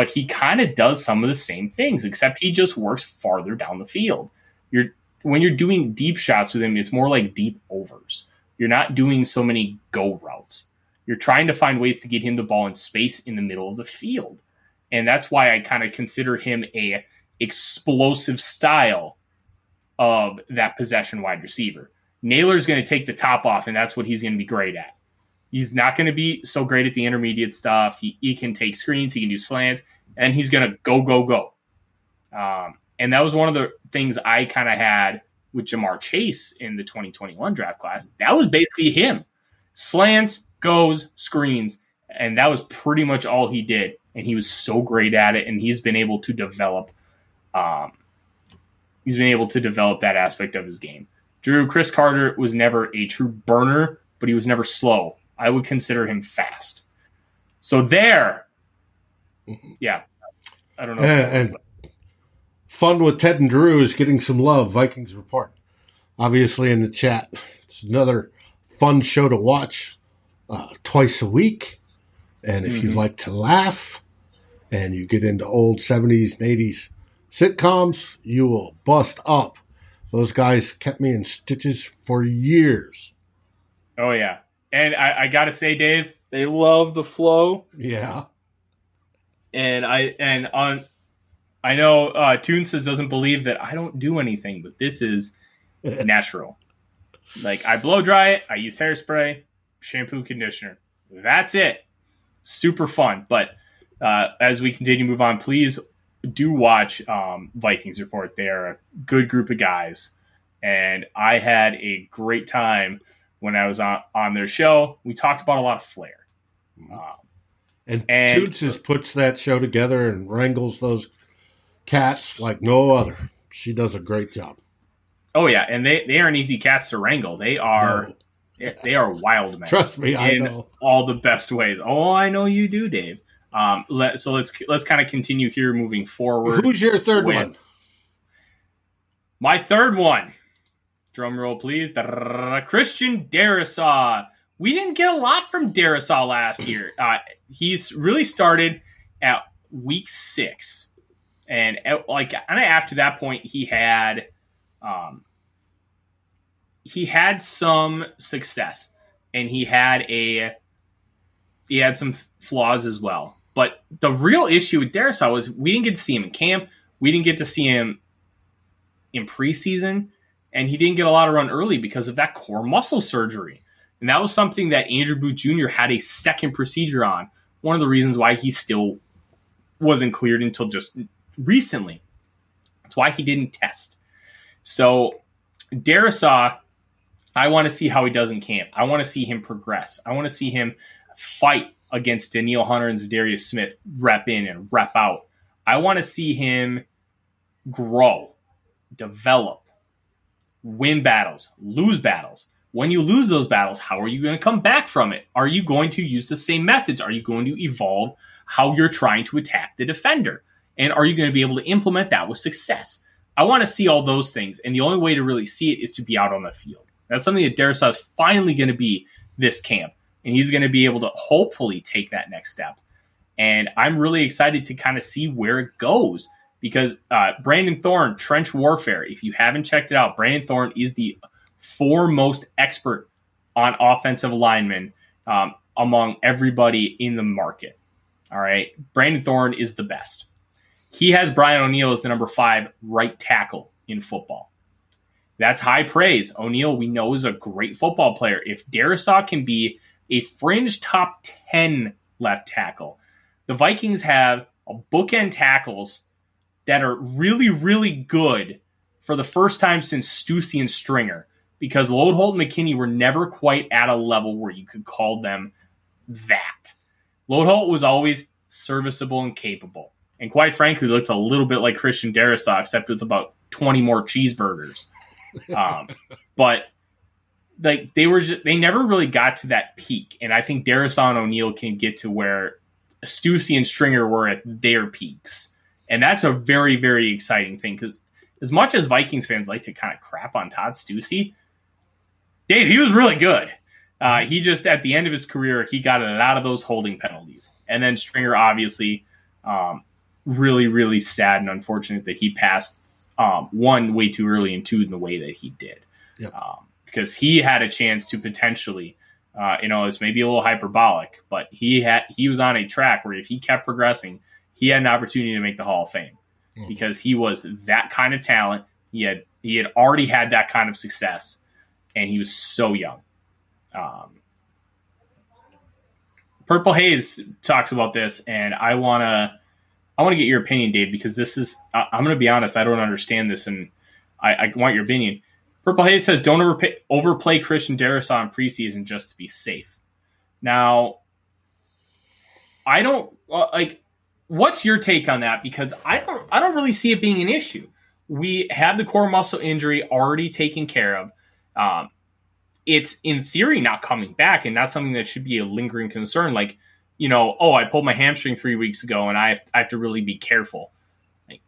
but 0.00 0.08
he 0.08 0.24
kind 0.24 0.62
of 0.62 0.74
does 0.74 1.04
some 1.04 1.22
of 1.22 1.28
the 1.28 1.34
same 1.34 1.68
things, 1.68 2.06
except 2.06 2.38
he 2.40 2.52
just 2.52 2.76
works 2.76 3.04
farther 3.04 3.54
down 3.54 3.78
the 3.78 3.86
field. 3.86 4.30
You're 4.70 4.94
when 5.22 5.42
you're 5.42 5.54
doing 5.54 5.92
deep 5.92 6.16
shots 6.16 6.54
with 6.54 6.62
him, 6.62 6.78
it's 6.78 6.90
more 6.90 7.10
like 7.10 7.34
deep 7.34 7.60
overs. 7.68 8.26
You're 8.56 8.70
not 8.70 8.94
doing 8.94 9.26
so 9.26 9.42
many 9.42 9.78
go 9.92 10.18
routes. 10.22 10.64
You're 11.04 11.18
trying 11.18 11.46
to 11.48 11.52
find 11.52 11.78
ways 11.78 12.00
to 12.00 12.08
get 12.08 12.22
him 12.22 12.36
the 12.36 12.42
ball 12.42 12.66
in 12.66 12.74
space 12.74 13.20
in 13.20 13.36
the 13.36 13.42
middle 13.42 13.68
of 13.68 13.76
the 13.76 13.84
field. 13.84 14.38
And 14.90 15.06
that's 15.06 15.30
why 15.30 15.54
I 15.54 15.60
kind 15.60 15.84
of 15.84 15.92
consider 15.92 16.38
him 16.38 16.64
a 16.74 17.04
explosive 17.38 18.40
style 18.40 19.18
of 20.00 20.40
that 20.48 20.76
possession 20.76 21.22
wide 21.22 21.42
receiver. 21.42 21.92
Nailor's 22.22 22.66
going 22.66 22.80
to 22.80 22.86
take 22.86 23.06
the 23.06 23.12
top 23.12 23.46
off, 23.46 23.68
and 23.68 23.76
that's 23.76 23.96
what 23.96 24.06
he's 24.06 24.22
going 24.22 24.32
to 24.32 24.38
be 24.38 24.44
great 24.44 24.74
at. 24.74 24.96
He's 25.50 25.74
not 25.74 25.96
going 25.96 26.06
to 26.06 26.12
be 26.12 26.42
so 26.44 26.64
great 26.64 26.86
at 26.86 26.94
the 26.94 27.06
intermediate 27.06 27.52
stuff. 27.52 28.00
He, 28.00 28.18
he 28.20 28.34
can 28.34 28.54
take 28.54 28.76
screens, 28.76 29.12
he 29.12 29.20
can 29.20 29.28
do 29.28 29.38
slants, 29.38 29.82
and 30.16 30.34
he's 30.34 30.50
going 30.50 30.68
to 30.68 30.76
go, 30.82 31.02
go, 31.02 31.24
go. 31.24 31.54
Um, 32.36 32.78
and 32.98 33.12
that 33.12 33.20
was 33.20 33.34
one 33.34 33.48
of 33.48 33.54
the 33.54 33.70
things 33.92 34.18
I 34.18 34.46
kind 34.46 34.68
of 34.68 34.76
had 34.76 35.22
with 35.52 35.66
Ja'Marr 35.66 36.00
Chase 36.00 36.52
in 36.52 36.76
the 36.76 36.84
2021 36.84 37.54
draft 37.54 37.78
class. 37.78 38.12
That 38.18 38.36
was 38.36 38.46
basically 38.46 38.90
him 38.90 39.24
slants, 39.72 40.46
goes, 40.60 41.10
screens. 41.16 41.78
And 42.08 42.38
that 42.38 42.48
was 42.48 42.62
pretty 42.62 43.04
much 43.04 43.26
all 43.26 43.50
he 43.50 43.62
did. 43.62 43.92
And 44.14 44.26
he 44.26 44.34
was 44.34 44.50
so 44.50 44.82
great 44.82 45.14
at 45.14 45.36
it. 45.36 45.46
And 45.46 45.60
he's 45.60 45.80
been 45.80 45.96
able 45.96 46.20
to 46.20 46.32
develop, 46.32 46.90
um, 47.54 47.92
he's 49.04 49.18
been 49.18 49.28
able 49.28 49.48
to 49.48 49.60
develop 49.60 50.00
that 50.00 50.16
aspect 50.16 50.56
of 50.56 50.64
his 50.64 50.78
game. 50.78 51.06
Drew, 51.42 51.66
Cris 51.66 51.90
Carter 51.90 52.34
was 52.36 52.54
never 52.54 52.94
a 52.94 53.06
true 53.06 53.28
burner, 53.28 54.00
but 54.18 54.28
he 54.28 54.34
was 54.34 54.46
never 54.46 54.64
slow. 54.64 55.16
I 55.38 55.50
would 55.50 55.64
consider 55.64 56.06
him 56.06 56.20
fast. 56.20 56.82
So 57.60 57.82
there, 57.82 58.46
yeah, 59.78 60.02
I 60.78 60.86
don't 60.86 60.96
know. 60.96 61.02
And, 61.02 61.48
and 61.48 61.56
fun 62.68 63.02
with 63.02 63.18
Ted 63.18 63.40
and 63.40 63.48
Drew 63.48 63.80
is 63.80 63.94
getting 63.94 64.20
some 64.20 64.38
love. 64.38 64.72
Vikings 64.72 65.14
report, 65.14 65.52
obviously 66.18 66.70
in 66.70 66.80
the 66.80 66.90
chat. 66.90 67.30
It's 67.62 67.82
another 67.82 68.30
fun 68.64 69.00
show 69.00 69.28
to 69.28 69.36
watch 69.36 69.98
uh, 70.48 70.68
twice 70.84 71.22
a 71.22 71.28
week. 71.28 71.80
And 72.42 72.64
if 72.64 72.72
mm-hmm. 72.72 72.88
you 72.88 72.94
like 72.94 73.16
to 73.18 73.30
laugh 73.30 74.02
and 74.72 74.94
you 74.94 75.06
get 75.06 75.24
into 75.24 75.46
old 75.46 75.78
70s 75.78 76.40
and 76.40 76.48
80s 76.48 76.90
sitcoms, 77.30 78.16
you 78.22 78.48
will 78.48 78.76
bust 78.84 79.20
up. 79.24 79.56
Those 80.12 80.32
guys 80.32 80.72
kept 80.72 81.00
me 81.00 81.10
in 81.10 81.24
stitches 81.24 81.84
for 81.84 82.24
years. 82.24 83.14
Oh, 83.96 84.12
yeah. 84.12 84.38
And 84.72 84.94
I, 84.94 85.22
I 85.22 85.28
got 85.28 85.44
to 85.44 85.52
say, 85.52 85.74
Dave, 85.74 86.14
they 86.30 86.46
love 86.46 86.94
the 86.94 87.04
flow. 87.04 87.66
Yeah. 87.76 88.26
And 89.52 89.84
I 89.84 90.14
and 90.18 90.46
on, 90.48 90.84
I 91.62 91.74
know 91.74 92.08
uh, 92.08 92.36
Toon 92.36 92.64
says 92.64 92.84
doesn't 92.84 93.08
believe 93.08 93.44
that 93.44 93.62
I 93.62 93.74
don't 93.74 93.98
do 93.98 94.20
anything, 94.20 94.62
but 94.62 94.78
this 94.78 95.02
is 95.02 95.34
natural. 95.82 96.58
Like 97.42 97.64
I 97.64 97.76
blow 97.76 98.00
dry 98.02 98.30
it, 98.30 98.44
I 98.48 98.56
use 98.56 98.78
hairspray, 98.78 99.42
shampoo, 99.80 100.22
conditioner. 100.22 100.78
That's 101.10 101.54
it. 101.54 101.84
Super 102.42 102.86
fun. 102.86 103.26
But 103.28 103.50
uh, 104.00 104.28
as 104.40 104.62
we 104.62 104.72
continue 104.72 105.04
to 105.04 105.10
move 105.10 105.20
on, 105.20 105.38
please 105.38 105.80
do 106.28 106.52
watch 106.52 107.06
um, 107.08 107.50
Vikings 107.54 108.00
Report. 108.00 108.34
They're 108.36 108.66
a 108.66 108.76
good 109.06 109.28
group 109.28 109.50
of 109.50 109.58
guys, 109.58 110.12
and 110.62 111.06
I 111.14 111.38
had 111.38 111.74
a 111.74 112.08
great 112.10 112.46
time 112.46 113.00
when 113.40 113.56
I 113.56 113.66
was 113.66 113.80
on, 113.80 114.00
on 114.14 114.34
their 114.34 114.48
show. 114.48 114.98
We 115.04 115.14
talked 115.14 115.42
about 115.42 115.58
a 115.58 115.62
lot 115.62 115.76
of 115.78 115.82
flair. 115.82 116.26
Mm-hmm. 116.78 116.92
Um, 116.92 117.16
and, 117.86 118.04
and 118.08 118.38
Toots 118.38 118.60
just 118.60 118.84
puts 118.84 119.14
that 119.14 119.38
show 119.38 119.58
together 119.58 120.08
and 120.08 120.30
wrangles 120.30 120.78
those 120.78 121.08
cats 121.86 122.38
like 122.38 122.62
no 122.62 122.92
other. 122.92 123.16
She 123.50 123.72
does 123.72 123.94
a 123.94 124.00
great 124.00 124.32
job. 124.32 124.58
Oh 125.34 125.46
yeah, 125.46 125.64
and 125.68 125.84
they, 125.84 126.04
they 126.06 126.18
aren't 126.18 126.36
easy 126.36 126.58
cats 126.58 126.90
to 126.90 126.98
wrangle. 126.98 127.36
They 127.36 127.58
are 127.58 128.12
no. 128.58 128.72
they 128.82 128.94
are 128.94 129.10
wild 129.12 129.58
men. 129.58 129.68
Trust 129.68 129.98
me, 129.98 130.14
I 130.14 130.34
know 130.34 130.68
all 130.80 131.06
the 131.06 131.14
best 131.14 131.50
ways. 131.50 131.78
Oh, 131.84 132.12
I 132.12 132.28
know 132.28 132.44
you 132.44 132.68
do, 132.68 132.88
Dave. 132.88 133.20
Um, 133.52 133.84
let, 133.88 134.20
so 134.20 134.32
let's 134.32 134.52
let's 134.68 134.84
kind 134.84 135.00
of 135.00 135.10
continue 135.10 135.50
here 135.50 135.72
moving 135.72 136.06
forward. 136.06 136.64
Who's 136.64 136.80
your 136.80 136.98
third 136.98 137.24
one? 137.24 137.56
My 139.40 139.58
third 139.58 139.96
one 139.96 140.32
Drum 141.12 141.38
roll, 141.38 141.58
please. 141.58 141.90
Christian 142.66 143.24
Darrisaw. 143.24 144.26
We 144.58 144.74
didn't 144.74 144.94
get 144.94 145.14
a 145.14 145.18
lot 145.18 145.50
from 145.50 145.72
Darrisaw 145.72 146.28
last 146.28 146.66
year. 146.66 146.92
Uh, 146.98 147.18
he's 147.48 147.92
really 147.92 148.24
started 148.24 148.82
at 149.20 149.42
week 149.70 150.08
six, 150.08 150.88
and 151.48 151.78
at, 151.84 152.08
like 152.08 152.32
and 152.32 152.60
after 152.60 152.96
that 152.96 153.18
point, 153.18 153.44
he 153.44 153.64
had, 153.64 154.28
um, 154.82 155.24
he 156.84 157.06
had 157.06 157.40
some 157.40 158.04
success, 158.18 158.92
and 159.34 159.48
he 159.48 159.64
had 159.64 160.02
a 160.02 160.52
he 161.68 161.78
had 161.78 161.96
some 161.96 162.14
flaws 162.40 162.86
as 162.86 163.00
well. 163.00 163.36
But 163.54 163.82
the 164.00 164.12
real 164.12 164.46
issue 164.46 164.80
with 164.80 164.92
Darrisaw 164.92 165.32
was 165.32 165.50
we 165.50 165.72
didn't 165.72 165.84
get 165.84 165.96
to 165.96 166.02
see 166.02 166.14
him 166.14 166.24
in 166.24 166.30
camp. 166.30 166.68
We 167.00 167.10
didn't 167.10 167.24
get 167.24 167.38
to 167.38 167.46
see 167.46 167.66
him 167.66 168.00
in 169.12 169.26
preseason 169.26 170.08
and 170.52 170.68
he 170.68 170.76
didn't 170.76 170.96
get 170.96 171.06
a 171.06 171.10
lot 171.10 171.28
of 171.28 171.34
run 171.34 171.50
early 171.50 171.78
because 171.78 172.08
of 172.08 172.16
that 172.16 172.34
core 172.34 172.62
muscle 172.62 173.00
surgery. 173.00 173.62
And 174.00 174.08
that 174.08 174.20
was 174.20 174.32
something 174.32 174.70
that 174.70 174.88
Andrew 174.90 175.16
Booth 175.16 175.36
Jr. 175.36 175.68
had 175.68 175.92
a 175.92 175.98
second 175.98 176.52
procedure 176.52 177.04
on. 177.04 177.30
One 177.60 177.76
of 177.76 177.80
the 177.80 177.88
reasons 177.88 178.16
why 178.16 178.34
he 178.34 178.50
still 178.50 178.98
wasn't 179.78 180.14
cleared 180.14 180.42
until 180.42 180.68
just 180.68 180.98
recently. 181.38 182.02
That's 182.82 182.96
why 182.96 183.10
he 183.10 183.22
didn't 183.22 183.52
test. 183.52 183.96
So 184.62 185.20
Darrisaw, 185.72 186.52
uh, 186.52 186.56
I 187.36 187.48
want 187.48 187.66
to 187.66 187.70
see 187.70 187.88
how 187.88 188.04
he 188.04 188.10
does 188.10 188.30
in 188.30 188.40
camp. 188.40 188.70
I 188.72 188.84
want 188.84 189.04
to 189.04 189.10
see 189.10 189.24
him 189.24 189.42
progress. 189.42 190.00
I 190.04 190.12
want 190.12 190.28
to 190.28 190.34
see 190.34 190.50
him 190.50 190.74
fight 191.16 191.74
against 191.92 192.32
Danielle 192.32 192.64
Hunter 192.64 192.88
and 192.88 192.98
Za'Darius 192.98 193.40
Smith, 193.40 193.76
rep 193.98 194.28
in 194.28 194.46
and 194.46 194.68
rep 194.70 194.92
out. 194.94 195.26
I 195.66 195.78
want 195.78 195.98
to 195.98 196.02
see 196.02 196.34
him 196.34 196.84
grow, 197.70 198.34
develop, 198.94 199.62
win 200.62 201.02
battles, 201.02 201.52
lose 201.60 201.98
battles. 201.98 202.46
When 202.72 202.90
you 202.90 203.02
lose 203.02 203.28
those 203.28 203.46
battles, 203.46 203.78
how 203.80 204.00
are 204.00 204.08
you 204.08 204.22
going 204.22 204.36
to 204.36 204.42
come 204.42 204.60
back 204.60 204.86
from 204.86 205.12
it? 205.12 205.26
Are 205.34 205.46
you 205.46 205.64
going 205.64 205.90
to 205.90 206.02
use 206.02 206.28
the 206.28 206.36
same 206.36 206.64
methods? 206.64 207.00
Are 207.00 207.10
you 207.10 207.22
going 207.22 207.44
to 207.46 207.60
evolve 207.62 208.16
how 208.46 208.74
you're 208.74 208.88
trying 208.88 209.24
to 209.24 209.38
attack 209.38 209.76
the 209.76 209.84
defender? 209.84 210.44
And 210.78 210.92
are 210.92 211.04
you 211.04 211.16
going 211.16 211.28
to 211.28 211.34
be 211.34 211.42
able 211.42 211.56
to 211.56 211.64
implement 211.64 212.10
that 212.10 212.28
with 212.28 212.38
success? 212.38 213.00
I 213.36 213.44
want 213.44 213.62
to 213.62 213.66
see 213.66 213.88
all 213.88 214.02
those 214.02 214.32
things. 214.32 214.60
And 214.60 214.74
the 214.74 214.80
only 214.80 214.98
way 214.98 215.14
to 215.14 215.22
really 215.22 215.46
see 215.46 215.72
it 215.72 215.82
is 215.82 215.92
to 215.92 216.02
be 216.02 216.16
out 216.16 216.32
on 216.32 216.44
the 216.44 216.52
field. 216.52 216.86
That's 217.08 217.24
something 217.24 217.44
that 217.44 217.56
Darrisaw 217.56 217.90
is 217.90 218.04
finally 218.16 218.54
going 218.54 218.68
to 218.68 218.74
be 218.74 219.06
this 219.36 219.60
camp. 219.60 219.92
And 220.24 220.34
he's 220.34 220.50
going 220.50 220.62
to 220.62 220.68
be 220.68 220.84
able 220.84 221.00
to 221.00 221.10
hopefully 221.14 221.80
take 221.80 222.10
that 222.10 222.30
next 222.30 222.52
step. 222.52 222.78
And 223.38 223.70
I'm 223.76 223.96
really 223.96 224.22
excited 224.22 224.64
to 224.66 224.74
kind 224.74 224.98
of 224.98 225.02
see 225.02 225.28
where 225.28 225.58
it 225.60 225.70
goes 225.78 226.28
because 226.60 226.96
uh, 227.10 227.32
Brandon 227.42 227.80
Thorn, 227.80 228.16
Trench 228.16 228.52
Warfare, 228.52 229.04
if 229.04 229.22
you 229.22 229.32
haven't 229.32 229.64
checked 229.64 229.90
it 229.90 229.96
out, 229.96 230.16
Brandon 230.16 230.46
Thorn 230.46 230.72
is 230.76 230.94
the 230.94 231.18
foremost 231.58 232.46
expert 232.58 233.08
on 233.56 233.76
offensive 233.80 234.32
linemen 234.32 234.92
um, 235.26 235.54
among 235.76 236.16
everybody 236.22 236.96
in 237.00 237.16
the 237.16 237.22
market. 237.22 237.78
All 238.30 238.40
right. 238.40 238.68
Brandon 238.92 239.22
Thorn 239.22 239.54
is 239.54 239.74
the 239.74 239.82
best. 239.82 240.26
He 240.90 241.10
has 241.12 241.30
Brian 241.30 241.62
O'Neill 241.62 241.92
as 241.92 242.02
the 242.02 242.08
number 242.08 242.26
five 242.26 242.68
right 242.82 243.18
tackle 243.18 243.72
in 243.88 244.00
football. 244.00 244.52
That's 245.38 245.60
high 245.60 245.84
praise. 245.84 246.32
O'Neill, 246.38 246.76
we 246.76 246.88
know, 246.88 247.14
is 247.14 247.24
a 247.24 247.32
great 247.32 247.78
football 247.78 248.14
player. 248.14 248.40
If 248.44 248.66
Darrisaw 248.66 249.26
can 249.26 249.44
be 249.44 249.80
a 250.10 250.20
fringe 250.20 250.80
top 250.80 251.24
10 251.50 251.94
left 252.18 252.48
tackle, 252.48 252.98
the 253.46 253.54
Vikings 253.54 254.02
have 254.02 254.46
a 254.68 254.74
bookend 254.92 255.32
tackles 255.32 256.00
that 256.66 256.82
are 256.82 256.96
really, 256.96 257.50
really 257.50 257.92
good 257.92 258.60
for 259.00 259.16
the 259.16 259.24
first 259.24 259.60
time 259.60 259.82
since 259.82 260.08
Steussie 260.08 260.60
and 260.60 260.70
Stringer 260.70 261.26
because 261.58 261.90
Loadholt 261.90 262.38
and 262.38 262.40
McKinnie 262.40 262.76
were 262.76 262.86
never 262.86 263.26
quite 263.26 263.68
at 263.70 263.88
a 263.88 263.96
level 263.96 264.36
where 264.36 264.50
you 264.50 264.66
could 264.66 264.84
call 264.84 265.20
them 265.20 265.52
that. 266.08 266.72
Loadholt 267.28 267.68
was 267.68 267.84
always 267.84 268.26
serviceable 268.48 269.22
and 269.22 269.36
capable. 269.36 269.92
And 270.18 270.30
quite 270.30 270.54
frankly, 270.54 270.88
looked 270.88 271.08
a 271.08 271.16
little 271.16 271.46
bit 271.46 271.58
like 271.58 271.76
Christian 271.76 272.12
Darrisaw, 272.12 272.60
except 272.60 272.88
with 272.88 273.02
about 273.02 273.34
20 273.50 273.80
more 273.80 274.04
cheeseburgers. 274.04 274.86
Um, 275.54 275.88
but 276.36 276.64
like 277.62 277.94
they 277.94 278.06
were 278.06 278.20
just, 278.20 278.44
they 278.44 278.56
never 278.56 278.84
really 278.84 279.06
got 279.06 279.36
to 279.38 279.48
that 279.48 279.76
peak. 279.76 280.16
And 280.20 280.32
I 280.32 280.42
think 280.42 280.66
Darrisaw 280.66 281.10
and 281.10 281.18
O'Neill 281.18 281.52
can 281.52 281.76
get 281.76 281.98
to 281.98 282.10
where 282.10 282.56
Steussie 283.04 283.56
and 283.56 283.66
Stringer 283.66 284.06
were 284.06 284.28
at 284.28 284.42
their 284.44 284.86
peaks. 284.86 285.54
And 285.88 286.02
that's 286.02 286.24
a 286.24 286.32
very, 286.32 286.76
very 286.76 287.12
exciting 287.12 287.58
thing 287.58 287.74
because 287.74 288.00
as 288.42 288.52
much 288.52 288.74
as 288.74 288.86
Vikings 288.86 289.26
fans 289.26 289.48
like 289.48 289.62
to 289.62 289.72
kind 289.72 289.92
of 289.92 290.00
crap 290.00 290.34
on 290.34 290.50
Todd 290.50 290.72
Steussie, 290.72 291.34
Dave, 292.48 292.68
he 292.68 292.78
was 292.78 292.90
really 292.92 293.16
good. 293.16 293.50
Uh, 294.00 294.20
he 294.20 294.40
just 294.40 294.66
at 294.66 294.82
the 294.82 294.94
end 294.94 295.06
of 295.06 295.12
his 295.12 295.26
career, 295.26 295.66
he 295.70 295.80
got 295.80 296.02
a 296.02 296.14
lot 296.14 296.38
of 296.38 296.44
those 296.44 296.62
holding 296.62 296.98
penalties, 296.98 297.52
and 297.68 297.82
then 297.82 297.96
Stringer 297.98 298.34
obviously 298.34 299.04
um, 299.44 299.84
really, 300.24 300.68
really 300.68 301.00
sad 301.00 301.42
and 301.42 301.50
unfortunate 301.50 302.06
that 302.06 302.16
he 302.16 302.32
passed 302.32 302.78
um, 303.18 303.48
one 303.52 303.92
way 303.92 304.08
too 304.08 304.26
early 304.26 304.54
and 304.54 304.64
two 304.64 304.80
in 304.80 304.90
the 304.90 304.96
way 304.96 305.18
that 305.20 305.36
he 305.36 305.50
did, 305.50 305.80
yep. 306.18 306.34
um, 306.34 306.66
because 306.90 307.14
he 307.14 307.38
had 307.38 307.62
a 307.62 307.68
chance 307.68 308.08
to 308.10 308.18
potentially, 308.18 308.96
uh, 309.38 309.56
you 309.62 309.68
know, 309.68 309.84
it's 309.84 310.00
maybe 310.00 310.20
a 310.20 310.26
little 310.26 310.42
hyperbolic, 310.42 311.22
but 311.28 311.48
he 311.50 311.80
had 311.80 312.02
he 312.08 312.28
was 312.28 312.40
on 312.40 312.56
a 312.56 312.66
track 312.66 313.04
where 313.04 313.14
if 313.14 313.26
he 313.26 313.38
kept 313.38 313.64
progressing, 313.64 314.20
he 314.54 314.68
had 314.68 314.80
an 314.80 314.86
opportunity 314.86 315.34
to 315.34 315.40
make 315.40 315.56
the 315.56 315.64
Hall 315.64 315.84
of 315.84 315.90
Fame 315.90 316.18
mm. 316.56 316.68
because 316.68 316.98
he 316.98 317.14
was 317.14 317.46
that 317.66 317.90
kind 317.90 318.14
of 318.14 318.20
talent. 318.20 318.64
He 318.92 319.02
had 319.02 319.24
he 319.42 319.56
had 319.56 319.66
already 319.76 320.06
had 320.06 320.30
that 320.30 320.48
kind 320.48 320.68
of 320.68 320.76
success, 320.76 321.38
and 321.96 322.10
he 322.10 322.18
was 322.18 322.34
so 322.34 322.74
young. 322.74 323.00
Um, 323.74 324.20
Purple 326.46 326.72
Haze 326.72 327.20
talks 327.42 327.70
about 327.70 327.92
this, 327.92 328.20
and 328.26 328.54
I 328.54 328.74
want 328.74 329.02
to 329.02 329.38
I 329.96 330.02
want 330.02 330.14
to 330.14 330.16
get 330.16 330.24
your 330.24 330.40
opinion, 330.40 330.72
Dave, 330.72 330.90
because 330.90 331.14
this 331.14 331.38
is 331.38 331.56
I, 331.72 331.86
am 331.92 332.04
going 332.04 332.16
to 332.16 332.18
be 332.18 332.28
honest, 332.28 332.56
I 332.56 332.64
don't 332.64 332.80
understand 332.80 333.30
this, 333.30 333.46
and 333.46 333.70
I, 334.20 334.34
I 334.34 334.52
want 334.56 334.74
your 334.74 334.84
opinion. 334.84 335.22
Purple 335.64 335.84
Haze 335.84 336.04
says 336.04 336.20
don't 336.20 336.40
overpay, 336.40 336.76
overplay 336.88 337.38
Christian 337.40 337.76
Darrisaw 337.76 338.22
in 338.22 338.30
preseason 338.30 338.84
just 338.84 339.10
to 339.10 339.16
be 339.16 339.28
safe. 339.28 339.78
Now, 340.42 340.96
I 342.66 342.82
don't 342.82 343.16
uh, 343.30 343.46
like. 343.52 343.82
What's 344.28 344.64
your 344.64 344.78
take 344.78 345.08
on 345.08 345.20
that? 345.20 345.42
Because 345.42 345.74
I 345.84 345.98
don't 345.98 346.26
I 346.30 346.38
don't 346.38 346.54
really 346.54 346.70
see 346.70 346.92
it 346.92 347.00
being 347.00 347.20
an 347.20 347.28
issue. 347.28 347.68
We 348.06 348.48
have 348.50 348.78
the 348.78 348.84
core 348.84 349.10
muscle 349.10 349.40
injury 349.40 349.82
already 349.90 350.30
taken 350.30 350.68
care 350.68 350.96
of. 350.96 351.10
Um, 351.56 351.88
it's 352.64 353.00
in 353.02 353.24
theory 353.24 353.60
not 353.60 353.82
coming 353.82 354.12
back, 354.12 354.44
and 354.44 354.54
not 354.54 354.70
something 354.70 354.92
that 354.92 355.08
should 355.08 355.24
be 355.24 355.38
a 355.38 355.44
lingering 355.44 355.90
concern. 355.90 356.32
Like, 356.32 356.58
you 356.96 357.08
know, 357.08 357.36
oh, 357.40 357.54
I 357.54 357.64
pulled 357.64 357.84
my 357.84 357.92
hamstring 357.92 358.36
three 358.36 358.54
weeks 358.54 358.84
ago, 358.84 359.08
and 359.08 359.18
I 359.18 359.30
have, 359.30 359.40
I 359.52 359.58
have 359.58 359.68
to 359.70 359.78
really 359.78 360.00
be 360.00 360.16
careful. 360.16 360.70
Like, 361.28 361.42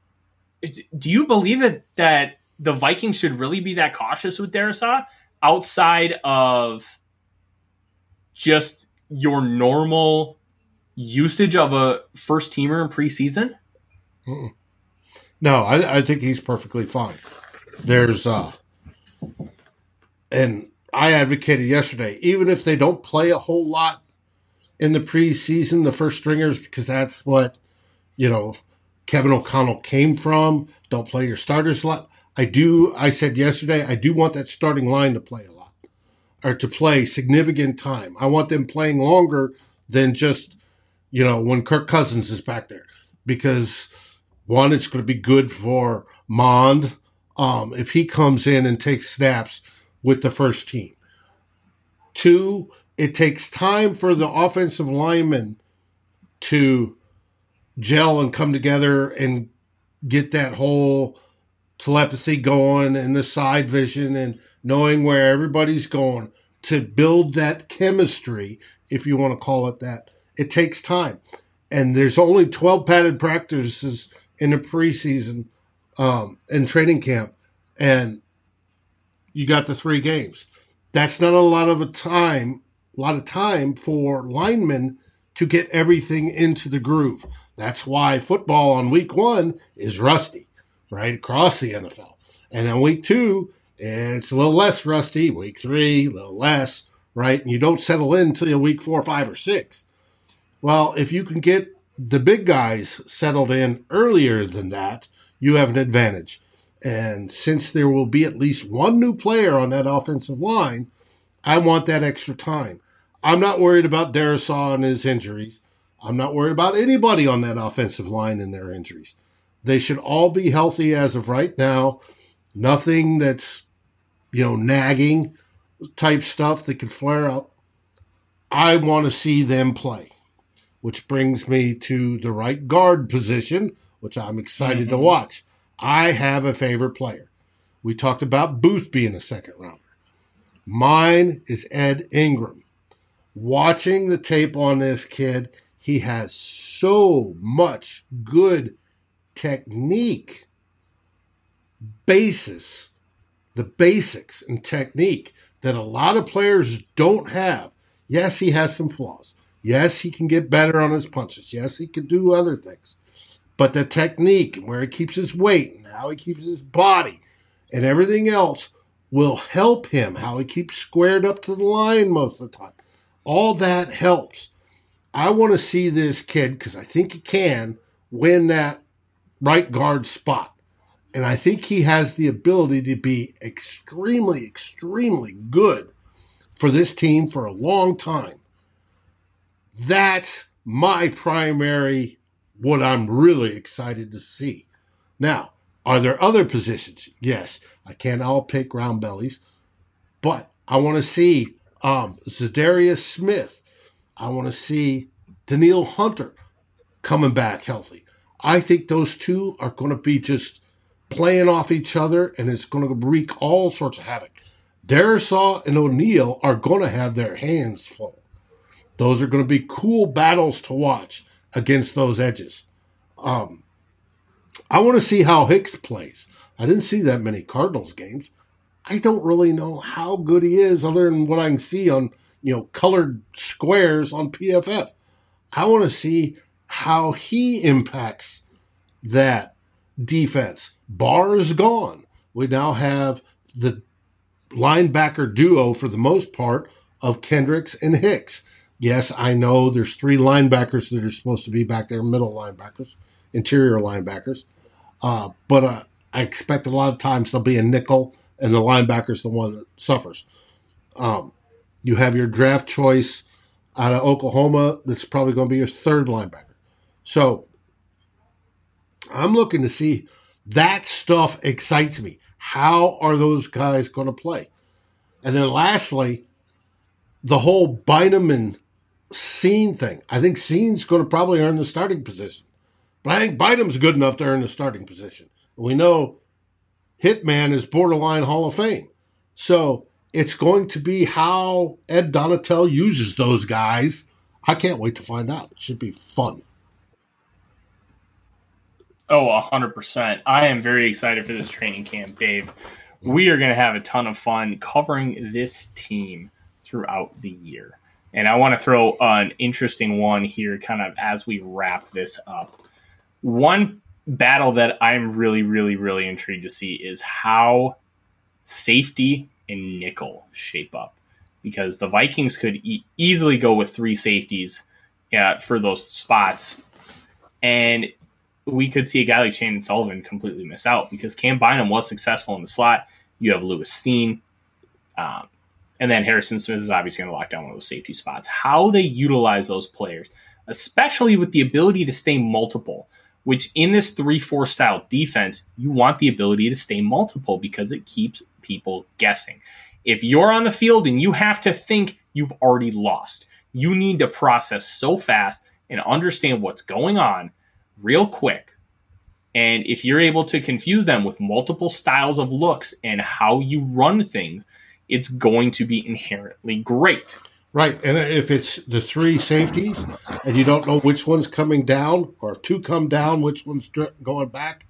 do 0.99 1.09
you 1.09 1.29
believe 1.29 1.61
that 1.61 1.85
that 1.95 2.39
the 2.63 2.73
Vikings 2.73 3.17
should 3.17 3.39
really 3.39 3.61
be 3.61 3.75
that 3.75 3.93
cautious 3.93 4.39
with 4.39 4.53
Darrisaw 4.53 5.05
outside 5.43 6.15
of 6.23 6.87
just 8.35 8.87
your 9.11 9.43
normal 9.43 10.39
usage 10.95 11.57
of 11.57 11.73
a 11.73 12.01
first 12.15 12.53
teamer 12.53 12.83
in 12.85 12.89
preseason? 12.89 13.55
Mm-mm. 14.27 14.51
No, 15.41 15.65
I, 15.65 15.99
I 15.99 16.03
think 16.03 16.23
he's 16.23 16.41
perfectly 16.41 16.87
fine. 16.87 17.17
There's 17.83 18.27
uh, 18.29 18.53
and 20.31 20.71
I 20.93 21.13
advocated 21.13 21.67
yesterday, 21.67 22.19
even 22.23 22.49
if 22.49 22.63
they 22.63 22.77
don't 22.77 23.03
play 23.03 23.31
a 23.31 23.39
whole 23.39 23.69
lot 23.69 24.05
in 24.79 24.93
the 24.93 25.01
preseason, 25.01 25.83
the 25.83 25.91
first 25.91 26.19
stringers, 26.19 26.61
because 26.61 26.87
that's 26.87 27.27
what, 27.27 27.59
you 28.17 28.29
know, 28.29 28.55
Kevin 29.07 29.33
O'Connell 29.33 29.81
came 29.81 30.15
from. 30.15 30.69
Don't 30.91 31.09
play 31.09 31.27
your 31.27 31.37
starters 31.37 31.83
a 31.83 31.89
lot. 31.89 32.11
I 32.37 32.45
do, 32.47 32.95
I 32.97 33.11
said 33.11 33.37
yesterday, 33.37 33.85
I 33.85 33.95
do 33.95 34.15
want 34.15 34.35
that 34.35 34.49
starting 34.49 34.89
line 34.89 35.15
to 35.15 35.21
play 35.21 35.45
a 35.45 35.53
lot 35.53 35.73
or 36.43 36.55
to 36.55 36.69
play 36.69 37.05
significant 37.05 37.79
time. 37.79 38.17
I 38.19 38.27
want 38.27 38.49
them 38.49 38.67
playing 38.67 38.99
longer 38.99 39.53
than 39.89 40.15
just, 40.15 40.57
you 41.11 41.23
know, 41.23 41.41
when 41.41 41.63
Kirk 41.63 41.89
Cousins 41.89 42.31
is 42.31 42.41
back 42.41 42.69
there 42.69 42.87
because 43.27 43.89
one, 44.47 44.73
it's 44.73 44.87
going 44.87 45.03
to 45.03 45.07
be 45.07 45.21
good 45.21 45.53
for 45.53 46.07
Mond. 46.27 46.97
Um, 47.37 47.75
if 47.75 47.93
he 47.93 48.05
comes 48.07 48.47
in 48.47 48.67
and 48.67 48.81
takes 48.81 49.11
snaps, 49.11 49.63
with 50.03 50.23
the 50.23 50.31
first 50.31 50.69
team. 50.69 50.95
Two, 52.15 52.71
it 52.97 53.15
takes 53.15 53.51
time 53.51 53.95
for 53.95 54.15
the 54.15 54.29
offensive 54.29 54.89
linemen 54.89 55.57
to 56.41 56.97
gel 57.79 58.21
and 58.21 58.33
come 58.33 58.53
together 58.53 59.09
and 59.09 59.49
get 60.07 60.33
that 60.33 60.55
whole 60.55 61.19
telepathy 61.83 62.37
going 62.37 62.95
and 62.97 63.17
the 63.17 63.23
side 63.23 63.69
vision 63.69 64.15
and 64.15 64.39
knowing 64.63 65.03
where 65.03 65.33
everybody's 65.33 65.87
going 65.87 66.31
to 66.63 66.81
build 66.81 67.35
that 67.35 67.69
chemistry, 67.69 68.61
if 68.89 69.05
you 69.07 69.17
want 69.17 69.33
to 69.33 69.45
call 69.45 69.67
it 69.67 69.81
that. 69.81 70.11
It 70.37 70.51
takes 70.51 70.81
time. 70.81 71.21
And 71.71 71.97
there's 71.97 72.19
only 72.19 72.47
12 72.47 72.87
padded 72.87 73.19
practices 73.19 74.09
in 74.39 74.51
the 74.51 74.59
preseason 74.59 75.49
um, 75.99 76.39
and 76.49 76.69
training 76.69 77.01
camp. 77.01 77.35
And 77.79 78.23
you 79.33 79.47
got 79.47 79.67
the 79.67 79.75
three 79.75 80.01
games. 80.01 80.47
That's 80.93 81.21
not 81.21 81.33
a 81.33 81.41
lot 81.41 81.69
of 81.69 81.81
a 81.81 81.87
time, 81.87 82.63
a 82.97 83.01
lot 83.01 83.17
of 83.17 83.25
time 83.25 83.75
for 83.75 84.23
linemen 84.23 84.99
to 85.35 85.47
get 85.47 85.71
everything 85.71 86.29
into 86.29 86.69
the 86.69 86.79
groove. 86.79 87.25
That's 87.57 87.87
why 87.87 88.21
football 88.21 88.73
on 88.73 88.91
week 88.91 89.17
one 89.17 89.59
is 89.75 89.99
rusty, 89.99 90.49
right 90.93 91.15
across 91.15 91.59
the 91.59 91.73
NFL. 91.73 92.17
And 92.51 92.67
then 92.67 92.83
week 92.83 93.03
two, 93.03 93.51
it's 93.79 94.31
a 94.31 94.37
little 94.37 94.53
less 94.53 94.85
rusty. 94.85 95.31
Week 95.31 95.59
three, 95.59 96.05
a 96.05 96.11
little 96.11 96.37
less, 96.37 96.83
right? 97.15 97.41
And 97.41 97.51
you 97.51 97.59
don't 97.59 97.81
settle 97.81 98.15
in 98.15 98.29
until 98.29 98.59
week 98.59 98.83
four, 98.83 99.03
five, 99.03 99.27
or 99.27 99.35
six. 99.35 99.87
Well, 100.61 100.93
if 100.99 101.11
you 101.11 101.25
can 101.25 101.41
get 101.41 101.75
the 101.99 102.21
big 102.21 102.45
guys 102.45 103.01
settled 103.11 103.51
in 103.51 103.87
earlier 103.89 104.45
than 104.45 104.69
that, 104.69 105.09
you 105.41 105.55
have 105.55 105.71
an 105.71 105.79
advantage. 105.79 106.43
And 106.85 107.33
since 107.33 107.71
there 107.71 107.89
will 107.89 108.07
be 108.07 108.25
at 108.25 108.37
least 108.37 108.71
one 108.71 109.01
new 109.01 109.15
player 109.15 109.59
on 109.59 109.71
that 109.71 109.87
offensive 109.87 110.41
line, 110.41 110.91
I 111.43 111.57
want 111.57 111.87
that 111.87 112.03
extra 112.03 112.35
time. 112.35 112.81
I'm 113.25 113.41
not 113.41 113.61
worried 113.61 113.87
about 113.87 114.13
Darrisaw 114.13 114.75
and 114.75 114.85
his 114.85 115.07
injuries. 115.07 115.63
I'm 116.03 116.19
not 116.19 116.35
worried 116.35 116.53
about 116.53 116.77
anybody 116.77 117.27
on 117.27 117.41
that 117.41 117.57
offensive 117.57 118.09
line 118.09 118.41
and 118.41 118.53
their 118.53 118.73
injuries. 118.73 119.17
They 119.65 119.79
should 119.79 119.99
all 119.99 120.31
be 120.31 120.51
healthy 120.51 120.95
as 120.95 121.15
of 121.15 121.29
right 121.29 121.57
now. 121.57 122.01
Nothing 122.55 123.19
that's, 123.19 123.63
you 124.33 124.45
know, 124.45 124.57
nagging 124.57 125.37
type 125.97 126.23
stuff 126.23 126.65
that 126.67 126.79
could 126.79 126.93
flare 126.93 127.31
up. 127.31 127.51
I 128.51 128.77
want 128.77 129.07
to 129.07 129.11
see 129.11 129.43
them 129.43 129.73
play, 129.73 130.11
which 130.81 131.09
brings 131.09 131.49
me 131.49 131.75
to 131.75 132.19
the 132.19 132.33
right 132.33 132.67
guard 132.69 133.09
position, 133.09 133.77
which 134.01 134.19
I'm 134.19 134.39
excited 134.39 134.89
mm-hmm. 134.89 134.91
to 134.91 134.99
watch. 134.99 135.45
I 135.79 136.13
have 136.13 136.45
a 136.45 136.55
favorite 136.55 136.95
player. 136.95 137.31
We 137.83 137.95
talked 137.95 138.23
about 138.23 138.61
Booth 138.61 138.91
being 138.91 139.15
a 139.15 139.21
second 139.21 139.55
rounder. 139.59 139.79
Mine 140.67 141.43
is 141.47 141.67
Ed 141.71 142.07
Ingram. 142.13 142.63
Watching 143.35 144.09
the 144.09 144.19
tape 144.19 144.57
on 144.57 144.79
this 144.79 145.05
kid, 145.05 145.49
he 145.79 146.01
has 146.01 146.33
so 146.35 147.35
much 147.41 148.05
good 148.23 148.77
technique, 149.35 150.47
basis, 152.07 152.91
the 153.55 153.65
basics 153.65 154.43
and 154.43 154.65
technique 154.65 155.35
that 155.61 155.75
a 155.75 155.83
lot 155.83 156.17
of 156.17 156.27
players 156.27 156.83
don't 156.97 157.31
have. 157.31 157.73
Yes, 158.09 158.39
he 158.39 158.51
has 158.51 158.77
some 158.77 158.89
flaws. 158.89 159.35
Yes, 159.63 160.01
he 160.01 160.11
can 160.11 160.27
get 160.27 160.51
better 160.51 160.81
on 160.81 160.91
his 160.91 161.07
punches. 161.07 161.53
Yes, 161.53 161.79
he 161.79 161.87
can 161.87 162.07
do 162.07 162.33
other 162.33 162.57
things. 162.57 162.97
But 163.57 163.73
the 163.75 163.85
technique, 163.85 164.57
where 164.65 164.81
he 164.81 164.87
keeps 164.89 165.15
his 165.15 165.35
weight 165.35 165.77
and 165.77 165.87
how 165.87 166.11
he 166.11 166.17
keeps 166.17 166.45
his 166.45 166.63
body 166.63 167.21
and 167.73 167.85
everything 167.85 168.29
else 168.29 168.71
will 169.11 169.37
help 169.37 169.87
him, 169.87 170.17
how 170.17 170.39
he 170.39 170.45
keeps 170.45 170.77
squared 170.77 171.25
up 171.25 171.43
to 171.43 171.55
the 171.55 171.65
line 171.65 172.11
most 172.11 172.41
of 172.41 172.51
the 172.51 172.59
time. 172.59 172.73
All 173.25 173.55
that 173.55 173.93
helps. 173.93 174.51
I 175.15 175.31
want 175.31 175.53
to 175.53 175.59
see 175.59 175.91
this 175.91 176.23
kid, 176.23 176.53
because 176.53 176.75
I 176.75 176.83
think 176.83 177.13
he 177.13 177.21
can, 177.21 177.79
win 178.11 178.49
that 178.49 178.82
right 179.43 179.71
guard 179.71 180.07
spot. 180.07 180.55
And 181.13 181.27
I 181.27 181.37
think 181.37 181.67
he 181.67 181.83
has 181.83 182.15
the 182.15 182.29
ability 182.29 182.81
to 182.83 182.97
be 182.97 183.35
extremely, 183.43 184.47
extremely 184.47 185.33
good 185.33 185.91
for 186.55 186.71
this 186.71 186.95
team 186.95 187.27
for 187.27 187.45
a 187.45 187.53
long 187.53 187.99
time. 187.99 188.39
That's 189.79 190.47
my 190.65 191.09
primary, 191.09 192.19
what 192.59 192.83
I'm 192.83 193.11
really 193.11 193.55
excited 193.55 194.13
to 194.13 194.21
see. 194.21 194.69
Now, 195.19 195.51
are 195.85 196.01
there 196.01 196.23
other 196.23 196.45
positions? 196.45 197.09
Yes. 197.21 197.61
I 197.85 197.93
can't 197.95 198.23
all 198.23 198.43
pick 198.43 198.73
round 198.73 199.01
bellies, 199.01 199.41
but 200.21 200.51
I 200.69 200.77
want 200.77 200.97
to 200.97 201.03
see 201.03 201.57
um, 201.83 202.19
Za'Darius 202.29 202.99
Smith. 202.99 203.61
I 204.17 204.29
want 204.29 204.47
to 204.47 204.53
see 204.53 205.09
Danielle 205.47 205.85
Hunter 205.85 206.35
coming 207.03 207.35
back 207.35 207.65
healthy. 207.65 208.05
I 208.43 208.61
think 208.61 208.89
those 208.89 209.17
two 209.17 209.57
are 209.61 209.71
going 209.71 209.91
to 209.91 209.97
be 209.97 210.19
just 210.19 210.61
playing 211.09 211.49
off 211.49 211.71
each 211.71 211.95
other, 211.95 212.35
and 212.39 212.49
it's 212.49 212.65
going 212.65 212.87
to 212.87 213.07
wreak 213.07 213.41
all 213.41 213.71
sorts 213.71 213.99
of 213.99 214.05
havoc. 214.05 214.31
Darrisaw 214.87 215.65
and 215.67 215.77
O'Neill 215.77 216.41
are 216.43 216.57
going 216.57 216.83
to 216.83 216.89
have 216.89 217.15
their 217.15 217.37
hands 217.37 217.87
full. 217.87 218.23
Those 218.97 219.23
are 219.23 219.27
going 219.27 219.45
to 219.45 219.49
be 219.49 219.65
cool 219.69 220.07
battles 220.07 220.61
to 220.63 220.73
watch 220.73 221.25
against 221.55 221.95
those 221.95 222.19
edges. 222.19 222.65
Um, 223.19 223.63
I 224.71 224.81
want 224.81 224.97
to 224.97 225.01
see 225.01 225.23
how 225.23 225.47
Hicks 225.47 225.77
plays. 225.77 226.27
I 226.59 226.67
didn't 226.67 226.83
see 226.83 227.03
that 227.03 227.21
many 227.21 227.43
Cardinals 227.43 227.93
games. 227.93 228.31
I 228.85 228.99
don't 228.99 229.23
really 229.23 229.53
know 229.53 229.79
how 229.79 230.17
good 230.17 230.43
he 230.43 230.57
is 230.57 230.85
other 230.85 231.09
than 231.09 231.27
what 231.27 231.39
I 231.39 231.49
can 231.49 231.59
see 231.59 231.89
on, 231.89 232.11
you 232.43 232.53
know, 232.55 232.63
colored 232.73 233.23
squares 233.35 234.13
on 234.13 234.33
PFF. 234.33 234.91
I 235.53 235.67
want 235.67 235.85
to 235.85 235.91
see 235.91 236.37
how 236.73 237.13
he 237.13 237.63
impacts 237.63 238.45
that 239.03 239.55
defense. 240.03 240.71
Barr 240.89 241.37
is 241.37 241.53
gone. 241.53 242.07
We 242.33 242.47
now 242.47 242.73
have 242.73 243.21
the 243.55 243.83
linebacker 244.51 245.33
duo 245.35 245.75
for 245.75 245.89
the 245.89 245.99
most 245.99 246.33
part 246.33 246.71
of 247.03 247.21
Kendricks 247.21 247.75
and 247.83 247.97
Hicks. 247.97 248.43
Yes, 248.79 249.13
I 249.19 249.35
know 249.35 249.69
there's 249.69 249.97
three 249.97 250.17
linebackers 250.17 250.89
that 250.91 251.05
are 251.05 251.11
supposed 251.11 251.45
to 251.45 251.51
be 251.51 251.63
back 251.63 251.91
there, 251.91 252.03
middle 252.03 252.33
linebackers, 252.33 252.97
interior 253.35 253.79
linebackers. 253.79 254.45
Uh, 255.03 255.29
but 255.49 255.65
uh, 255.65 255.83
I 256.15 256.23
expect 256.23 256.67
a 256.67 256.71
lot 256.71 256.91
of 256.91 256.99
times 256.99 257.31
there'll 257.31 257.45
be 257.45 257.59
a 257.59 257.63
nickel 257.63 258.17
and 258.39 258.55
the 258.55 258.63
linebacker's 258.63 259.21
the 259.21 259.29
one 259.29 259.57
that 259.57 259.67
suffers. 259.77 260.25
Um, 260.97 261.33
you 261.83 261.97
have 261.97 262.17
your 262.17 262.27
draft 262.27 262.67
choice 262.67 263.25
out 263.77 263.93
of 263.93 264.03
Oklahoma 264.03 264.79
that's 264.87 265.05
probably 265.05 265.35
going 265.35 265.51
to 265.51 265.53
be 265.53 265.59
your 265.59 265.69
third 265.69 266.07
linebacker. 266.07 266.52
So 267.05 267.47
I'm 269.13 269.35
looking 269.35 269.63
to 269.63 269.69
see 269.69 270.07
that 270.47 270.85
stuff 270.85 271.39
excites 271.45 272.01
me. 272.01 272.19
How 272.39 272.99
are 273.01 273.17
those 273.17 273.47
guys 273.47 273.89
going 273.89 274.07
to 274.07 274.13
play? 274.13 274.49
And 275.23 275.37
then 275.37 275.51
lastly, 275.51 276.27
the 277.23 277.41
whole 277.41 277.69
Bynum 277.69 278.31
and 278.31 278.59
Cine 279.11 279.79
thing. 279.79 280.03
I 280.09 280.21
think 280.21 280.39
Cine's 280.39 280.85
going 280.85 281.03
to 281.03 281.09
probably 281.09 281.41
earn 281.41 281.57
the 281.57 281.65
starting 281.65 282.03
position. 282.03 282.47
But 283.03 283.15
I 283.15 283.19
think 283.19 283.39
Bynum's 283.39 283.79
good 283.79 283.95
enough 283.95 284.17
to 284.17 284.25
earn 284.25 284.41
the 284.41 284.49
starting 284.49 284.87
position. 284.87 285.29
We 285.57 285.75
know 285.75 286.19
Hitman 287.03 287.53
is 287.53 287.67
borderline 287.67 288.23
Hall 288.23 288.47
of 288.47 288.55
Fame. 288.55 288.89
So 289.35 289.87
it's 290.13 290.35
going 290.35 290.69
to 290.69 290.79
be 290.79 291.05
how 291.05 291.79
Ed 291.89 292.13
Donatell 292.13 292.71
uses 292.71 293.17
those 293.17 293.45
guys. 293.45 294.07
I 294.45 294.55
can't 294.55 294.79
wait 294.79 294.95
to 294.97 295.03
find 295.03 295.31
out. 295.31 295.53
It 295.53 295.61
should 295.61 295.79
be 295.79 295.93
fun. 295.93 296.43
Oh, 299.13 299.27
100%. 299.53 300.23
I 300.25 300.47
am 300.47 300.63
very 300.63 300.87
excited 300.87 301.27
for 301.27 301.35
this 301.35 301.51
training 301.51 301.85
camp, 301.85 302.19
Dave. 302.19 302.51
We 303.03 303.29
are 303.29 303.37
going 303.37 303.51
to 303.51 303.55
have 303.55 303.75
a 303.75 303.81
ton 303.81 304.07
of 304.07 304.17
fun 304.17 304.59
covering 304.59 305.33
this 305.35 305.67
team 305.75 306.31
throughout 306.65 307.21
the 307.21 307.29
year. 307.29 307.79
And 308.15 308.27
I 308.27 308.37
want 308.37 308.59
to 308.59 308.65
throw 308.65 308.97
an 309.01 309.35
interesting 309.39 309.99
one 309.99 310.25
here, 310.25 310.57
kind 310.57 310.81
of 310.81 310.95
as 310.97 311.27
we 311.27 311.41
wrap 311.41 311.91
this 311.91 312.19
up. 312.27 312.63
One 313.21 313.83
battle 314.07 314.53
that 314.53 314.79
I'm 314.83 315.15
really, 315.15 315.43
really, 315.43 315.77
really 315.77 316.09
intrigued 316.09 316.45
to 316.45 316.49
see 316.49 316.77
is 316.77 317.03
how 317.03 317.77
safety 318.47 319.29
and 319.47 319.79
nickel 319.79 320.27
shape 320.33 320.75
up. 320.75 320.97
Because 321.43 321.77
the 321.77 321.89
Vikings 321.89 322.39
could 322.39 322.57
e- 322.65 322.87
easily 322.97 323.37
go 323.37 323.53
with 323.53 323.75
three 323.75 323.95
safeties 323.95 324.63
yeah, 325.11 325.39
for 325.39 325.59
those 325.59 325.87
spots. 325.87 326.63
And 327.43 327.93
we 328.45 328.69
could 328.69 328.89
see 328.89 329.01
a 329.01 329.05
guy 329.05 329.21
like 329.21 329.33
Chandon 329.33 329.63
Sullivan 329.63 330.03
completely 330.03 330.45
miss 330.45 330.67
out 330.67 330.91
because 330.91 331.15
Cam 331.15 331.39
Bynum 331.39 331.69
was 331.69 331.89
successful 331.89 332.35
in 332.35 332.43
the 332.43 332.49
slot. 332.49 332.87
You 333.19 333.33
have 333.33 333.43
Lewis 333.43 333.71
Cine. 333.71 334.21
Um, 334.99 335.29
and 335.79 335.91
then 335.91 336.05
Harrison 336.05 336.39
Smith 336.39 336.59
is 336.59 336.71
obviously 336.71 337.03
going 337.03 337.13
to 337.13 337.17
lock 337.17 337.31
down 337.31 337.43
one 337.43 337.53
of 337.53 337.57
those 337.57 337.67
safety 337.67 337.95
spots. 337.95 338.29
How 338.29 338.71
they 338.71 338.81
utilize 338.81 339.49
those 339.49 339.67
players, 339.67 340.09
especially 340.47 341.17
with 341.17 341.33
the 341.33 341.41
ability 341.41 341.85
to 341.85 341.93
stay 341.93 342.19
multiple 342.19 342.89
which 343.25 343.51
in 343.55 343.73
this 343.73 343.93
3 343.93 344.19
4 344.19 344.47
style 344.47 344.87
defense, 344.89 345.45
you 345.57 345.71
want 345.71 345.99
the 345.99 346.09
ability 346.09 346.49
to 346.49 346.57
stay 346.57 346.81
multiple 346.81 347.39
because 347.39 347.73
it 347.73 347.87
keeps 347.87 348.23
people 348.41 348.87
guessing. 348.99 349.41
If 349.85 350.05
you're 350.05 350.33
on 350.33 350.45
the 350.45 350.51
field 350.51 350.87
and 350.87 351.01
you 351.01 351.13
have 351.13 351.41
to 351.43 351.53
think 351.53 351.99
you've 352.13 352.33
already 352.43 352.71
lost, 352.71 353.27
you 353.53 353.75
need 353.75 353.99
to 354.01 354.09
process 354.09 354.69
so 354.69 354.97
fast 354.97 355.45
and 355.69 355.81
understand 355.81 356.43
what's 356.43 356.63
going 356.63 356.99
on 356.99 357.31
real 357.83 358.07
quick. 358.07 358.53
And 359.35 359.65
if 359.67 359.85
you're 359.85 360.01
able 360.01 360.25
to 360.27 360.41
confuse 360.41 360.85
them 360.85 361.05
with 361.05 361.19
multiple 361.19 361.71
styles 361.71 362.19
of 362.19 362.31
looks 362.31 362.75
and 362.85 363.01
how 363.01 363.41
you 363.41 363.65
run 363.65 364.05
things, 364.05 364.45
it's 364.89 365.09
going 365.09 365.51
to 365.53 365.65
be 365.65 365.87
inherently 365.87 366.57
great. 366.57 367.19
Right. 367.55 367.83
And 367.85 367.99
if 367.99 368.31
it's 368.31 368.57
the 368.57 368.81
three 368.81 369.19
safeties 369.19 369.85
and 370.25 370.37
you 370.37 370.45
don't 370.45 370.67
know 370.67 370.81
which 370.81 371.07
one's 371.07 371.27
coming 371.27 371.65
down 371.65 372.15
or 372.21 372.33
if 372.33 372.43
two 372.43 372.61
come 372.61 372.89
down, 372.89 373.21
which 373.21 373.47
one's 373.47 373.69
going 374.03 374.29
back, 374.29 374.67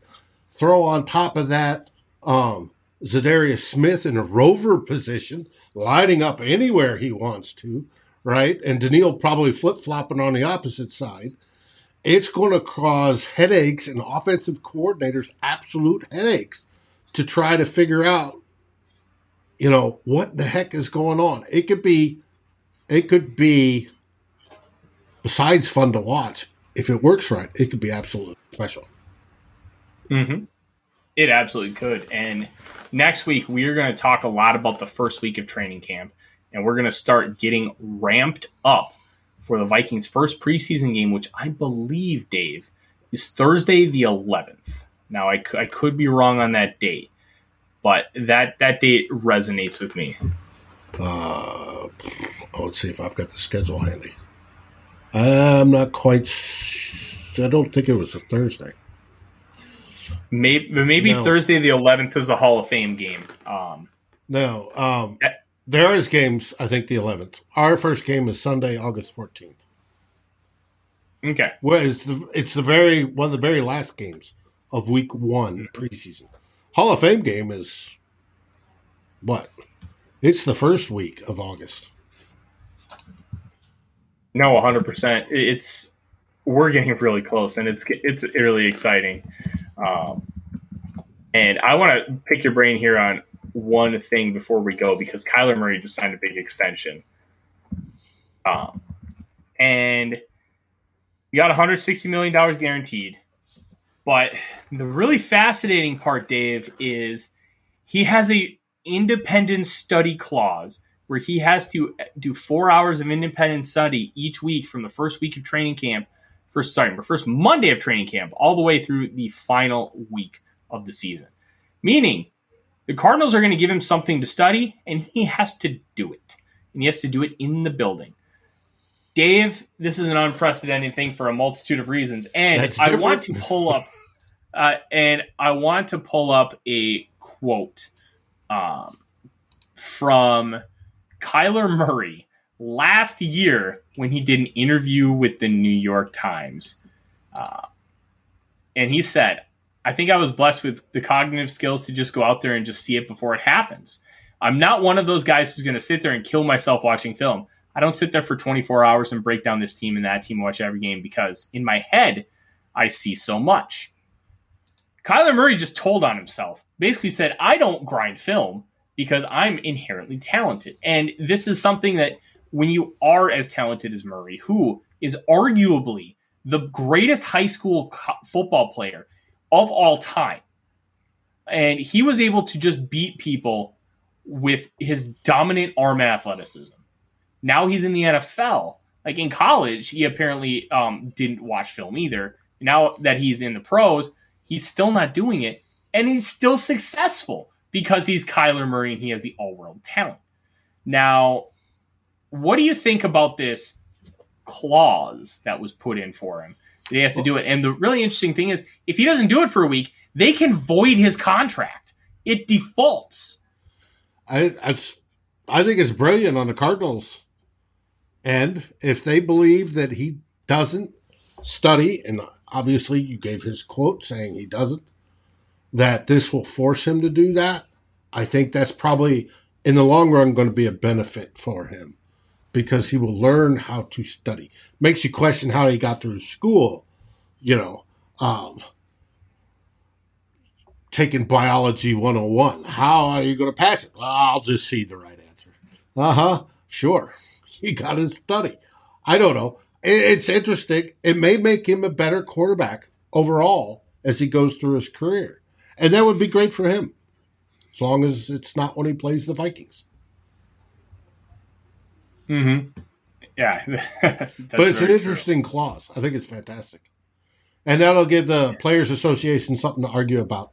throw 0.51 0.83
on 0.83 1.05
top 1.05 1.37
of 1.37 1.49
that 1.49 1.91
um, 2.23 2.73
Za'Darius 3.05 3.61
Smith 3.61 4.07
in 4.07 4.17
a 4.17 4.23
rover 4.23 4.79
position, 4.79 5.49
lining 5.75 6.23
up 6.23 6.41
anywhere 6.41 6.99
he 6.99 7.11
wants 7.11 7.53
to, 7.55 7.87
right? 8.25 8.61
And 8.65 8.81
Danielle 8.81 9.15
probably 9.15 9.53
flip 9.53 9.79
flopping 9.79 10.21
on 10.21 10.35
the 10.35 10.43
opposite 10.43 10.93
side. 10.93 11.37
It's 12.05 12.31
going 12.31 12.53
to 12.53 12.61
cause 12.61 13.25
headaches 13.25 13.87
and 13.87 14.03
offensive 14.05 14.63
coordinators 14.63 15.35
absolute 15.43 16.07
headaches 16.11 16.67
to 17.13 17.25
try 17.25 17.57
to 17.57 17.65
figure 17.65 18.03
out, 18.03 18.39
you 19.59 19.71
know, 19.71 20.01
what 20.05 20.37
the 20.37 20.45
heck 20.45 20.75
is 20.75 20.89
going 20.89 21.21
on. 21.21 21.45
It 21.51 21.63
could 21.63 21.83
be 21.83 22.23
it 22.93 23.09
could 23.09 23.37
be, 23.37 23.89
besides 25.23 25.67
fun 25.69 25.93
to 25.93 26.01
watch, 26.01 26.51
if 26.75 26.91
it 26.91 27.03
works 27.03 27.31
right, 27.31 27.49
it 27.55 27.71
could 27.71 27.81
be 27.81 27.91
absolutely 27.91 28.37
special. 28.53 28.87
Mm-hmm. 30.11 30.45
It 31.17 31.31
absolutely 31.31 31.75
could. 31.75 32.07
And 32.13 32.49
next 32.91 33.27
week, 33.27 33.49
we 33.49 33.65
are 33.65 33.75
going 33.75 33.91
to 33.91 33.97
talk 33.97 34.25
a 34.25 34.29
lot 34.29 34.57
about 34.57 34.79
the 34.79 34.87
first 34.87 35.23
week 35.23 35.39
of 35.39 35.47
training 35.47 35.81
camp, 35.81 36.13
and 36.53 36.65
we're 36.67 36.75
going 36.75 36.85
to 36.85 36.93
start 36.93 37.39
getting 37.39 37.75
ramped 37.81 38.49
up 38.63 38.95
for 39.43 39.59
the 39.59 39.65
Vikings' 39.65 40.07
first 40.07 40.41
preseason 40.41 40.95
game, 40.95 41.11
which 41.13 41.31
I 41.35 41.49
believe, 41.49 42.31
Dave, 42.31 42.69
is 43.11 43.29
Thursday 43.29 43.87
the 43.87 44.03
11th. 44.03 44.57
Now, 45.11 45.29
I, 45.29 45.43
I 45.57 45.67
could 45.67 45.97
be 45.97 46.09
wrong 46.09 46.39
on 46.39 46.53
that 46.53 46.81
date, 46.81 47.11
but 47.83 48.07
that, 48.15 48.59
that 48.61 48.81
date 48.81 49.11
resonates 49.11 49.81
with 49.81 49.95
me. 49.95 50.17
Uh, 50.99 51.89
let's 52.59 52.79
see 52.79 52.89
if 52.89 53.01
I've 53.01 53.15
got 53.15 53.31
the 53.31 53.39
schedule 53.39 53.79
handy. 53.79 54.13
I'm 55.15 55.71
not 55.71 55.93
quite. 55.93 56.29
I 57.39 57.49
don't 57.49 57.73
think 57.73 57.89
it 57.89 57.95
was 57.95 58.15
a 58.15 58.21
Thursday. 58.21 58.73
Maybe 60.31 60.71
maybe 60.71 61.13
No. 61.13 61.25
Thursday 61.25 61.59
the 61.59 61.69
11th 61.69 62.17
is 62.17 62.29
a 62.31 62.37
Hall 62.37 62.59
of 62.59 62.69
Fame 62.69 62.97
game. 62.97 63.25
Um, 63.47 63.89
No, 64.29 64.71
um, 64.75 65.19
Yeah. 65.21 65.35
There 65.67 65.93
is 65.93 66.09
games. 66.09 66.55
I 66.59 66.67
think 66.67 66.87
the 66.87 66.97
11th. 66.97 67.41
Our 67.57 67.77
first 67.77 68.05
game 68.05 68.29
is 68.29 68.41
Sunday, 68.41 68.77
August 68.77 69.15
14th. 69.17 69.65
okay. 71.25 71.53
Well, 71.63 71.83
it's 71.83 72.05
the 72.05 72.29
it's 72.35 72.55
the 72.55 72.63
very 72.63 73.05
one 73.05 73.27
of 73.27 73.33
the 73.33 73.47
very 73.47 73.61
last 73.61 73.97
games 73.97 74.35
of 74.73 74.89
Week 74.89 75.15
One 75.15 75.69
preseason. 75.73 76.29
Hall 76.75 76.93
of 76.93 77.01
Fame 77.01 77.21
game 77.21 77.51
is 77.51 78.01
what? 79.21 79.51
It's 80.21 80.45
the 80.45 80.55
first 80.55 80.91
week 80.91 81.23
of 81.29 81.39
August. 81.39 81.91
No, 84.35 84.53
100%. 84.61 85.27
It's 85.31 85.93
we're 86.45 86.71
getting 86.71 86.97
really 86.99 87.23
close 87.23 87.59
and 87.59 87.69
it's 87.69 87.85
it's 87.89 88.25
really 88.35 88.67
exciting. 88.67 89.23
Um, 89.77 90.27
and 91.35 91.59
I 91.61 91.75
want 91.75 92.07
to 92.07 92.15
pick 92.27 92.45
your 92.45 92.53
brain 92.53 92.79
here 92.79 92.99
on 92.99 93.23
one 93.53 94.01
thing 94.01 94.33
before 94.33 94.61
we 94.61 94.75
go 94.75 94.97
because 94.97 95.25
Kyler 95.25 95.57
Murray 95.57 95.81
just 95.81 95.95
signed 95.95 96.15
a 96.15 96.19
big 96.19 96.37
extension. 96.37 97.03
Um, 98.45 98.81
and 99.59 100.21
we 101.33 101.37
got 101.37 101.49
160 101.49 102.09
million 102.09 102.33
dollars 102.33 102.57
guaranteed. 102.57 103.17
But 104.05 104.33
the 104.73 104.87
really 104.87 105.19
fascinating 105.19 105.99
part, 105.99 106.29
Dave, 106.29 106.71
is 106.81 107.31
he 107.85 108.05
has 108.05 108.31
a 108.31 108.59
independent 108.85 109.67
study 109.67 110.17
clause 110.17 110.81
where 111.07 111.21
he 111.21 111.39
has 111.39 111.69
to 111.69 111.95
do 112.19 112.35
four 112.35 112.71
hours 112.71 113.01
of 113.01 113.11
independent 113.11 113.67
study 113.67 114.13
each 114.15 114.43
week 114.43 114.67
from 114.67 114.83
the 114.83 114.89
first 114.89 115.21
week 115.21 115.37
of 115.37 115.45
training 115.45 115.77
camp, 115.77 116.09
first 116.51 116.75
sorry, 116.75 116.97
the 116.97 117.03
first 117.03 117.27
Monday 117.27 117.71
of 117.71 117.79
training 117.79 118.09
camp, 118.09 118.33
all 118.37 118.57
the 118.57 118.63
way 118.63 118.85
through 118.85 119.09
the 119.09 119.29
final 119.29 119.93
week 120.11 120.43
of 120.71 120.85
the 120.85 120.93
season. 120.93 121.29
Meaning, 121.83 122.32
the 122.87 122.95
Cardinals 122.95 123.35
are 123.35 123.41
going 123.41 123.51
to 123.51 123.57
give 123.57 123.71
him 123.71 123.81
something 123.81 124.21
to 124.21 124.27
study, 124.27 124.75
and 124.87 125.01
he 125.01 125.25
has 125.25 125.57
to 125.59 125.79
do 125.95 126.13
it, 126.13 126.37
and 126.73 126.83
he 126.83 126.87
has 126.87 127.01
to 127.01 127.09
do 127.09 127.23
it 127.23 127.33
in 127.39 127.63
the 127.63 127.71
building. 127.71 128.15
Dave, 129.15 129.67
this 129.79 129.99
is 129.99 130.09
an 130.09 130.17
unprecedented 130.17 130.95
thing 130.95 131.13
for 131.13 131.29
a 131.29 131.35
multitude 131.35 131.81
of 131.81 131.89
reasons, 131.89 132.27
and 132.35 132.63
That's 132.63 132.81
I 132.81 132.95
want 132.95 133.23
to 133.23 133.35
pull 133.35 133.73
up, 133.73 133.87
uh, 134.55 134.75
and 134.91 135.23
I 135.39 135.53
want 135.53 135.89
to 135.89 135.99
pull 135.99 136.31
up 136.31 136.61
a 136.67 137.09
quote 137.21 137.91
um, 138.49 138.97
from 139.75 140.63
Kyler 141.21 141.77
Murray 141.77 142.27
last 142.59 143.21
year 143.21 143.83
when 143.97 144.11
he 144.11 144.21
did 144.21 144.41
an 144.41 144.47
interview 144.47 145.11
with 145.11 145.39
the 145.41 145.49
New 145.49 145.69
York 145.69 146.13
Times. 146.13 146.77
Uh, 147.35 147.67
and 148.75 148.91
he 148.91 149.03
said, 149.03 149.43
I 149.85 149.93
think 149.93 150.11
I 150.11 150.17
was 150.17 150.31
blessed 150.31 150.63
with 150.63 150.91
the 150.93 151.01
cognitive 151.01 151.51
skills 151.51 151.87
to 151.87 151.93
just 151.93 152.13
go 152.13 152.23
out 152.23 152.41
there 152.41 152.55
and 152.55 152.65
just 152.65 152.85
see 152.85 152.97
it 152.97 153.09
before 153.09 153.35
it 153.35 153.41
happens. 153.41 154.03
I'm 154.41 154.59
not 154.59 154.83
one 154.83 154.99
of 154.99 155.07
those 155.07 155.25
guys 155.25 155.55
who's 155.55 155.65
going 155.65 155.75
to 155.75 155.81
sit 155.81 156.03
there 156.03 156.13
and 156.13 156.25
kill 156.25 156.45
myself 156.45 156.85
watching 156.85 157.15
film. 157.15 157.47
I 157.75 157.81
don't 157.81 157.95
sit 157.95 158.13
there 158.13 158.23
for 158.23 158.37
24 158.37 158.85
hours 158.85 159.13
and 159.13 159.25
break 159.25 159.43
down 159.43 159.61
this 159.61 159.75
team 159.75 159.97
and 159.97 160.05
that 160.05 160.23
team, 160.23 160.41
watch 160.41 160.61
every 160.61 160.81
game 160.81 161.03
because 161.03 161.49
in 161.53 161.65
my 161.65 161.85
head, 161.91 162.27
I 162.75 162.89
see 162.89 163.15
so 163.15 163.39
much. 163.41 163.93
Kyler 165.05 165.35
Murray 165.35 165.57
just 165.57 165.77
told 165.77 166.05
on 166.05 166.17
himself. 166.17 166.65
Basically 166.79 167.11
said, 167.11 167.37
I 167.41 167.57
don't 167.57 167.85
grind 167.85 168.21
film 168.21 168.65
because 168.97 169.25
I'm 169.29 169.59
inherently 169.59 170.19
talented. 170.19 170.77
And 170.83 171.11
this 171.19 171.49
is 171.49 171.61
something 171.61 171.97
that 171.97 172.13
when 172.51 172.69
you 172.69 172.95
are 173.03 173.31
as 173.31 173.53
talented 173.53 173.93
as 173.93 174.05
Murray, 174.05 174.39
who 174.39 174.83
is 175.01 175.17
arguably 175.29 176.17
the 176.45 176.69
greatest 176.69 177.23
high 177.23 177.47
school 177.47 177.89
co- 177.89 178.15
football 178.27 178.73
player 178.73 179.07
of 179.53 179.71
all 179.71 179.99
time, 179.99 180.41
and 181.47 181.79
he 181.79 182.03
was 182.03 182.21
able 182.21 182.43
to 182.45 182.59
just 182.59 182.91
beat 182.91 183.19
people 183.19 183.77
with 184.25 184.71
his 184.79 185.07
dominant 185.25 185.75
arm 185.77 186.01
and 186.01 186.11
athleticism. 186.11 186.75
Now 187.43 187.67
he's 187.67 187.85
in 187.85 187.93
the 187.93 188.03
NFL. 188.03 188.77
Like 189.05 189.19
in 189.19 189.31
college, 189.31 189.89
he 189.91 190.05
apparently 190.05 190.71
um, 190.71 191.13
didn't 191.17 191.43
watch 191.43 191.73
film 191.73 191.99
either. 191.99 192.37
Now 192.61 192.95
that 193.01 193.19
he's 193.19 193.43
in 193.43 193.53
the 193.53 193.61
pros, 193.61 194.13
he's 194.49 194.67
still 194.67 194.93
not 194.93 195.13
doing 195.13 195.43
it, 195.43 195.65
and 195.93 196.09
he's 196.09 196.27
still 196.27 196.57
successful 196.57 197.51
because 197.73 198.07
he's 198.07 198.25
Kyler 198.25 198.69
Murray 198.69 198.93
and 198.93 199.03
he 199.03 199.11
has 199.11 199.23
the 199.23 199.35
all-world 199.39 199.83
talent. 199.83 200.19
Now, 200.85 201.47
what 202.31 202.57
do 202.57 202.63
you 202.63 202.75
think 202.75 203.03
about 203.05 203.37
this 203.37 203.79
clause 204.45 205.43
that 205.45 205.61
was 205.61 205.73
put 205.73 205.99
in 205.99 206.13
for 206.13 206.43
him? 206.43 206.55
That 206.93 206.99
he 206.99 207.03
has 207.03 207.17
to 207.17 207.23
do 207.23 207.37
it. 207.37 207.47
And 207.47 207.65
the 207.65 207.73
really 207.73 208.03
interesting 208.03 208.35
thing 208.35 208.51
is, 208.51 208.67
if 208.87 208.97
he 208.97 209.05
doesn't 209.05 209.29
do 209.29 209.43
it 209.43 209.51
for 209.51 209.63
a 209.63 209.69
week, 209.69 209.93
they 210.15 210.33
can 210.33 210.55
void 210.55 210.99
his 210.99 211.17
contract. 211.17 211.95
It 212.25 212.47
defaults. 212.47 213.39
I 214.29 214.55
it's, 214.63 214.99
I 215.49 215.65
think 215.65 215.81
it's 215.81 215.93
brilliant 215.93 216.39
on 216.39 216.47
the 216.47 216.55
Cardinals. 216.55 217.25
And 218.25 218.65
if 218.81 219.03
they 219.03 219.21
believe 219.21 219.75
that 219.75 219.93
he 219.93 220.19
doesn't 220.47 220.93
study, 221.43 222.03
and 222.05 222.21
obviously 222.49 223.01
you 223.01 223.19
gave 223.19 223.43
his 223.43 223.63
quote 223.63 224.05
saying 224.05 224.35
he 224.35 224.47
doesn't, 224.47 224.83
that 225.73 226.07
this 226.07 226.33
will 226.33 226.45
force 226.45 226.87
him 226.87 227.01
to 227.01 227.09
do 227.09 227.33
that, 227.33 227.67
I 228.13 228.25
think 228.25 228.53
that's 228.53 228.73
probably 228.73 229.31
in 229.65 229.75
the 229.75 229.85
long 229.85 230.11
run 230.11 230.35
going 230.35 230.49
to 230.49 230.55
be 230.55 230.67
a 230.67 230.73
benefit 230.73 231.39
for 231.39 231.67
him 231.69 231.97
because 232.53 232.91
he 232.91 232.97
will 232.97 233.19
learn 233.19 233.57
how 233.57 233.83
to 233.91 234.05
study. 234.05 234.51
Makes 234.81 235.05
you 235.05 235.11
question 235.11 235.51
how 235.51 235.69
he 235.69 235.79
got 235.79 236.01
through 236.01 236.21
school, 236.21 236.85
you 237.41 237.57
know. 237.57 237.85
Um, 238.21 238.63
taking 240.91 241.25
biology 241.25 241.95
101. 241.95 242.65
How 242.65 243.07
are 243.07 243.23
you 243.23 243.35
going 243.35 243.51
to 243.51 243.57
pass 243.57 243.85
it? 243.85 243.91
Well, 243.97 244.05
I'll 244.05 244.41
just 244.41 244.69
see 244.69 244.85
the 244.85 244.97
right 244.97 245.19
answer. 245.29 245.51
Uh 245.97 246.13
huh. 246.13 246.45
Sure. 246.69 247.15
He 247.45 247.75
got 247.75 247.95
to 247.95 248.09
study. 248.11 248.57
I 249.07 249.19
don't 249.19 249.37
know. 249.37 249.61
It's 249.85 250.29
interesting. 250.29 250.91
It 251.05 251.17
may 251.17 251.37
make 251.37 251.69
him 251.69 251.85
a 251.85 251.91
better 251.91 252.21
quarterback 252.21 252.89
overall 253.13 253.85
as 254.05 254.19
he 254.19 254.27
goes 254.27 254.57
through 254.57 254.75
his 254.75 254.89
career. 254.89 255.43
And 255.79 255.95
that 255.95 256.05
would 256.05 256.19
be 256.19 256.27
great 256.27 256.53
for 256.53 256.69
him, 256.69 256.95
as 257.73 257.81
long 257.81 258.03
as 258.03 258.31
it's 258.31 258.57
not 258.57 258.77
when 258.77 258.87
he 258.87 258.95
plays 258.95 259.27
the 259.27 259.35
Vikings. 259.35 259.85
Mm-hmm. 262.33 262.81
Yeah. 263.37 263.65
But 264.57 264.69
it's 264.69 264.81
an 264.83 264.89
very 264.89 264.99
true. 265.01 265.11
interesting 265.11 265.43
clause. 265.43 265.91
I 265.97 266.01
think 266.01 266.15
it's 266.15 266.27
fantastic. 266.27 266.91
And 267.67 267.81
that'll 267.81 268.07
give 268.07 268.27
the 268.27 268.55
Players 268.55 268.91
Association 268.91 269.57
something 269.57 269.85
to 269.85 269.91
argue 269.91 270.21
about 270.21 270.51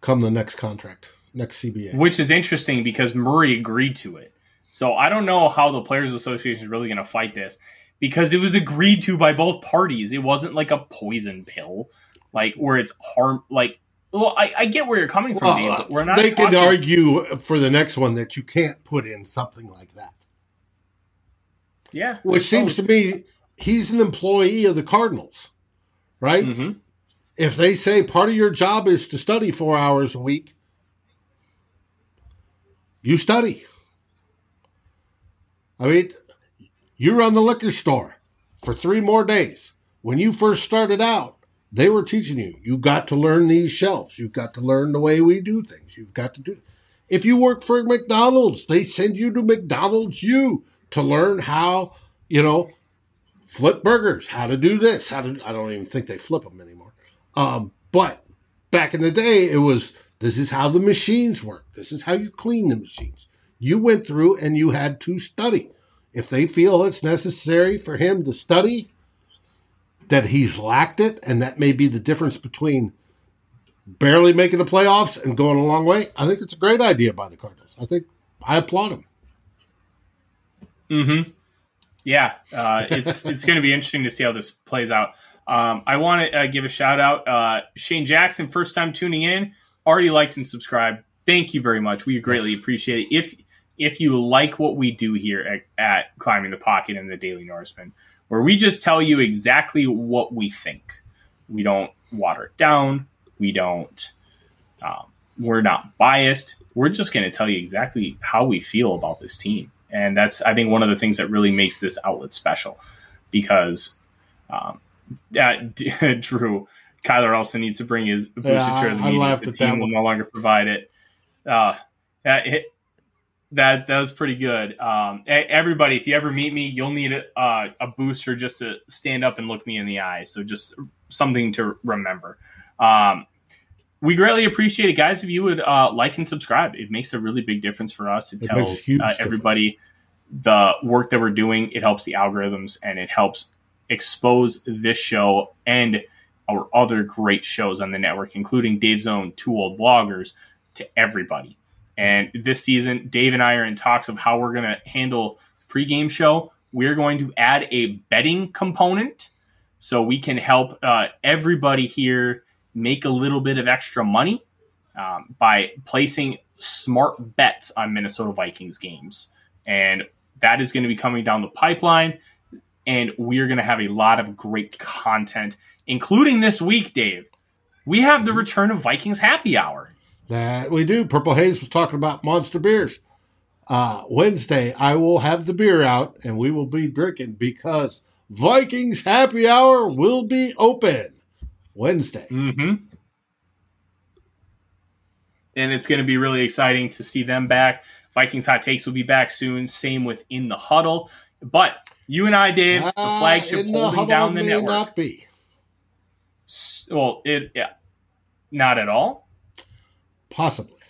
come 0.00 0.20
the 0.20 0.30
next 0.30 0.56
contract, 0.56 1.10
next 1.34 1.62
CBA. 1.62 1.94
Which 1.94 2.20
is 2.20 2.30
interesting 2.30 2.82
because 2.84 3.14
Murray 3.14 3.58
agreed 3.58 3.96
to 3.96 4.16
it. 4.16 4.32
So 4.70 4.94
I 4.94 5.08
don't 5.08 5.26
know 5.26 5.48
how 5.48 5.70
the 5.72 5.82
Players 5.82 6.14
Association 6.14 6.64
is 6.64 6.68
really 6.68 6.88
going 6.88 6.98
to 6.98 7.04
fight 7.04 7.34
this 7.34 7.58
because 8.00 8.32
it 8.32 8.38
was 8.38 8.54
agreed 8.54 9.02
to 9.02 9.16
by 9.18 9.32
both 9.32 9.62
parties. 9.62 10.12
It 10.12 10.22
wasn't 10.22 10.54
like 10.54 10.70
a 10.70 10.78
poison 10.78 11.44
pill, 11.44 11.90
like 12.32 12.54
where 12.56 12.76
it's 12.78 12.92
harm. 13.00 13.44
Like, 13.50 13.78
well, 14.12 14.34
I, 14.38 14.52
I 14.58 14.66
get 14.66 14.86
where 14.86 14.98
you're 14.98 15.08
coming 15.08 15.38
from, 15.38 15.48
Well, 15.48 15.58
Dave. 15.58 15.78
But 15.78 15.90
we're 15.90 16.04
not. 16.04 16.16
they 16.16 16.32
can 16.32 16.54
argue 16.54 17.24
for 17.38 17.58
the 17.58 17.70
next 17.70 17.96
one 17.98 18.14
that 18.14 18.36
you 18.36 18.42
can't 18.42 18.82
put 18.84 19.06
in 19.06 19.24
something 19.24 19.68
like 19.70 19.94
that. 19.94 20.12
Yeah, 21.94 22.18
Which 22.22 22.46
seems 22.48 22.74
to 22.76 22.82
me 22.82 23.24
he's 23.56 23.92
an 23.92 24.00
employee 24.00 24.64
of 24.66 24.74
the 24.74 24.82
Cardinals, 24.82 25.50
right? 26.20 26.44
hmm 26.44 26.72
If 27.36 27.56
they 27.56 27.74
say 27.74 28.02
part 28.02 28.28
of 28.28 28.34
your 28.34 28.50
job 28.50 28.86
is 28.88 29.08
to 29.08 29.18
study 29.18 29.50
four 29.50 29.76
hours 29.78 30.14
a 30.14 30.20
week, 30.20 30.52
you 33.02 33.16
study. 33.16 33.64
I 35.78 35.86
mean, 35.88 36.12
you 36.96 37.14
run 37.14 37.34
the 37.34 37.42
liquor 37.42 37.72
store 37.72 38.16
for 38.64 38.72
three 38.74 39.00
more 39.00 39.24
days. 39.24 39.72
When 40.02 40.18
you 40.18 40.32
first 40.32 40.64
started 40.64 41.00
out, 41.00 41.36
they 41.72 41.88
were 41.88 42.04
teaching 42.04 42.38
you. 42.38 42.54
You 42.62 42.78
got 42.78 43.08
to 43.08 43.16
learn 43.16 43.48
these 43.48 43.72
shelves. 43.72 44.18
You've 44.18 44.32
got 44.32 44.54
to 44.54 44.60
learn 44.60 44.92
the 44.92 45.00
way 45.00 45.20
we 45.20 45.40
do 45.40 45.62
things. 45.62 45.96
You've 45.96 46.14
got 46.14 46.34
to 46.34 46.40
do. 46.40 46.58
If 47.08 47.24
you 47.24 47.36
work 47.36 47.62
for 47.62 47.82
McDonald's, 47.82 48.66
they 48.66 48.82
send 48.84 49.16
you 49.16 49.32
to 49.32 49.42
McDonald's 49.42 50.22
U 50.22 50.64
to 50.94 51.02
learn 51.02 51.40
how, 51.40 51.92
you 52.28 52.40
know, 52.40 52.70
flip 53.44 53.82
burgers, 53.82 54.28
how 54.28 54.46
to 54.46 54.56
do 54.56 54.78
this, 54.78 55.08
how 55.08 55.22
to. 55.22 55.40
I 55.44 55.50
don't 55.50 55.72
even 55.72 55.86
think 55.86 56.06
they 56.06 56.18
flip 56.18 56.44
them 56.44 56.60
anymore. 56.60 56.94
Um, 57.34 57.72
but 57.90 58.24
back 58.70 58.94
in 58.94 59.02
the 59.02 59.10
day, 59.10 59.50
it 59.50 59.58
was 59.58 59.92
this 60.20 60.38
is 60.38 60.52
how 60.52 60.68
the 60.68 60.78
machines 60.78 61.42
work. 61.42 61.66
This 61.74 61.90
is 61.90 62.02
how 62.02 62.12
you 62.12 62.30
clean 62.30 62.68
the 62.68 62.76
machines. 62.76 63.28
You 63.58 63.78
went 63.78 64.06
through 64.06 64.36
and 64.36 64.56
you 64.56 64.70
had 64.70 65.00
to 65.02 65.18
study. 65.18 65.72
If 66.12 66.28
they 66.28 66.46
feel 66.46 66.84
it's 66.84 67.02
necessary 67.02 67.76
for 67.76 67.96
him 67.96 68.24
to 68.24 68.32
study, 68.32 68.92
that 70.08 70.26
he's 70.26 70.58
lacked 70.58 71.00
it, 71.00 71.18
and 71.24 71.42
that 71.42 71.58
may 71.58 71.72
be 71.72 71.88
the 71.88 71.98
difference 71.98 72.36
between 72.36 72.92
barely 73.84 74.32
making 74.32 74.60
the 74.60 74.64
playoffs 74.64 75.20
and 75.20 75.36
going 75.36 75.58
a 75.58 75.64
long 75.64 75.84
way. 75.84 76.06
I 76.16 76.28
think 76.28 76.40
it's 76.40 76.52
a 76.52 76.58
great 76.58 76.80
idea 76.80 77.12
by 77.12 77.28
the 77.28 77.36
Cardinals. 77.36 77.74
I 77.80 77.86
think 77.86 78.06
I 78.40 78.58
applaud 78.58 78.92
him. 78.92 79.04
Mm-hmm. 80.90 81.30
Yeah, 82.04 82.34
uh, 82.52 82.86
it's 82.90 83.24
it's 83.24 83.44
going 83.44 83.56
to 83.56 83.62
be 83.62 83.72
interesting 83.72 84.04
to 84.04 84.10
see 84.10 84.24
how 84.24 84.32
this 84.32 84.50
plays 84.50 84.90
out. 84.90 85.10
Um, 85.46 85.82
I 85.86 85.96
want 85.96 86.30
to 86.30 86.38
uh, 86.38 86.46
give 86.46 86.64
a 86.64 86.68
shout 86.68 87.00
out 87.00 87.28
uh, 87.28 87.60
Shane 87.76 88.06
Jackson, 88.06 88.48
first 88.48 88.74
time 88.74 88.92
tuning 88.92 89.22
in, 89.22 89.52
already 89.86 90.10
liked 90.10 90.36
and 90.36 90.46
subscribed. 90.46 91.02
Thank 91.26 91.54
you 91.54 91.60
very 91.60 91.80
much. 91.80 92.06
We 92.06 92.18
greatly 92.20 92.50
yes. 92.50 92.60
appreciate 92.60 93.08
it. 93.10 93.16
If 93.16 93.34
if 93.76 94.00
you 94.00 94.24
like 94.24 94.58
what 94.58 94.76
we 94.76 94.92
do 94.92 95.14
here 95.14 95.40
at, 95.40 95.82
at 95.82 96.18
climbing 96.18 96.52
the 96.52 96.56
pocket 96.56 96.96
and 96.96 97.10
the 97.10 97.16
Daily 97.16 97.44
Norseman, 97.44 97.92
where 98.28 98.40
we 98.40 98.56
just 98.56 98.82
tell 98.82 99.02
you 99.02 99.18
exactly 99.20 99.86
what 99.86 100.32
we 100.32 100.48
think, 100.48 100.92
we 101.48 101.62
don't 101.62 101.90
water 102.12 102.44
it 102.44 102.56
down. 102.56 103.08
We 103.38 103.52
don't. 103.52 104.12
Um, 104.82 105.06
we're 105.40 105.62
not 105.62 105.96
biased. 105.98 106.56
We're 106.74 106.90
just 106.90 107.12
going 107.12 107.24
to 107.24 107.30
tell 107.30 107.48
you 107.48 107.58
exactly 107.58 108.16
how 108.20 108.44
we 108.44 108.60
feel 108.60 108.94
about 108.94 109.18
this 109.18 109.36
team 109.36 109.72
and 109.94 110.16
that's 110.16 110.42
I 110.42 110.54
think 110.54 110.70
one 110.70 110.82
of 110.82 110.90
the 110.90 110.96
things 110.96 111.16
that 111.18 111.30
really 111.30 111.52
makes 111.52 111.80
this 111.80 111.96
outlet 112.04 112.32
special 112.32 112.78
because 113.30 113.94
um, 114.50 114.80
that 115.30 115.74
Drew 116.20 116.68
Kyler 117.04 117.36
also 117.36 117.58
needs 117.58 117.78
to 117.78 117.84
bring 117.84 118.06
his 118.06 118.28
booster 118.28 118.50
yeah, 118.50 118.80
chair 118.80 118.90
to 118.90 118.96
the 118.96 119.02
meetings. 119.02 119.40
The 119.40 119.52
team 119.52 119.78
will 119.78 119.88
no 119.88 120.02
longer 120.02 120.24
provide 120.24 120.66
it. 120.66 120.90
Uh, 121.46 121.76
that 122.24 122.46
that 123.52 123.86
that 123.86 124.00
was 124.00 124.12
pretty 124.12 124.34
good. 124.34 124.78
Um, 124.80 125.22
everybody, 125.26 125.96
if 125.96 126.06
you 126.08 126.16
ever 126.16 126.32
meet 126.32 126.52
me, 126.52 126.66
you'll 126.66 126.90
need 126.90 127.12
a, 127.12 127.22
uh, 127.38 127.68
a 127.80 127.86
booster 127.86 128.34
just 128.34 128.58
to 128.58 128.78
stand 128.88 129.24
up 129.24 129.38
and 129.38 129.46
look 129.46 129.64
me 129.66 129.76
in 129.76 129.86
the 129.86 130.00
eye. 130.00 130.24
So 130.24 130.42
just 130.42 130.74
something 131.08 131.52
to 131.52 131.78
remember. 131.84 132.38
Um, 132.80 133.26
we 134.04 134.16
greatly 134.16 134.44
appreciate 134.44 134.90
it, 134.90 134.92
guys. 134.92 135.24
If 135.24 135.30
you 135.30 135.42
would 135.44 135.60
uh, 135.60 135.90
like 135.92 136.18
and 136.18 136.28
subscribe, 136.28 136.74
it 136.74 136.90
makes 136.90 137.14
a 137.14 137.18
really 137.18 137.40
big 137.40 137.62
difference 137.62 137.90
for 137.90 138.10
us. 138.10 138.34
It, 138.34 138.42
it 138.42 138.48
tells 138.48 138.88
uh, 138.88 139.14
everybody 139.18 139.78
the 140.30 140.72
work 140.82 141.08
that 141.10 141.20
we're 141.20 141.30
doing. 141.30 141.70
It 141.72 141.82
helps 141.82 142.04
the 142.04 142.12
algorithms 142.12 142.76
and 142.82 142.98
it 142.98 143.10
helps 143.10 143.50
expose 143.88 144.62
this 144.66 144.98
show 144.98 145.54
and 145.66 146.02
our 146.50 146.68
other 146.74 147.02
great 147.02 147.46
shows 147.46 147.80
on 147.80 147.92
the 147.92 147.98
network, 147.98 148.36
including 148.36 148.78
Dave's 148.78 149.06
own 149.06 149.32
Two 149.32 149.52
Old 149.52 149.78
Bloggers, 149.78 150.34
to 150.74 150.86
everybody. 150.98 151.56
And 151.96 152.30
this 152.34 152.62
season, 152.62 153.08
Dave 153.08 153.32
and 153.32 153.42
I 153.42 153.54
are 153.54 153.64
in 153.64 153.74
talks 153.74 154.10
of 154.10 154.18
how 154.18 154.38
we're 154.38 154.52
going 154.52 154.64
to 154.64 154.80
handle 154.84 155.40
pregame 155.70 156.10
show. 156.10 156.52
We're 156.72 156.94
going 156.94 157.18
to 157.18 157.32
add 157.38 157.68
a 157.70 157.92
betting 158.10 158.52
component 158.52 159.30
so 159.78 160.02
we 160.02 160.18
can 160.18 160.36
help 160.36 160.78
uh, 160.82 161.06
everybody 161.22 161.86
here 161.86 162.43
make 162.74 163.04
a 163.04 163.08
little 163.08 163.40
bit 163.40 163.58
of 163.58 163.68
extra 163.68 164.04
money 164.04 164.42
um, 164.96 165.34
by 165.38 165.72
placing 165.84 166.38
smart 166.58 167.36
bets 167.36 167.70
on 167.76 167.92
Minnesota 167.92 168.32
Vikings 168.32 168.78
games. 168.78 169.28
And 169.66 170.04
that 170.40 170.60
is 170.60 170.72
going 170.72 170.82
to 170.82 170.88
be 170.88 170.96
coming 170.96 171.24
down 171.24 171.42
the 171.42 171.48
pipeline. 171.48 172.18
And 172.86 173.12
we're 173.16 173.46
going 173.46 173.58
to 173.58 173.64
have 173.64 173.80
a 173.80 173.88
lot 173.88 174.20
of 174.20 174.36
great 174.36 174.78
content, 174.78 175.56
including 175.86 176.40
this 176.40 176.60
week, 176.60 176.92
Dave. 176.92 177.26
We 177.86 178.00
have 178.00 178.24
the 178.24 178.32
return 178.32 178.70
of 178.70 178.80
Vikings 178.80 179.18
Happy 179.18 179.56
Hour. 179.56 179.94
That 180.28 180.70
we 180.70 180.84
do. 180.84 181.04
Purple 181.04 181.34
Haze 181.34 181.60
was 181.60 181.68
talking 181.68 181.96
about 181.96 182.24
monster 182.24 182.58
beers. 182.58 183.00
Uh, 183.66 184.04
Wednesday, 184.10 184.74
I 184.74 184.96
will 184.96 185.20
have 185.20 185.46
the 185.46 185.54
beer 185.54 185.82
out 185.82 186.18
and 186.24 186.36
we 186.36 186.50
will 186.50 186.66
be 186.66 186.86
drinking 186.86 187.32
because 187.32 188.02
Vikings 188.28 189.04
Happy 189.04 189.48
Hour 189.48 189.88
will 189.88 190.22
be 190.22 190.54
open. 190.56 191.13
Wednesday. 191.74 192.26
Mm-hmm. 192.30 192.84
And 195.56 195.72
it's 195.72 195.86
going 195.86 196.00
to 196.00 196.06
be 196.06 196.16
really 196.16 196.42
exciting 196.42 196.88
to 196.90 197.04
see 197.04 197.22
them 197.22 197.46
back. 197.46 197.84
Vikings 198.12 198.46
Hot 198.46 198.62
Takes 198.62 198.86
will 198.86 198.92
be 198.92 199.02
back 199.02 199.30
soon. 199.30 199.68
Same 199.68 200.04
with 200.04 200.24
In 200.30 200.48
the 200.48 200.56
Huddle. 200.56 201.10
But 201.40 201.88
you 202.06 202.26
and 202.26 202.34
I, 202.34 202.50
Dave, 202.52 202.82
uh, 202.82 202.86
the 202.86 202.92
flagship 202.92 203.66
holding 203.66 204.08
down 204.08 204.34
the 204.34 204.42
network. 204.42 204.66
Not 204.66 204.96
be. 204.96 205.26
Well, 206.90 207.22
it 207.24 207.52
yeah, 207.54 207.70
not 208.50 208.78
at 208.78 208.88
all. 208.88 209.28
Possibly, 210.30 210.80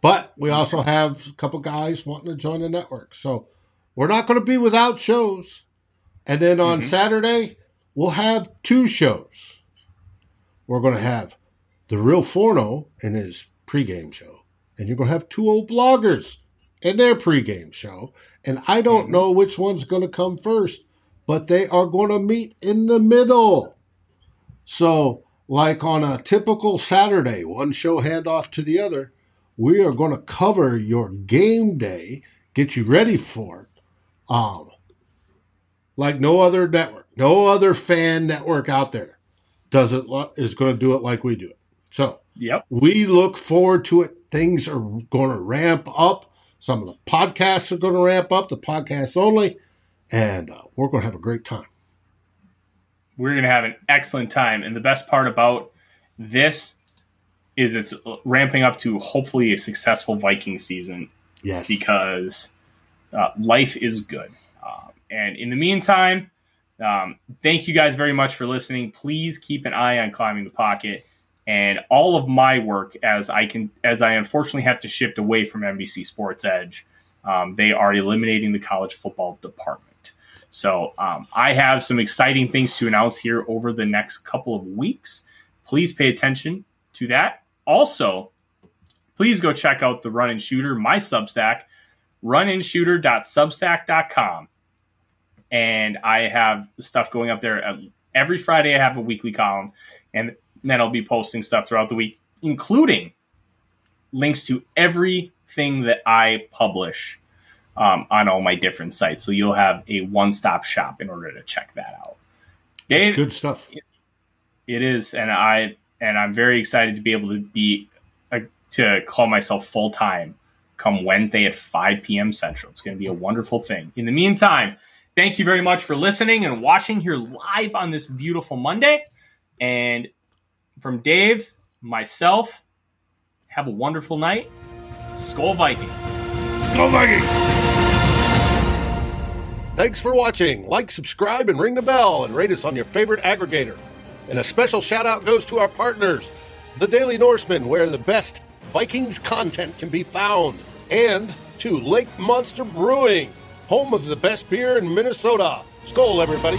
but 0.00 0.32
we 0.36 0.50
also 0.50 0.82
have 0.82 1.26
a 1.26 1.32
couple 1.32 1.58
guys 1.58 2.06
wanting 2.06 2.30
to 2.30 2.36
join 2.36 2.60
the 2.60 2.68
network, 2.68 3.14
so 3.14 3.48
we're 3.94 4.06
not 4.06 4.26
going 4.26 4.38
to 4.38 4.44
be 4.44 4.56
without 4.56 4.98
shows. 4.98 5.64
And 6.26 6.40
then 6.40 6.60
on 6.60 6.80
mm-hmm. 6.80 6.88
Saturday, 6.88 7.56
we'll 7.94 8.10
have 8.10 8.48
two 8.62 8.86
shows 8.86 9.57
we're 10.68 10.80
going 10.80 10.94
to 10.94 11.00
have 11.00 11.34
the 11.88 11.98
real 11.98 12.22
Forno 12.22 12.88
in 13.00 13.14
his 13.14 13.46
pregame 13.66 14.12
show, 14.12 14.42
and 14.76 14.86
you're 14.86 14.96
going 14.96 15.08
to 15.08 15.12
have 15.12 15.28
two 15.28 15.48
old 15.48 15.68
bloggers 15.68 16.38
in 16.82 16.98
their 16.98 17.16
pregame 17.16 17.72
show. 17.72 18.12
And 18.44 18.62
I 18.68 18.82
don't 18.82 19.04
mm-hmm. 19.04 19.12
know 19.12 19.30
which 19.32 19.58
one's 19.58 19.84
going 19.84 20.02
to 20.02 20.08
come 20.08 20.36
first, 20.36 20.84
but 21.26 21.48
they 21.48 21.66
are 21.68 21.86
going 21.86 22.10
to 22.10 22.20
meet 22.20 22.54
in 22.60 22.86
the 22.86 23.00
middle. 23.00 23.76
So, 24.64 25.24
like 25.48 25.82
on 25.82 26.04
a 26.04 26.22
typical 26.22 26.78
Saturday, 26.78 27.44
one 27.44 27.72
show 27.72 28.02
handoff 28.02 28.50
to 28.52 28.62
the 28.62 28.78
other, 28.78 29.12
we 29.56 29.82
are 29.82 29.92
going 29.92 30.12
to 30.12 30.18
cover 30.18 30.76
your 30.76 31.08
game 31.08 31.78
day, 31.78 32.22
get 32.52 32.76
you 32.76 32.84
ready 32.84 33.16
for 33.16 33.62
it. 33.62 33.80
Um, 34.32 34.68
like 35.96 36.20
no 36.20 36.42
other 36.42 36.68
network, 36.68 37.06
no 37.16 37.46
other 37.46 37.72
fan 37.72 38.26
network 38.26 38.68
out 38.68 38.92
there 38.92 39.17
does 39.70 39.92
it 39.92 40.04
is 40.36 40.54
going 40.54 40.72
to 40.72 40.78
do 40.78 40.94
it 40.94 41.02
like 41.02 41.24
we 41.24 41.36
do 41.36 41.48
it. 41.50 41.58
So, 41.90 42.20
yep. 42.34 42.64
We 42.70 43.06
look 43.06 43.36
forward 43.36 43.84
to 43.86 44.02
it. 44.02 44.16
Things 44.30 44.68
are 44.68 44.78
going 44.78 45.30
to 45.30 45.40
ramp 45.40 45.88
up. 45.96 46.32
Some 46.58 46.82
of 46.82 46.88
the 46.88 47.10
podcasts 47.10 47.72
are 47.72 47.78
going 47.78 47.94
to 47.94 48.00
ramp 48.00 48.32
up, 48.32 48.48
the 48.48 48.56
podcasts 48.56 49.16
only, 49.16 49.58
and 50.10 50.50
uh, 50.50 50.62
we're 50.76 50.88
going 50.88 51.02
to 51.02 51.06
have 51.06 51.14
a 51.14 51.20
great 51.20 51.44
time. 51.44 51.66
We're 53.16 53.32
going 53.32 53.44
to 53.44 53.50
have 53.50 53.64
an 53.64 53.76
excellent 53.88 54.30
time. 54.30 54.62
And 54.62 54.74
the 54.74 54.80
best 54.80 55.08
part 55.08 55.26
about 55.26 55.72
this 56.18 56.74
is 57.56 57.74
it's 57.74 57.94
ramping 58.24 58.62
up 58.62 58.76
to 58.78 58.98
hopefully 58.98 59.52
a 59.52 59.58
successful 59.58 60.14
Viking 60.16 60.58
season. 60.58 61.10
Yes. 61.42 61.68
Because 61.68 62.50
uh, 63.12 63.30
life 63.38 63.76
is 63.76 64.00
good. 64.00 64.30
Um, 64.64 64.90
and 65.10 65.36
in 65.36 65.50
the 65.50 65.56
meantime, 65.56 66.30
um, 66.84 67.18
thank 67.42 67.66
you 67.66 67.74
guys 67.74 67.94
very 67.94 68.12
much 68.12 68.36
for 68.36 68.46
listening. 68.46 68.92
Please 68.92 69.38
keep 69.38 69.66
an 69.66 69.74
eye 69.74 69.98
on 69.98 70.10
climbing 70.10 70.44
the 70.44 70.50
pocket 70.50 71.06
and 71.46 71.80
all 71.90 72.16
of 72.16 72.28
my 72.28 72.58
work 72.58 72.96
as 73.02 73.30
I 73.30 73.46
can 73.46 73.70
as 73.82 74.02
I 74.02 74.12
unfortunately 74.12 74.62
have 74.62 74.80
to 74.80 74.88
shift 74.88 75.18
away 75.18 75.44
from 75.44 75.62
NBC 75.62 76.06
Sports 76.06 76.44
Edge. 76.44 76.86
Um, 77.24 77.56
they 77.56 77.72
are 77.72 77.94
eliminating 77.94 78.52
the 78.52 78.58
college 78.58 78.94
football 78.94 79.38
department. 79.42 80.12
So 80.50 80.92
um, 80.98 81.26
I 81.34 81.54
have 81.54 81.82
some 81.82 81.98
exciting 81.98 82.50
things 82.50 82.76
to 82.76 82.86
announce 82.86 83.16
here 83.16 83.44
over 83.48 83.72
the 83.72 83.84
next 83.84 84.18
couple 84.18 84.54
of 84.54 84.64
weeks. 84.66 85.22
Please 85.64 85.92
pay 85.92 86.08
attention 86.08 86.64
to 86.94 87.06
that. 87.08 87.42
Also, 87.66 88.30
please 89.16 89.40
go 89.40 89.52
check 89.52 89.82
out 89.82 90.02
the 90.02 90.10
Run 90.10 90.30
and 90.30 90.40
Shooter, 90.40 90.74
my 90.74 90.96
Substack, 90.96 91.62
runandshooter.substack.com 92.24 94.48
and 95.50 95.98
I 95.98 96.20
have 96.28 96.68
stuff 96.78 97.10
going 97.10 97.30
up 97.30 97.40
there 97.40 97.78
every 98.14 98.38
Friday. 98.38 98.74
I 98.74 98.78
have 98.78 98.96
a 98.96 99.00
weekly 99.00 99.32
column, 99.32 99.72
and 100.12 100.36
then 100.62 100.80
I'll 100.80 100.90
be 100.90 101.04
posting 101.04 101.42
stuff 101.42 101.68
throughout 101.68 101.88
the 101.88 101.94
week, 101.94 102.20
including 102.42 103.12
links 104.12 104.44
to 104.46 104.62
everything 104.76 105.82
that 105.82 106.02
I 106.06 106.48
publish 106.50 107.18
um, 107.76 108.06
on 108.10 108.28
all 108.28 108.40
my 108.40 108.54
different 108.54 108.94
sites. 108.94 109.22
So 109.24 109.32
you'll 109.32 109.54
have 109.54 109.84
a 109.88 110.02
one-stop 110.02 110.64
shop 110.64 111.00
in 111.00 111.08
order 111.08 111.32
to 111.32 111.42
check 111.42 111.72
that 111.74 111.98
out. 112.00 112.16
Dave, 112.88 113.16
good 113.16 113.32
stuff. 113.32 113.68
It 114.66 114.82
is, 114.82 115.14
and 115.14 115.30
I 115.30 115.76
and 116.00 116.18
I'm 116.18 116.32
very 116.32 116.60
excited 116.60 116.94
to 116.96 117.00
be 117.00 117.12
able 117.12 117.30
to 117.30 117.40
be 117.40 117.88
uh, 118.32 118.40
to 118.72 119.02
call 119.06 119.26
myself 119.26 119.66
full 119.66 119.90
time 119.90 120.34
come 120.76 121.04
Wednesday 121.04 121.44
at 121.44 121.54
5 121.54 122.02
p.m. 122.02 122.32
Central. 122.32 122.70
It's 122.70 122.80
going 122.80 122.96
to 122.96 122.98
be 122.98 123.08
a 123.08 123.12
wonderful 123.12 123.60
thing. 123.60 123.92
In 123.96 124.06
the 124.06 124.12
meantime 124.12 124.76
Thank 125.18 125.40
you 125.40 125.44
very 125.44 125.62
much 125.62 125.82
for 125.82 125.96
listening 125.96 126.44
and 126.44 126.62
watching 126.62 127.00
here 127.00 127.16
live 127.16 127.74
on 127.74 127.90
this 127.90 128.06
beautiful 128.06 128.56
Monday. 128.56 129.02
And 129.60 130.06
from 130.78 131.00
Dave, 131.00 131.52
myself, 131.82 132.62
have 133.48 133.66
a 133.66 133.70
wonderful 133.72 134.16
night. 134.16 134.48
Skol 135.14 135.56
Vikings. 135.56 135.90
Skol 136.68 136.92
Vikings. 136.92 137.24
Thanks 139.76 140.00
for 140.00 140.14
watching. 140.14 140.68
Like, 140.68 140.88
subscribe, 140.92 141.48
and 141.48 141.58
ring 141.58 141.74
the 141.74 141.82
bell, 141.82 142.24
and 142.24 142.32
rate 142.32 142.52
us 142.52 142.64
on 142.64 142.76
your 142.76 142.84
favorite 142.84 143.24
aggregator. 143.24 143.76
And 144.28 144.38
a 144.38 144.44
special 144.44 144.80
shout 144.80 145.04
out 145.04 145.24
goes 145.24 145.44
to 145.46 145.58
our 145.58 145.66
partners, 145.66 146.30
the 146.78 146.86
Daily 146.86 147.18
Norseman, 147.18 147.66
where 147.66 147.90
the 147.90 147.98
best 147.98 148.40
Vikings 148.72 149.18
content 149.18 149.76
can 149.78 149.88
be 149.88 150.04
found, 150.04 150.60
and 150.92 151.34
to 151.58 151.76
Lake 151.80 152.06
Monster 152.20 152.62
Brewing 152.62 153.32
home 153.68 153.92
of 153.92 154.06
the 154.06 154.16
best 154.16 154.48
beer 154.48 154.78
in 154.78 154.94
Minnesota. 154.94 155.62
Skol, 155.84 156.22
everybody. 156.22 156.58